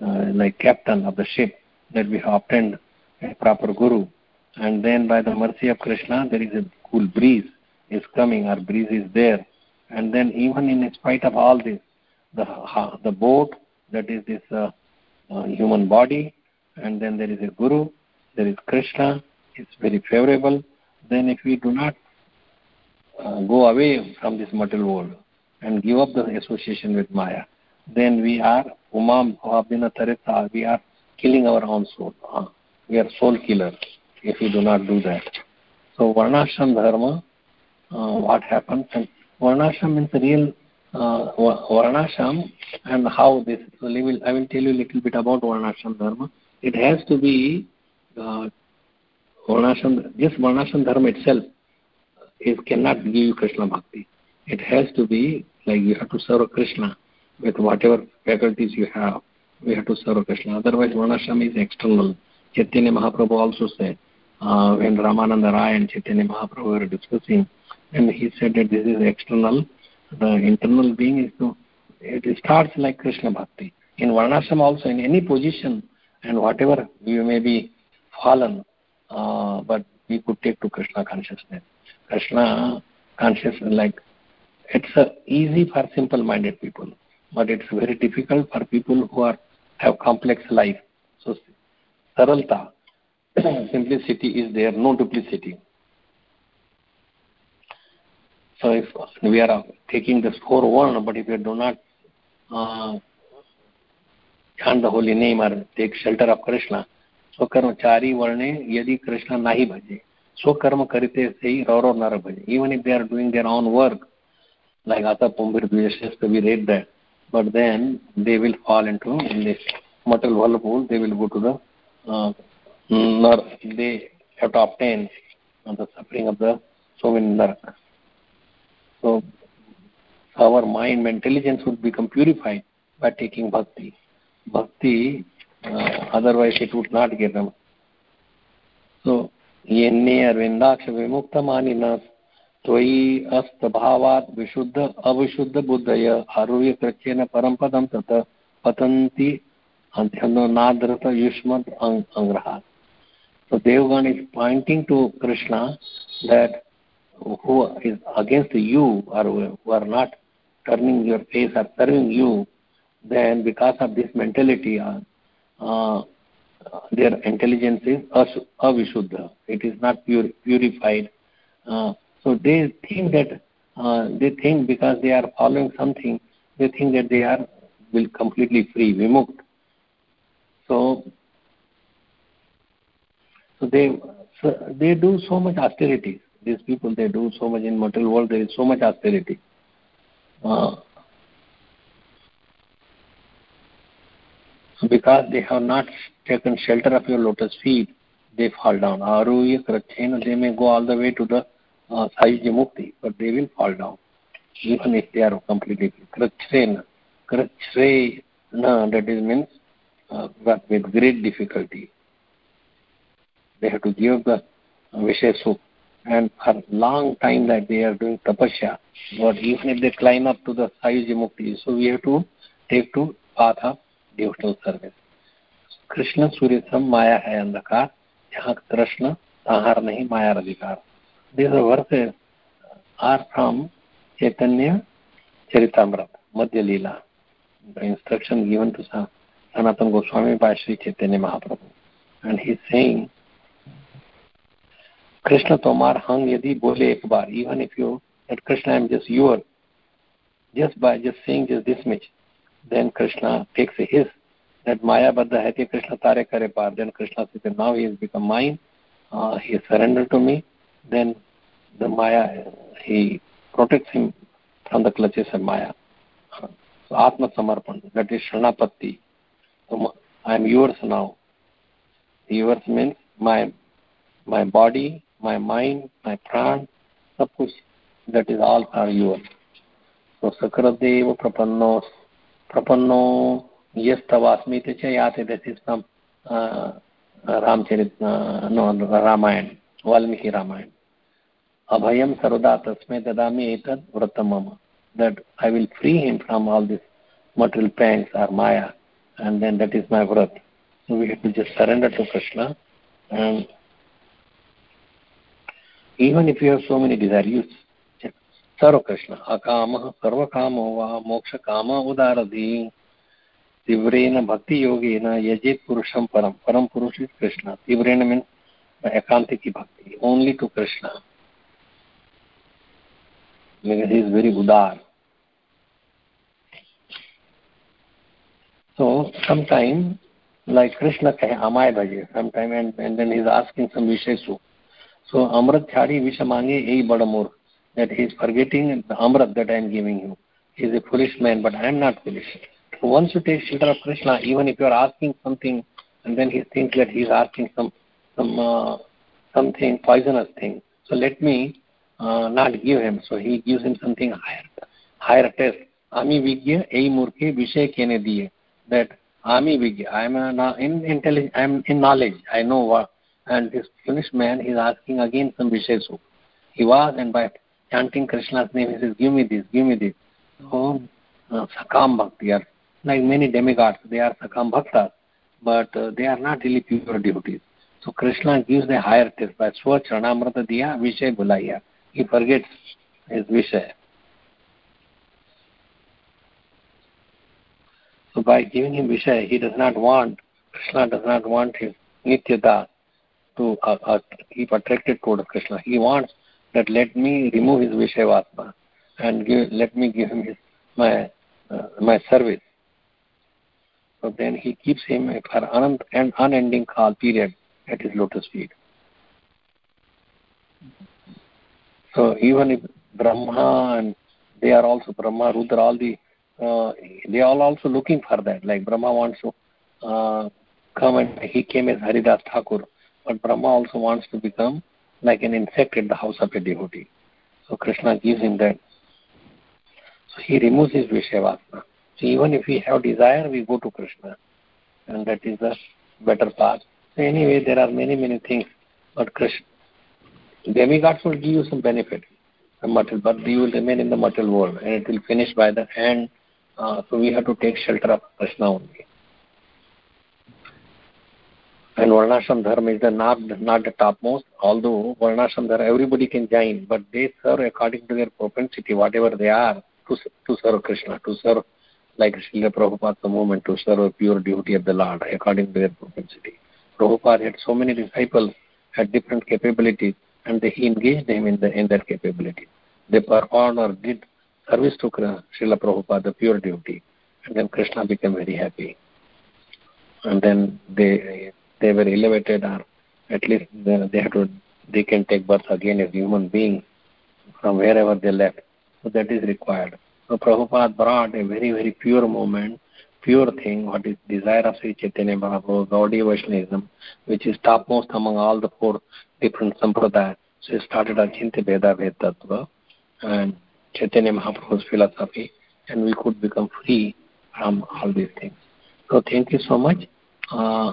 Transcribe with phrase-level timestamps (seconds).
[0.00, 1.58] like captain of the ship
[1.94, 2.78] that we have obtained
[3.22, 4.06] a proper Guru.
[4.56, 7.44] And then by the mercy of Krishna, there is a cool breeze
[7.90, 9.46] is coming, our breeze is there.
[9.90, 11.78] And then even in spite of all this,
[12.34, 12.44] the,
[13.04, 13.54] the boat,
[13.92, 14.70] that is this uh,
[15.30, 16.34] uh, human body,
[16.76, 17.88] and then there is a Guru,
[18.36, 19.22] there is Krishna,
[19.56, 20.62] it's very favorable
[21.10, 21.94] then if we do not
[23.18, 25.14] uh, go away from this material world
[25.62, 27.44] and give up the association with Maya,
[27.86, 28.64] then we are
[28.94, 30.80] umam bhavina tarita, we are
[31.18, 32.14] killing our own soul.
[32.32, 32.46] Uh,
[32.88, 33.74] we are soul killers
[34.22, 35.22] if we do not do that.
[35.96, 37.22] So Varnashram Dharma,
[37.90, 38.86] uh, what happens?
[38.92, 39.08] And
[39.40, 40.52] Varnashram means real
[40.94, 42.50] uh, Varnashram
[42.84, 43.60] and how this.
[43.80, 46.30] So I will, tell you a little bit about Varnashram Dharma.
[46.62, 47.68] It has to be
[48.16, 48.48] uh,
[49.48, 51.44] Varnashram, just Varnashram Dharma itself
[52.40, 54.08] is cannot give you Krishna Bhakti.
[54.46, 56.96] It has to be like you have to serve Krishna
[57.40, 59.20] with whatever faculties you have.
[59.64, 60.58] We have to serve Krishna.
[60.58, 62.16] Otherwise, Varnashram is external.
[62.54, 63.98] Chaitanya Mahaprabhu also said,
[64.40, 67.48] uh, when Ramananda Rai and Chaitanya Mahaprabhu were discussing,
[67.92, 69.64] and he said that this is external,
[70.18, 71.56] the internal being is to,
[72.00, 73.72] it starts like Krishna Bhakti.
[73.98, 75.82] In Varnashram also, in any position,
[76.22, 77.72] and whatever you may be
[78.22, 78.64] fallen,
[79.10, 81.62] uh, but we could take to Krishna consciousness.
[82.08, 82.82] Krishna
[83.18, 84.00] consciousness, like
[84.72, 86.92] it's uh, easy for simple-minded people,
[87.34, 89.38] but it's very difficult for people who are
[89.78, 90.76] have complex life.
[91.24, 91.36] So
[92.16, 92.70] saralta,
[93.72, 95.58] simplicity is there, no duplicity.
[98.60, 98.86] So if
[99.22, 101.76] we are taking this four one, but if we do not
[102.50, 102.98] uh,
[104.58, 106.86] chant the holy name or take shelter of Krishna,
[107.36, 110.00] so karmachari varne yadi Krishna nahi bhaje.
[110.36, 112.44] So karma karite sei roro nara bhaje.
[112.46, 113.98] Even if they are doing their own work,
[114.86, 116.88] like Atha Pumbir Dvijashes, we read that.
[117.34, 119.58] But then they will fall into in this
[120.06, 121.54] mortal whirlpool, they will go to the
[122.12, 122.32] uh,
[123.78, 125.10] they have to obtain
[125.66, 126.60] the suffering of the
[127.00, 127.74] so many narakas.
[129.02, 129.24] So
[130.36, 132.62] our mind, intelligence would become purified
[133.00, 133.96] by taking bhakti.
[134.46, 135.24] Bhakti
[135.64, 135.68] uh,
[136.18, 137.52] otherwise it would not get them.
[139.04, 139.32] So,
[139.68, 142.02] yenne arvindaksha vimuktamaninas
[142.64, 146.08] त्वयि अस्तभावात् विशुद्ध अविशुद्ध बुद्धय
[146.38, 148.12] आरुह्य कृत्येन परम्पदं तत
[148.64, 149.28] पतन्ति
[149.94, 152.62] अन्त्यनाद्रत युष्मत् अङ्ग्रहात्।
[153.50, 155.58] So Devgan is pointing to Krishna
[156.30, 156.54] that
[157.44, 157.56] who
[157.86, 160.14] is against you are who are not
[160.66, 162.30] turning your face are turning you
[163.04, 165.00] then because of this mentality are
[166.94, 171.08] their intelligence is अविशुद्ध it is not purified
[172.24, 173.42] so they think that
[173.76, 176.18] uh, they think because they are following something,
[176.58, 177.46] they think that they are
[177.92, 179.38] will completely free, vimukt.
[180.66, 181.04] So,
[183.60, 184.00] so they
[184.40, 186.20] so they do so much austerity.
[186.42, 188.30] These people they do so much in material world.
[188.30, 189.38] There is so much austerity.
[190.42, 190.76] Uh,
[194.88, 195.86] because they have not
[196.26, 197.88] taken shelter of your lotus feet,
[198.36, 199.00] they fall down.
[199.00, 201.46] Aruya Krachena, they may go all the way to the
[201.90, 203.96] साईजी mukti but they will fall down
[204.66, 206.82] even if they are completely कृच्छ्रे न
[207.28, 207.90] कृच्छ्रे
[208.52, 209.60] न that is means
[210.70, 211.88] with great difficulty
[213.62, 214.40] they have to give the
[214.94, 215.58] विषय सुख
[216.04, 218.72] and for long time that they are doing tapasya
[219.20, 222.18] but even if they climb up to the साईजी mukti so we have to
[222.70, 223.04] take to
[223.36, 223.76] path of
[224.14, 224.92] devotional service
[225.90, 227.88] Krishna सूर्य सब माया है अंधकार
[228.32, 229.14] यहाँ कृष्ण
[229.46, 230.82] आहार नहीं माया अधिकार
[231.36, 231.94] this verse
[233.10, 233.66] are from
[234.20, 234.80] Chaitanya
[235.54, 237.00] Charitamrita Madhya Lila
[237.74, 238.84] the instruction given to
[239.54, 241.58] Sanatan Goswami by Sri Chaitanya Mahaprabhu.
[242.22, 243.10] And he is saying,
[245.24, 249.08] Krishna Tomar Hang Yadi Bole Ek Bar, even if you, that Krishna I am just
[249.08, 249.40] your,
[250.54, 252.02] just by just saying just this much,
[252.70, 254.06] then Krishna takes his
[254.66, 256.72] that Maya Baddha hai कि Krishna tare kare par.
[256.74, 258.58] Then Krishna says now he has become mine.
[259.12, 260.42] Uh, he surrendered to me.
[260.90, 261.14] Then
[261.78, 262.44] the Maya
[262.84, 263.20] he
[263.54, 264.12] protects him
[264.70, 265.72] from the clutches of Maya.
[266.88, 268.98] So Atma Samarpan, that is Shanapatti.
[269.68, 271.16] So I am yours now.
[272.28, 273.52] Yours means my
[274.26, 276.66] my body, my mind, my pran,
[277.18, 277.50] सब कुछ
[278.08, 279.20] that is all are yours.
[280.20, 281.82] So Sakradev Prapanno
[282.52, 285.84] Prapanno Yastavasmiti Chayate, that is from
[286.26, 286.72] uh,
[287.26, 289.50] Ramcharit, uh, no, Ramayana,
[289.84, 290.70] Valmiki Ramayana.
[291.68, 294.48] अभयं सर्वदा तस्मै ददामि एतद् व्रतं मम
[294.96, 296.86] that I will free him from all this
[297.36, 298.66] material pangs or Maya
[299.18, 300.38] and then that is my vrat.
[300.88, 302.52] Surrender to Krishna
[305.98, 307.52] even if you have so many desire use
[308.58, 312.48] सर्वकृष्ण अकामः सर्वकामो वा मोक्षकाम उदारधि
[313.68, 320.46] तीव्रेण भक्तियोगेन यजेत् पुरुषं परं परं पुरुष इस् कृष्ण तीव्रेण means एकान्तिकी bhakti only to
[320.46, 320.88] Krishna
[323.64, 324.72] because he is very udar
[328.78, 328.88] so
[329.28, 329.98] sometime
[330.58, 334.36] like krishna kahe amay bhaje sometime and, and then he is asking some vishesu
[335.10, 337.06] so amrit chhadi vish mange ei bada
[337.76, 340.16] that he is forgetting the amrit that I am giving you.
[340.54, 342.26] He is a foolish man, but I am not foolish.
[342.80, 345.64] So once you take shelter of Krishna, even if you are asking something,
[346.04, 347.72] and then he thinks that he is asking some
[348.16, 348.78] some uh,
[349.34, 350.62] something poisonous thing.
[350.84, 351.62] So let me
[351.98, 353.00] uh, not give him.
[353.08, 354.68] So he gives him something higher,
[354.98, 355.58] higher test.
[355.92, 358.30] Ami vigya ei murke vishay kene diye.
[358.68, 358.88] That
[359.24, 360.16] ami vigya, I am
[360.58, 362.14] in intelligence, I am in knowledge.
[362.32, 362.90] I know what.
[363.26, 365.98] And this foolish man, is asking again some vishesu.
[366.52, 367.30] He was, and by
[367.70, 369.94] chanting Krishna's name, he says, give me this, give me this.
[370.40, 370.82] So,
[371.30, 372.46] uh, Sakam Bhakti are
[372.84, 374.90] like many demigods, they are Sakam Bhaktas,
[375.42, 377.40] but uh, they are not really pure devotees.
[377.82, 381.60] So Krishna gives the higher test by Swa Charanamrata Diya Vishay Bulaya.
[381.94, 382.46] He forgets
[383.08, 383.70] his Vishay.
[388.12, 390.18] So by giving him Vishay, he does not want,
[390.52, 391.72] Krishna does not want his
[392.04, 392.66] Nityata
[393.36, 393.98] to uh, uh,
[394.32, 395.60] keep attracted toward Krishna.
[395.64, 396.12] He wants
[396.52, 398.52] that let me remove his Vishavatma
[398.98, 400.36] and give, let me give him his,
[400.76, 401.10] my,
[401.50, 402.40] uh, my service.
[404.02, 407.34] So then he keeps him for an and unending call period
[407.68, 408.50] at his lotus feet.
[411.94, 412.60] So even if
[412.94, 413.94] Brahma and
[414.40, 415.96] they are also Brahma, Rudra, all the
[416.42, 416.72] uh,
[417.08, 418.44] they are all also looking for that.
[418.44, 419.34] Like Brahma wants to
[419.86, 420.28] uh,
[420.78, 422.64] come and he came as Haridas Thakur,
[423.06, 424.62] but Brahma also wants to become
[425.02, 426.88] like an insect at the house of a devotee.
[427.48, 428.58] So Krishna gives him that.
[430.14, 431.62] So he removes his Vishavasana.
[431.98, 434.16] So even if we have desire, we go to Krishna.
[434.88, 435.54] And that is the
[436.00, 436.60] better path.
[436.96, 438.46] So anyway, there are many, many things.
[438.94, 439.46] But Krishna,
[440.52, 442.02] demigods will give you some benefit,
[442.60, 445.50] the material, but you will remain in the material world and it will finish by
[445.50, 446.08] the end.
[446.56, 448.86] Uh, so we have to take shelter of Krishna only.
[451.76, 456.66] And Varnashram Dharma is the not, not the topmost, although Varnashram Dharma everybody can join,
[456.66, 461.14] but they serve according to their propensity, whatever they are, to, to serve Krishna, to
[461.20, 461.42] serve
[461.96, 465.68] like Srila Prabhupada's movement, to serve a pure duty of the Lord according to their
[465.70, 466.38] propensity.
[466.78, 468.32] Prabhupada had so many disciples,
[468.70, 469.94] had different capabilities,
[470.26, 472.48] and they, he engaged them in, the, in their capabilities.
[472.88, 474.04] They performed or did
[474.50, 476.82] service to Srila Prabhupada, the pure duty,
[477.26, 478.76] and then Krishna became very happy.
[480.04, 482.62] And then they they were elevated or
[483.08, 484.28] at least they have to
[484.72, 486.62] they can take birth again as human beings
[487.40, 488.40] from wherever they left.
[488.82, 489.78] So that is required.
[490.08, 492.60] So Prabhupada brought a very, very pure moment,
[493.04, 496.68] pure thing, what is desire of Sri Chaitanya Mahaprabhu, Gaudiya Vaishnavism,
[497.04, 498.80] which is topmost among all the four
[499.20, 500.16] different sampradayas.
[500.40, 502.48] So he started Achintya Bhedabheda Tattva
[503.02, 503.36] and
[503.74, 505.30] Chaitanya Mahaprabhu's philosophy,
[505.68, 506.94] and we could become free
[507.36, 508.34] from all these things.
[508.90, 509.86] So thank you so much.
[510.30, 510.72] Uh,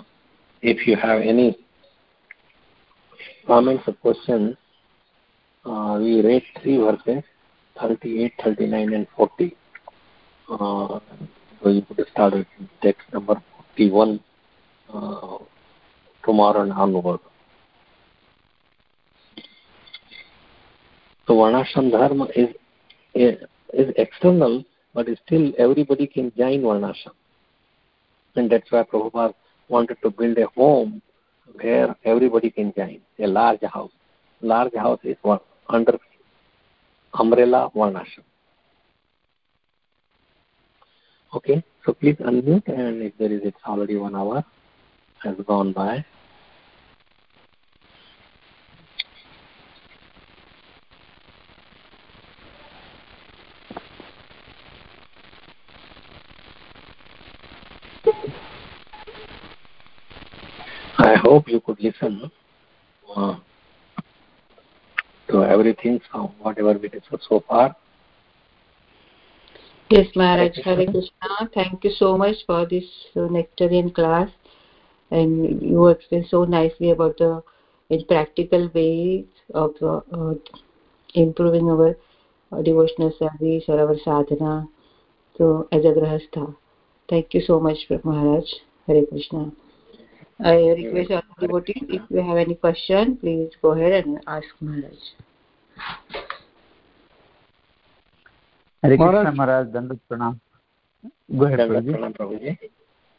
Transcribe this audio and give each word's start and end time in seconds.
if 0.61 0.87
you 0.87 0.95
have 0.95 1.21
any 1.21 1.57
comments 3.45 3.83
or 3.87 3.93
questions, 3.93 4.55
uh, 5.65 5.97
we 5.99 6.21
read 6.21 6.43
three 6.61 6.77
verses 6.77 7.23
38, 7.79 8.33
39, 8.43 8.93
and 8.93 9.07
40. 9.15 9.57
Uh, 10.49 10.99
so 11.61 11.69
you 11.69 11.81
could 11.83 12.05
start 12.11 12.33
with 12.33 12.47
text 12.81 13.01
number 13.13 13.41
41 13.77 14.19
uh, 14.93 15.37
tomorrow 16.23 16.61
and 16.61 16.73
onward. 16.73 17.19
So 21.27 21.33
Varnashram 21.35 21.91
Dharma 21.91 22.27
is, 22.35 22.49
is, 23.13 23.37
is 23.73 23.93
external, 23.97 24.63
but 24.93 25.07
still 25.25 25.53
everybody 25.57 26.07
can 26.07 26.31
join 26.35 26.61
Varnashram. 26.61 27.15
And 28.35 28.49
that's 28.51 28.69
why 28.71 28.83
Prabhupada 28.83 29.33
wanted 29.69 29.97
to 30.03 30.09
build 30.09 30.37
a 30.37 30.47
home 30.47 31.01
where 31.59 31.95
everybody 32.05 32.49
can 32.49 32.73
join, 32.75 33.01
a 33.19 33.27
large 33.27 33.61
house. 33.61 33.91
Large 34.41 34.73
house 34.75 34.99
is 35.03 35.17
one, 35.21 35.39
under 35.69 35.97
umbrella 37.13 37.69
Varnashram. 37.75 38.23
Okay, 41.33 41.63
so 41.85 41.93
please 41.93 42.17
unmute 42.17 42.67
and 42.67 43.01
if 43.01 43.17
there 43.17 43.31
is, 43.31 43.39
it's 43.45 43.57
already 43.65 43.95
one 43.95 44.15
hour 44.17 44.43
has 45.23 45.35
gone 45.47 45.71
by. 45.71 46.05
I 60.97 61.15
hope 61.15 61.47
you 61.47 61.61
could 61.61 61.79
listen 61.79 62.29
uh, 63.15 63.39
to 65.29 65.43
everything, 65.45 66.01
so 66.11 66.33
whatever 66.39 66.73
we 66.73 66.89
discussed 66.89 67.23
so 67.29 67.41
far. 67.47 67.73
Yes, 69.91 70.07
Maharaj. 70.15 70.57
Hare 70.63 70.85
Krishna. 70.85 71.49
Thank 71.53 71.83
you 71.83 71.91
so 71.91 72.17
much 72.17 72.37
for 72.45 72.65
this 72.65 72.85
uh, 73.17 73.27
nectarian 73.27 73.93
class. 73.93 74.29
And 75.11 75.61
you 75.61 75.87
explained 75.87 76.27
so 76.29 76.45
nicely 76.45 76.91
about 76.91 77.17
the 77.17 77.43
practical 78.07 78.69
ways 78.73 79.25
of 79.53 79.75
uh, 79.81 79.97
uh, 80.13 80.35
improving 81.13 81.69
our 81.69 81.97
uh, 82.53 82.61
devotional 82.61 83.11
service 83.19 83.65
or 83.67 83.81
our 83.81 83.97
sadhana. 84.05 84.65
So, 85.37 85.67
as 85.73 85.83
a 85.83 85.89
grahastha. 85.89 86.55
Thank 87.09 87.33
you 87.33 87.41
so 87.41 87.59
much, 87.59 87.79
Maharaj. 88.05 88.45
Hare 88.87 89.05
Krishna. 89.07 89.51
I 90.39 90.55
request 90.55 91.11
all 91.11 91.21
devotees, 91.39 91.83
if 91.89 92.01
you 92.09 92.21
have 92.21 92.37
any 92.37 92.55
question, 92.55 93.17
please 93.17 93.51
go 93.61 93.71
ahead 93.71 94.05
and 94.05 94.19
ask 94.25 94.47
Maharaj. 94.61 94.95
Hare 98.83 98.97
Maharaj. 98.97 99.23
Krishna 99.25 99.31
Maharaj, 99.35 99.67
Dandat 99.67 99.99
Pranam. 100.09 100.39
Go 101.37 101.45
ahead, 101.45 101.59
Dandat 101.59 101.83
Prabhuji. 101.85 101.95
pranam, 101.95 102.13
Prabhuji. 102.17 102.57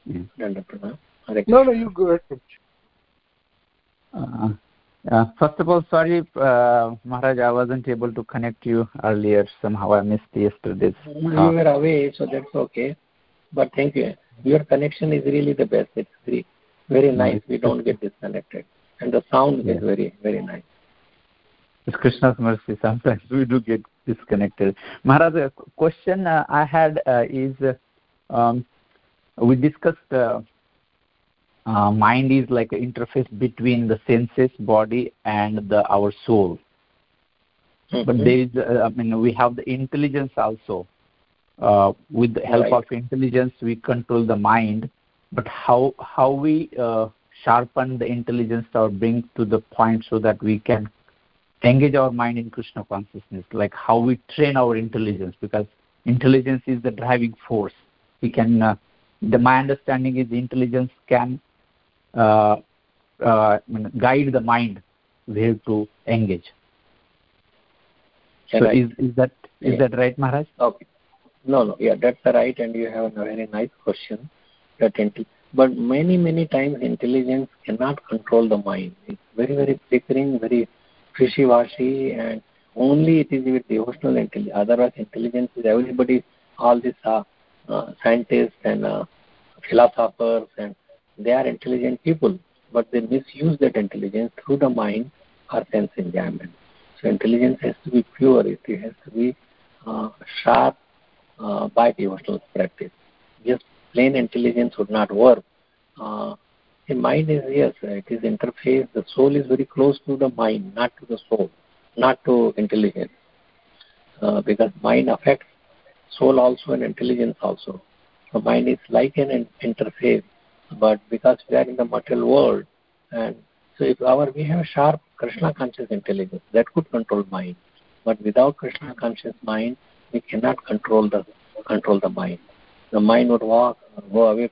Yeah. 0.06 0.22
Dandat 0.38 0.64
pranam. 0.66 0.98
Hare 1.28 1.44
No, 1.46 1.62
no, 1.62 1.72
you 1.72 1.90
go 1.90 2.08
ahead. 2.08 2.40
Uh, 4.14 4.48
uh, 5.10 5.24
first 5.38 5.58
of 5.58 5.68
all, 5.68 5.84
sorry, 5.90 6.20
uh, 6.36 6.94
Maharaj, 7.04 7.38
I 7.38 7.50
wasn't 7.50 7.88
able 7.88 8.12
to 8.12 8.24
connect 8.24 8.66
you 8.66 8.88
earlier. 9.04 9.46
Somehow 9.60 9.94
I 9.94 10.02
missed 10.02 10.24
yesterday's 10.34 10.94
You 11.06 11.30
talk. 11.32 11.54
were 11.54 11.62
away, 11.62 12.12
so 12.16 12.26
that's 12.30 12.54
okay. 12.54 12.96
But 13.52 13.70
thank 13.74 13.96
you. 13.96 14.14
Your 14.44 14.64
connection 14.64 15.12
is 15.12 15.24
really 15.24 15.52
the 15.52 15.66
best. 15.66 15.88
It's 15.96 16.10
very, 16.26 16.46
very 16.88 17.12
nice. 17.12 17.40
We 17.48 17.58
don't 17.58 17.84
get 17.84 18.00
disconnected. 18.00 18.64
And 19.00 19.12
the 19.12 19.22
sound 19.30 19.64
Yeah. 19.64 19.74
is 19.74 19.80
very, 19.82 20.14
very 20.22 20.42
nice. 20.42 20.62
It's 21.86 21.96
Krishna's 21.96 22.36
mercy. 22.38 22.78
Sometimes 22.80 23.22
we 23.30 23.44
do 23.44 23.60
get 23.60 23.82
disconnected. 24.06 24.76
Maharaj, 25.04 25.34
a 25.34 25.50
qu- 25.50 25.70
question 25.76 26.26
uh, 26.26 26.44
I 26.48 26.64
had 26.64 27.00
uh, 27.06 27.24
is 27.28 27.54
uh, 27.60 27.74
um, 28.34 28.64
we 29.36 29.56
discussed 29.56 30.12
uh, 30.12 30.40
uh, 31.66 31.90
mind 31.90 32.30
is 32.32 32.48
like 32.50 32.72
an 32.72 32.80
interface 32.92 33.28
between 33.38 33.86
the 33.88 34.00
senses, 34.06 34.50
body, 34.60 35.12
and 35.24 35.68
the, 35.68 35.86
our 35.88 36.12
soul. 36.26 36.58
But 38.04 38.16
Mhm. 38.16 38.24
there 38.24 38.38
is, 38.38 38.48
uh, 38.56 38.82
I 38.84 38.88
mean, 38.90 39.20
we 39.20 39.32
have 39.32 39.56
the 39.56 39.68
intelligence 39.68 40.32
also. 40.36 40.86
Uh, 41.60 41.92
with 42.10 42.34
the 42.34 42.40
help 42.40 42.62
Right. 42.64 42.72
of 42.72 42.84
intelligence, 42.90 43.52
we 43.62 43.76
control 43.76 44.24
the 44.24 44.36
mind. 44.36 44.90
But 45.32 45.46
how 45.48 45.94
how 45.98 46.30
we 46.32 46.70
uh, 46.78 47.08
sharpen 47.44 47.98
the 47.98 48.06
intelligence 48.06 48.66
or 48.74 48.88
bring 48.88 49.28
to 49.36 49.44
the 49.44 49.60
point 49.60 50.04
so 50.08 50.18
that 50.18 50.42
we 50.42 50.58
can 50.60 50.88
engage 51.64 51.94
our 51.94 52.10
mind 52.10 52.38
in 52.38 52.50
Krishna 52.50 52.84
consciousness, 52.84 53.44
like 53.52 53.74
how 53.74 53.98
we 53.98 54.18
train 54.34 54.56
our 54.56 54.76
intelligence, 54.76 55.34
because 55.40 55.66
intelligence 56.06 56.62
is 56.66 56.82
the 56.82 56.90
driving 56.90 57.34
force. 57.46 57.72
We 58.20 58.30
can, 58.30 58.62
uh, 58.62 58.76
the 59.22 59.38
my 59.38 59.58
understanding 59.58 60.16
is 60.16 60.30
intelligence 60.30 60.90
can 61.08 61.40
uh, 62.14 62.56
uh, 63.24 63.58
guide 63.98 64.32
the 64.32 64.40
mind 64.40 64.82
where 65.26 65.54
to 65.66 65.88
engage. 66.06 66.44
So 68.48 68.64
Right. 68.64 68.76
is 68.76 68.90
is 68.98 69.14
that 69.14 69.30
is 69.60 69.72
Yeah. 69.72 69.78
that 69.78 69.96
right, 69.96 70.18
Maharaj? 70.18 70.46
Okay. 70.58 70.86
No, 71.44 71.64
no. 71.64 71.76
Yeah, 71.78 71.94
that's 71.94 72.24
right. 72.24 72.58
And 72.58 72.74
you 72.74 72.88
have 72.90 73.16
a 73.16 73.24
very 73.24 73.46
nice 73.52 73.70
question. 73.82 74.28
That 74.78 74.94
but 75.54 75.76
many, 75.76 76.16
many 76.16 76.46
times 76.46 76.76
intelligence 76.80 77.48
cannot 77.64 78.06
control 78.08 78.48
the 78.48 78.58
mind. 78.58 78.94
It's 79.06 79.20
very, 79.36 79.54
very 79.54 79.80
flickering, 79.88 80.38
very 80.38 80.68
fishy-washy, 81.16 82.12
and 82.12 82.42
only 82.76 83.20
it 83.20 83.32
is 83.32 83.44
with 83.44 83.66
devotional 83.68 84.16
intelligence. 84.16 84.52
Otherwise, 84.54 84.92
intelligence 84.96 85.50
is 85.56 85.64
everybody, 85.66 86.24
all 86.58 86.80
these 86.80 86.94
uh, 87.04 87.22
uh, 87.68 87.92
scientists 88.02 88.54
and 88.64 88.84
uh, 88.84 89.04
philosophers, 89.68 90.48
and 90.58 90.74
they 91.18 91.32
are 91.32 91.46
intelligent 91.46 92.02
people, 92.02 92.38
but 92.72 92.90
they 92.90 93.00
misuse 93.00 93.58
that 93.60 93.76
intelligence 93.76 94.32
through 94.44 94.56
the 94.56 94.68
mind 94.68 95.10
or 95.52 95.64
sense 95.70 95.90
enjoyment. 95.96 96.50
So 97.00 97.08
intelligence 97.08 97.58
has 97.62 97.74
to 97.84 97.90
be 97.90 98.04
pure. 98.16 98.46
It 98.46 98.60
has 98.80 98.92
to 99.04 99.10
be 99.10 99.36
uh, 99.86 100.10
sharp 100.42 100.76
uh, 101.38 101.68
by 101.68 101.92
devotional 101.92 102.40
practice. 102.54 102.90
Just 103.44 103.64
plain 103.92 104.16
intelligence 104.16 104.78
would 104.78 104.90
not 104.90 105.12
work. 105.12 105.44
Uh, 106.00 106.36
the 106.88 106.94
mind 106.94 107.30
is 107.30 107.42
yes, 107.48 107.74
it 107.82 108.04
is 108.10 108.20
interface. 108.20 108.88
The 108.92 109.04
soul 109.14 109.36
is 109.36 109.46
very 109.46 109.64
close 109.64 110.00
to 110.06 110.16
the 110.16 110.30
mind, 110.30 110.74
not 110.74 110.92
to 110.98 111.06
the 111.06 111.18
soul, 111.28 111.50
not 111.96 112.22
to 112.24 112.52
intelligence, 112.56 113.12
uh, 114.20 114.40
because 114.40 114.70
mind 114.82 115.08
affects 115.08 115.46
soul 116.18 116.40
also 116.40 116.72
and 116.72 116.82
intelligence 116.82 117.36
also. 117.40 117.80
The 118.32 118.40
mind 118.40 118.68
is 118.68 118.78
like 118.88 119.16
an 119.16 119.48
interface, 119.62 120.24
but 120.80 121.00
because 121.08 121.38
we 121.48 121.56
are 121.56 121.62
in 121.62 121.76
the 121.76 121.84
material 121.84 122.28
world, 122.28 122.64
and 123.12 123.36
so 123.78 123.84
if 123.84 124.02
our 124.02 124.30
we 124.32 124.42
have 124.44 124.66
sharp 124.66 125.00
Krishna 125.16 125.54
conscious 125.54 125.86
intelligence 125.90 126.42
that 126.52 126.66
could 126.72 126.90
control 126.90 127.24
mind, 127.30 127.56
but 128.04 128.20
without 128.22 128.56
Krishna 128.56 128.94
conscious 128.94 129.34
mind, 129.42 129.76
we 130.12 130.20
cannot 130.20 130.64
control 130.66 131.08
the 131.08 131.24
control 131.66 132.00
the 132.00 132.08
mind. 132.08 132.40
The 132.90 133.00
mind 133.00 133.30
would 133.30 133.42
walk, 133.42 133.78
go 134.12 134.28
away 134.28 134.50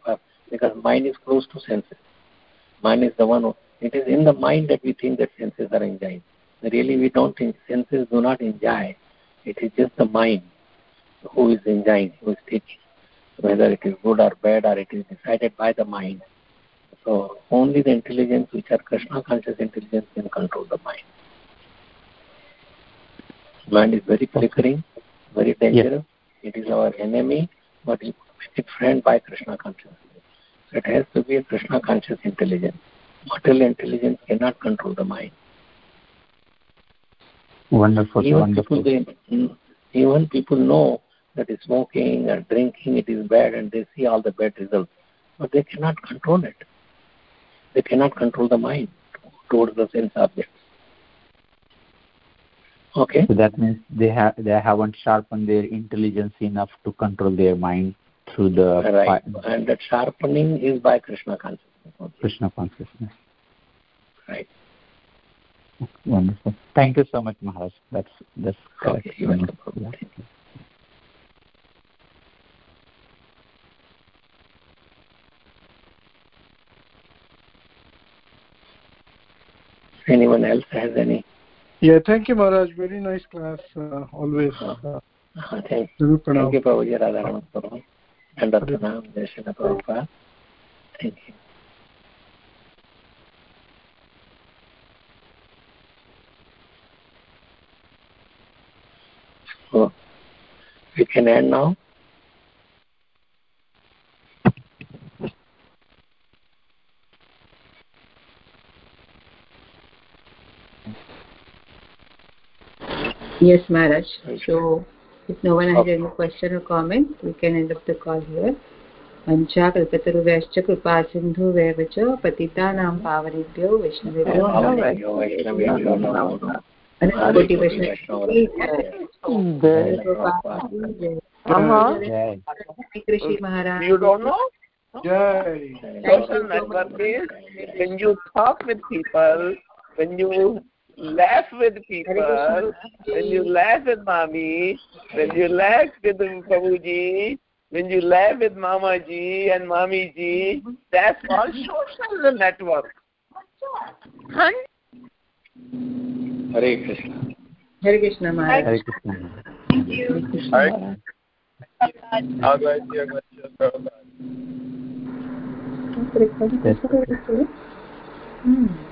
because 0.50 0.72
mind 0.82 1.06
is 1.06 1.16
close 1.24 1.46
to 1.48 1.60
senses. 1.60 1.98
Mind 2.82 3.04
is 3.04 3.12
the 3.18 3.26
one. 3.26 3.42
Who, 3.42 3.56
it 3.80 3.94
is 3.94 4.06
in 4.06 4.24
the 4.24 4.32
mind 4.32 4.68
that 4.68 4.82
we 4.84 4.92
think 4.92 5.18
that 5.18 5.30
senses 5.38 5.68
are 5.72 5.82
enjoying. 5.82 6.22
Really, 6.62 6.96
we 6.96 7.08
don't 7.08 7.36
think 7.36 7.56
senses 7.68 8.06
do 8.10 8.20
not 8.20 8.40
enjoy. 8.40 8.96
It 9.44 9.58
is 9.62 9.70
just 9.76 9.96
the 9.96 10.04
mind 10.04 10.42
who 11.34 11.50
is 11.50 11.60
enjoying, 11.64 12.12
who 12.22 12.32
is 12.32 12.36
taking, 12.44 12.78
whether 13.40 13.70
it 13.70 13.80
is 13.84 13.94
good 14.02 14.20
or 14.20 14.32
bad, 14.42 14.66
or 14.66 14.78
it 14.78 14.88
is 14.90 15.04
decided 15.06 15.56
by 15.56 15.72
the 15.72 15.84
mind. 15.84 16.22
So 17.04 17.38
only 17.50 17.80
the 17.82 17.90
intelligence, 17.90 18.48
which 18.52 18.70
are 18.70 18.78
Krishna 18.78 19.22
conscious 19.22 19.58
intelligence, 19.58 20.06
can 20.14 20.28
control 20.28 20.66
the 20.70 20.78
mind. 20.84 21.00
Mind 23.70 23.94
is 23.94 24.02
very 24.06 24.28
flickering, 24.32 24.84
very 25.34 25.54
dangerous. 25.54 26.04
It 26.42 26.56
is 26.56 26.70
our 26.70 26.94
enemy, 26.96 27.48
but 27.84 28.02
it 28.02 28.14
is 28.56 28.64
friend 28.78 29.02
by 29.02 29.18
Krishna 29.18 29.56
consciousness. 29.56 30.09
It 30.72 30.86
has 30.86 31.04
to 31.14 31.22
be 31.22 31.36
a 31.36 31.42
Krishna 31.42 31.80
conscious 31.80 32.18
intelligence. 32.24 32.76
Material 33.26 33.66
intelligence 33.66 34.18
cannot 34.26 34.60
control 34.60 34.94
the 34.94 35.04
mind. 35.04 35.32
Wonderful, 37.70 38.26
even 38.26 38.40
wonderful. 38.40 38.82
people 38.82 38.82
they 38.82 39.36
mm, 39.36 39.56
even 39.92 40.28
people 40.28 40.56
know 40.56 41.00
that 41.36 41.48
smoking 41.64 42.28
and 42.28 42.48
drinking 42.48 42.98
it 42.98 43.08
is 43.08 43.26
bad 43.28 43.54
and 43.54 43.70
they 43.70 43.86
see 43.96 44.06
all 44.06 44.20
the 44.20 44.32
bad 44.32 44.52
results 44.58 44.90
but 45.38 45.52
they 45.52 45.62
cannot 45.62 46.00
control 46.02 46.44
it 46.44 46.56
they 47.74 47.82
cannot 47.82 48.14
control 48.16 48.48
the 48.48 48.58
mind 48.58 48.88
towards 49.48 49.76
the 49.76 49.88
sense 49.92 50.10
objects 50.16 50.52
okay 52.96 53.24
So 53.28 53.34
that 53.34 53.56
means 53.56 53.78
they 53.88 54.08
have 54.08 54.34
they 54.36 54.50
haven't 54.50 54.96
sharpened 55.02 55.48
their 55.48 55.64
intelligence 55.64 56.34
enough 56.40 56.70
to 56.84 56.92
control 56.92 57.30
their 57.30 57.54
mind 57.54 57.94
through 58.34 58.50
the 58.50 58.82
right 58.92 59.22
fi- 59.24 59.52
and 59.52 59.66
that 59.66 59.78
sharpening 59.88 60.58
is 60.58 60.80
by 60.80 60.98
krishna 60.98 61.36
consciousness 61.36 61.94
only. 61.98 62.12
Krishna 62.20 62.50
consciousness. 62.54 63.12
right 64.28 64.48
Wonderful. 66.04 66.54
Thank 66.74 66.98
you 66.98 67.04
so 67.10 67.22
much, 67.22 67.36
Maharaj. 67.40 67.72
That's 67.90 68.08
that's 68.36 68.56
correct. 68.80 69.06
okay 69.06 69.14
you're 69.16 69.30
welcome 69.30 69.56
Yeah. 69.76 69.90
Anyone 80.08 80.44
else 80.44 80.64
has 80.72 80.90
any 80.96 81.24
Yeah, 81.80 81.98
thank 82.04 82.28
you, 82.28 82.34
Maharaj. 82.34 82.70
Very 82.76 83.00
nice 83.00 83.24
class. 83.30 83.58
Uh, 83.76 84.04
always. 84.12 84.52
Uh, 84.60 84.74
uh, 84.84 85.62
thank 85.68 85.90
Guru 85.98 86.18
Thank 86.18 86.36
Pranam. 86.38 86.52
you, 86.52 86.60
Prabhuji, 86.60 86.98
Radharam 87.00 87.42
Prabhu. 87.54 87.82
And 88.36 88.52
Pranam, 88.52 89.14
Jai 89.14 89.28
Shri 89.34 89.42
Prabhupada. 89.42 90.08
Thank 91.00 91.14
you. 91.26 91.34
So, 99.72 99.92
we 100.96 101.04
can 101.06 101.28
end 101.28 101.50
now. 101.50 101.76
Yes, 113.40 113.60
Maharaj. 113.68 114.04
So, 114.44 114.84
if 115.30 115.44
no 115.44 115.54
one 115.54 115.68
has 115.68 115.82
Okay. 115.82 115.94
any 115.94 116.10
question 116.18 116.54
or 116.54 116.60
comment, 116.60 117.16
we 117.22 117.32
can 117.32 117.56
end 117.56 117.72
up 117.72 117.84
the 117.86 117.94
call 118.04 118.20
here. 118.32 118.54
पञ्चा 119.26 119.68
कल्पतरुभ्यश्च 119.70 120.58
कृपा 120.66 120.92
सिन्धुभ्यः 121.08 121.80
च 121.94 122.04
पतितानां 122.22 122.92
पावनेभ्यो 123.04 123.68
वैष्णवेभ्यो 123.82 124.44
अनन्तकोटि 127.02 127.56
Vaishnavi 127.62 128.40
when 137.78 137.98
you 137.98 138.16
talk 138.36 138.64
with 138.66 138.80
people, 138.88 139.54
when 139.96 140.18
you 140.18 140.30
laugh 141.00 141.46
with 141.52 141.74
people, 141.88 142.72
when 143.06 143.24
you 143.26 143.44
laugh 143.48 143.84
with 143.86 144.00
mommy, 144.04 144.78
when 145.14 145.34
you 145.34 145.48
laugh 145.48 145.88
with 146.02 146.18
Prabhuji, 146.18 147.38
when 147.70 147.88
you 147.88 148.00
laugh 148.00 148.38
with 148.40 148.56
Mama 148.56 148.98
Ji 148.98 149.50
and 149.50 149.66
Mommy 149.68 150.12
Ji, 150.16 150.62
that's 150.92 151.22
all 151.30 151.46
social 151.46 152.32
network. 152.36 152.94
Huh? 154.32 154.50
Hare 156.52 156.84
Krishna. 156.84 157.34
Hare 157.82 157.98
Krishna 157.98 158.32
Maharaj. 158.32 158.64
Hare 158.64 158.82
Krishna. 158.82 159.42
Thank 159.70 159.88
you. 159.88 160.12
Hare 160.12 160.22
Krishna. 160.30 160.58
Hare 160.58 160.68
Krishna. 160.70 161.00
All 161.82 161.88
right. 162.18 162.32
All 162.42 162.58
right. 162.58 162.58
All 162.58 162.58
right. 162.58 162.82
All 162.90 163.06
right. 163.58 163.74
All 163.74 163.80
right. 168.68 168.86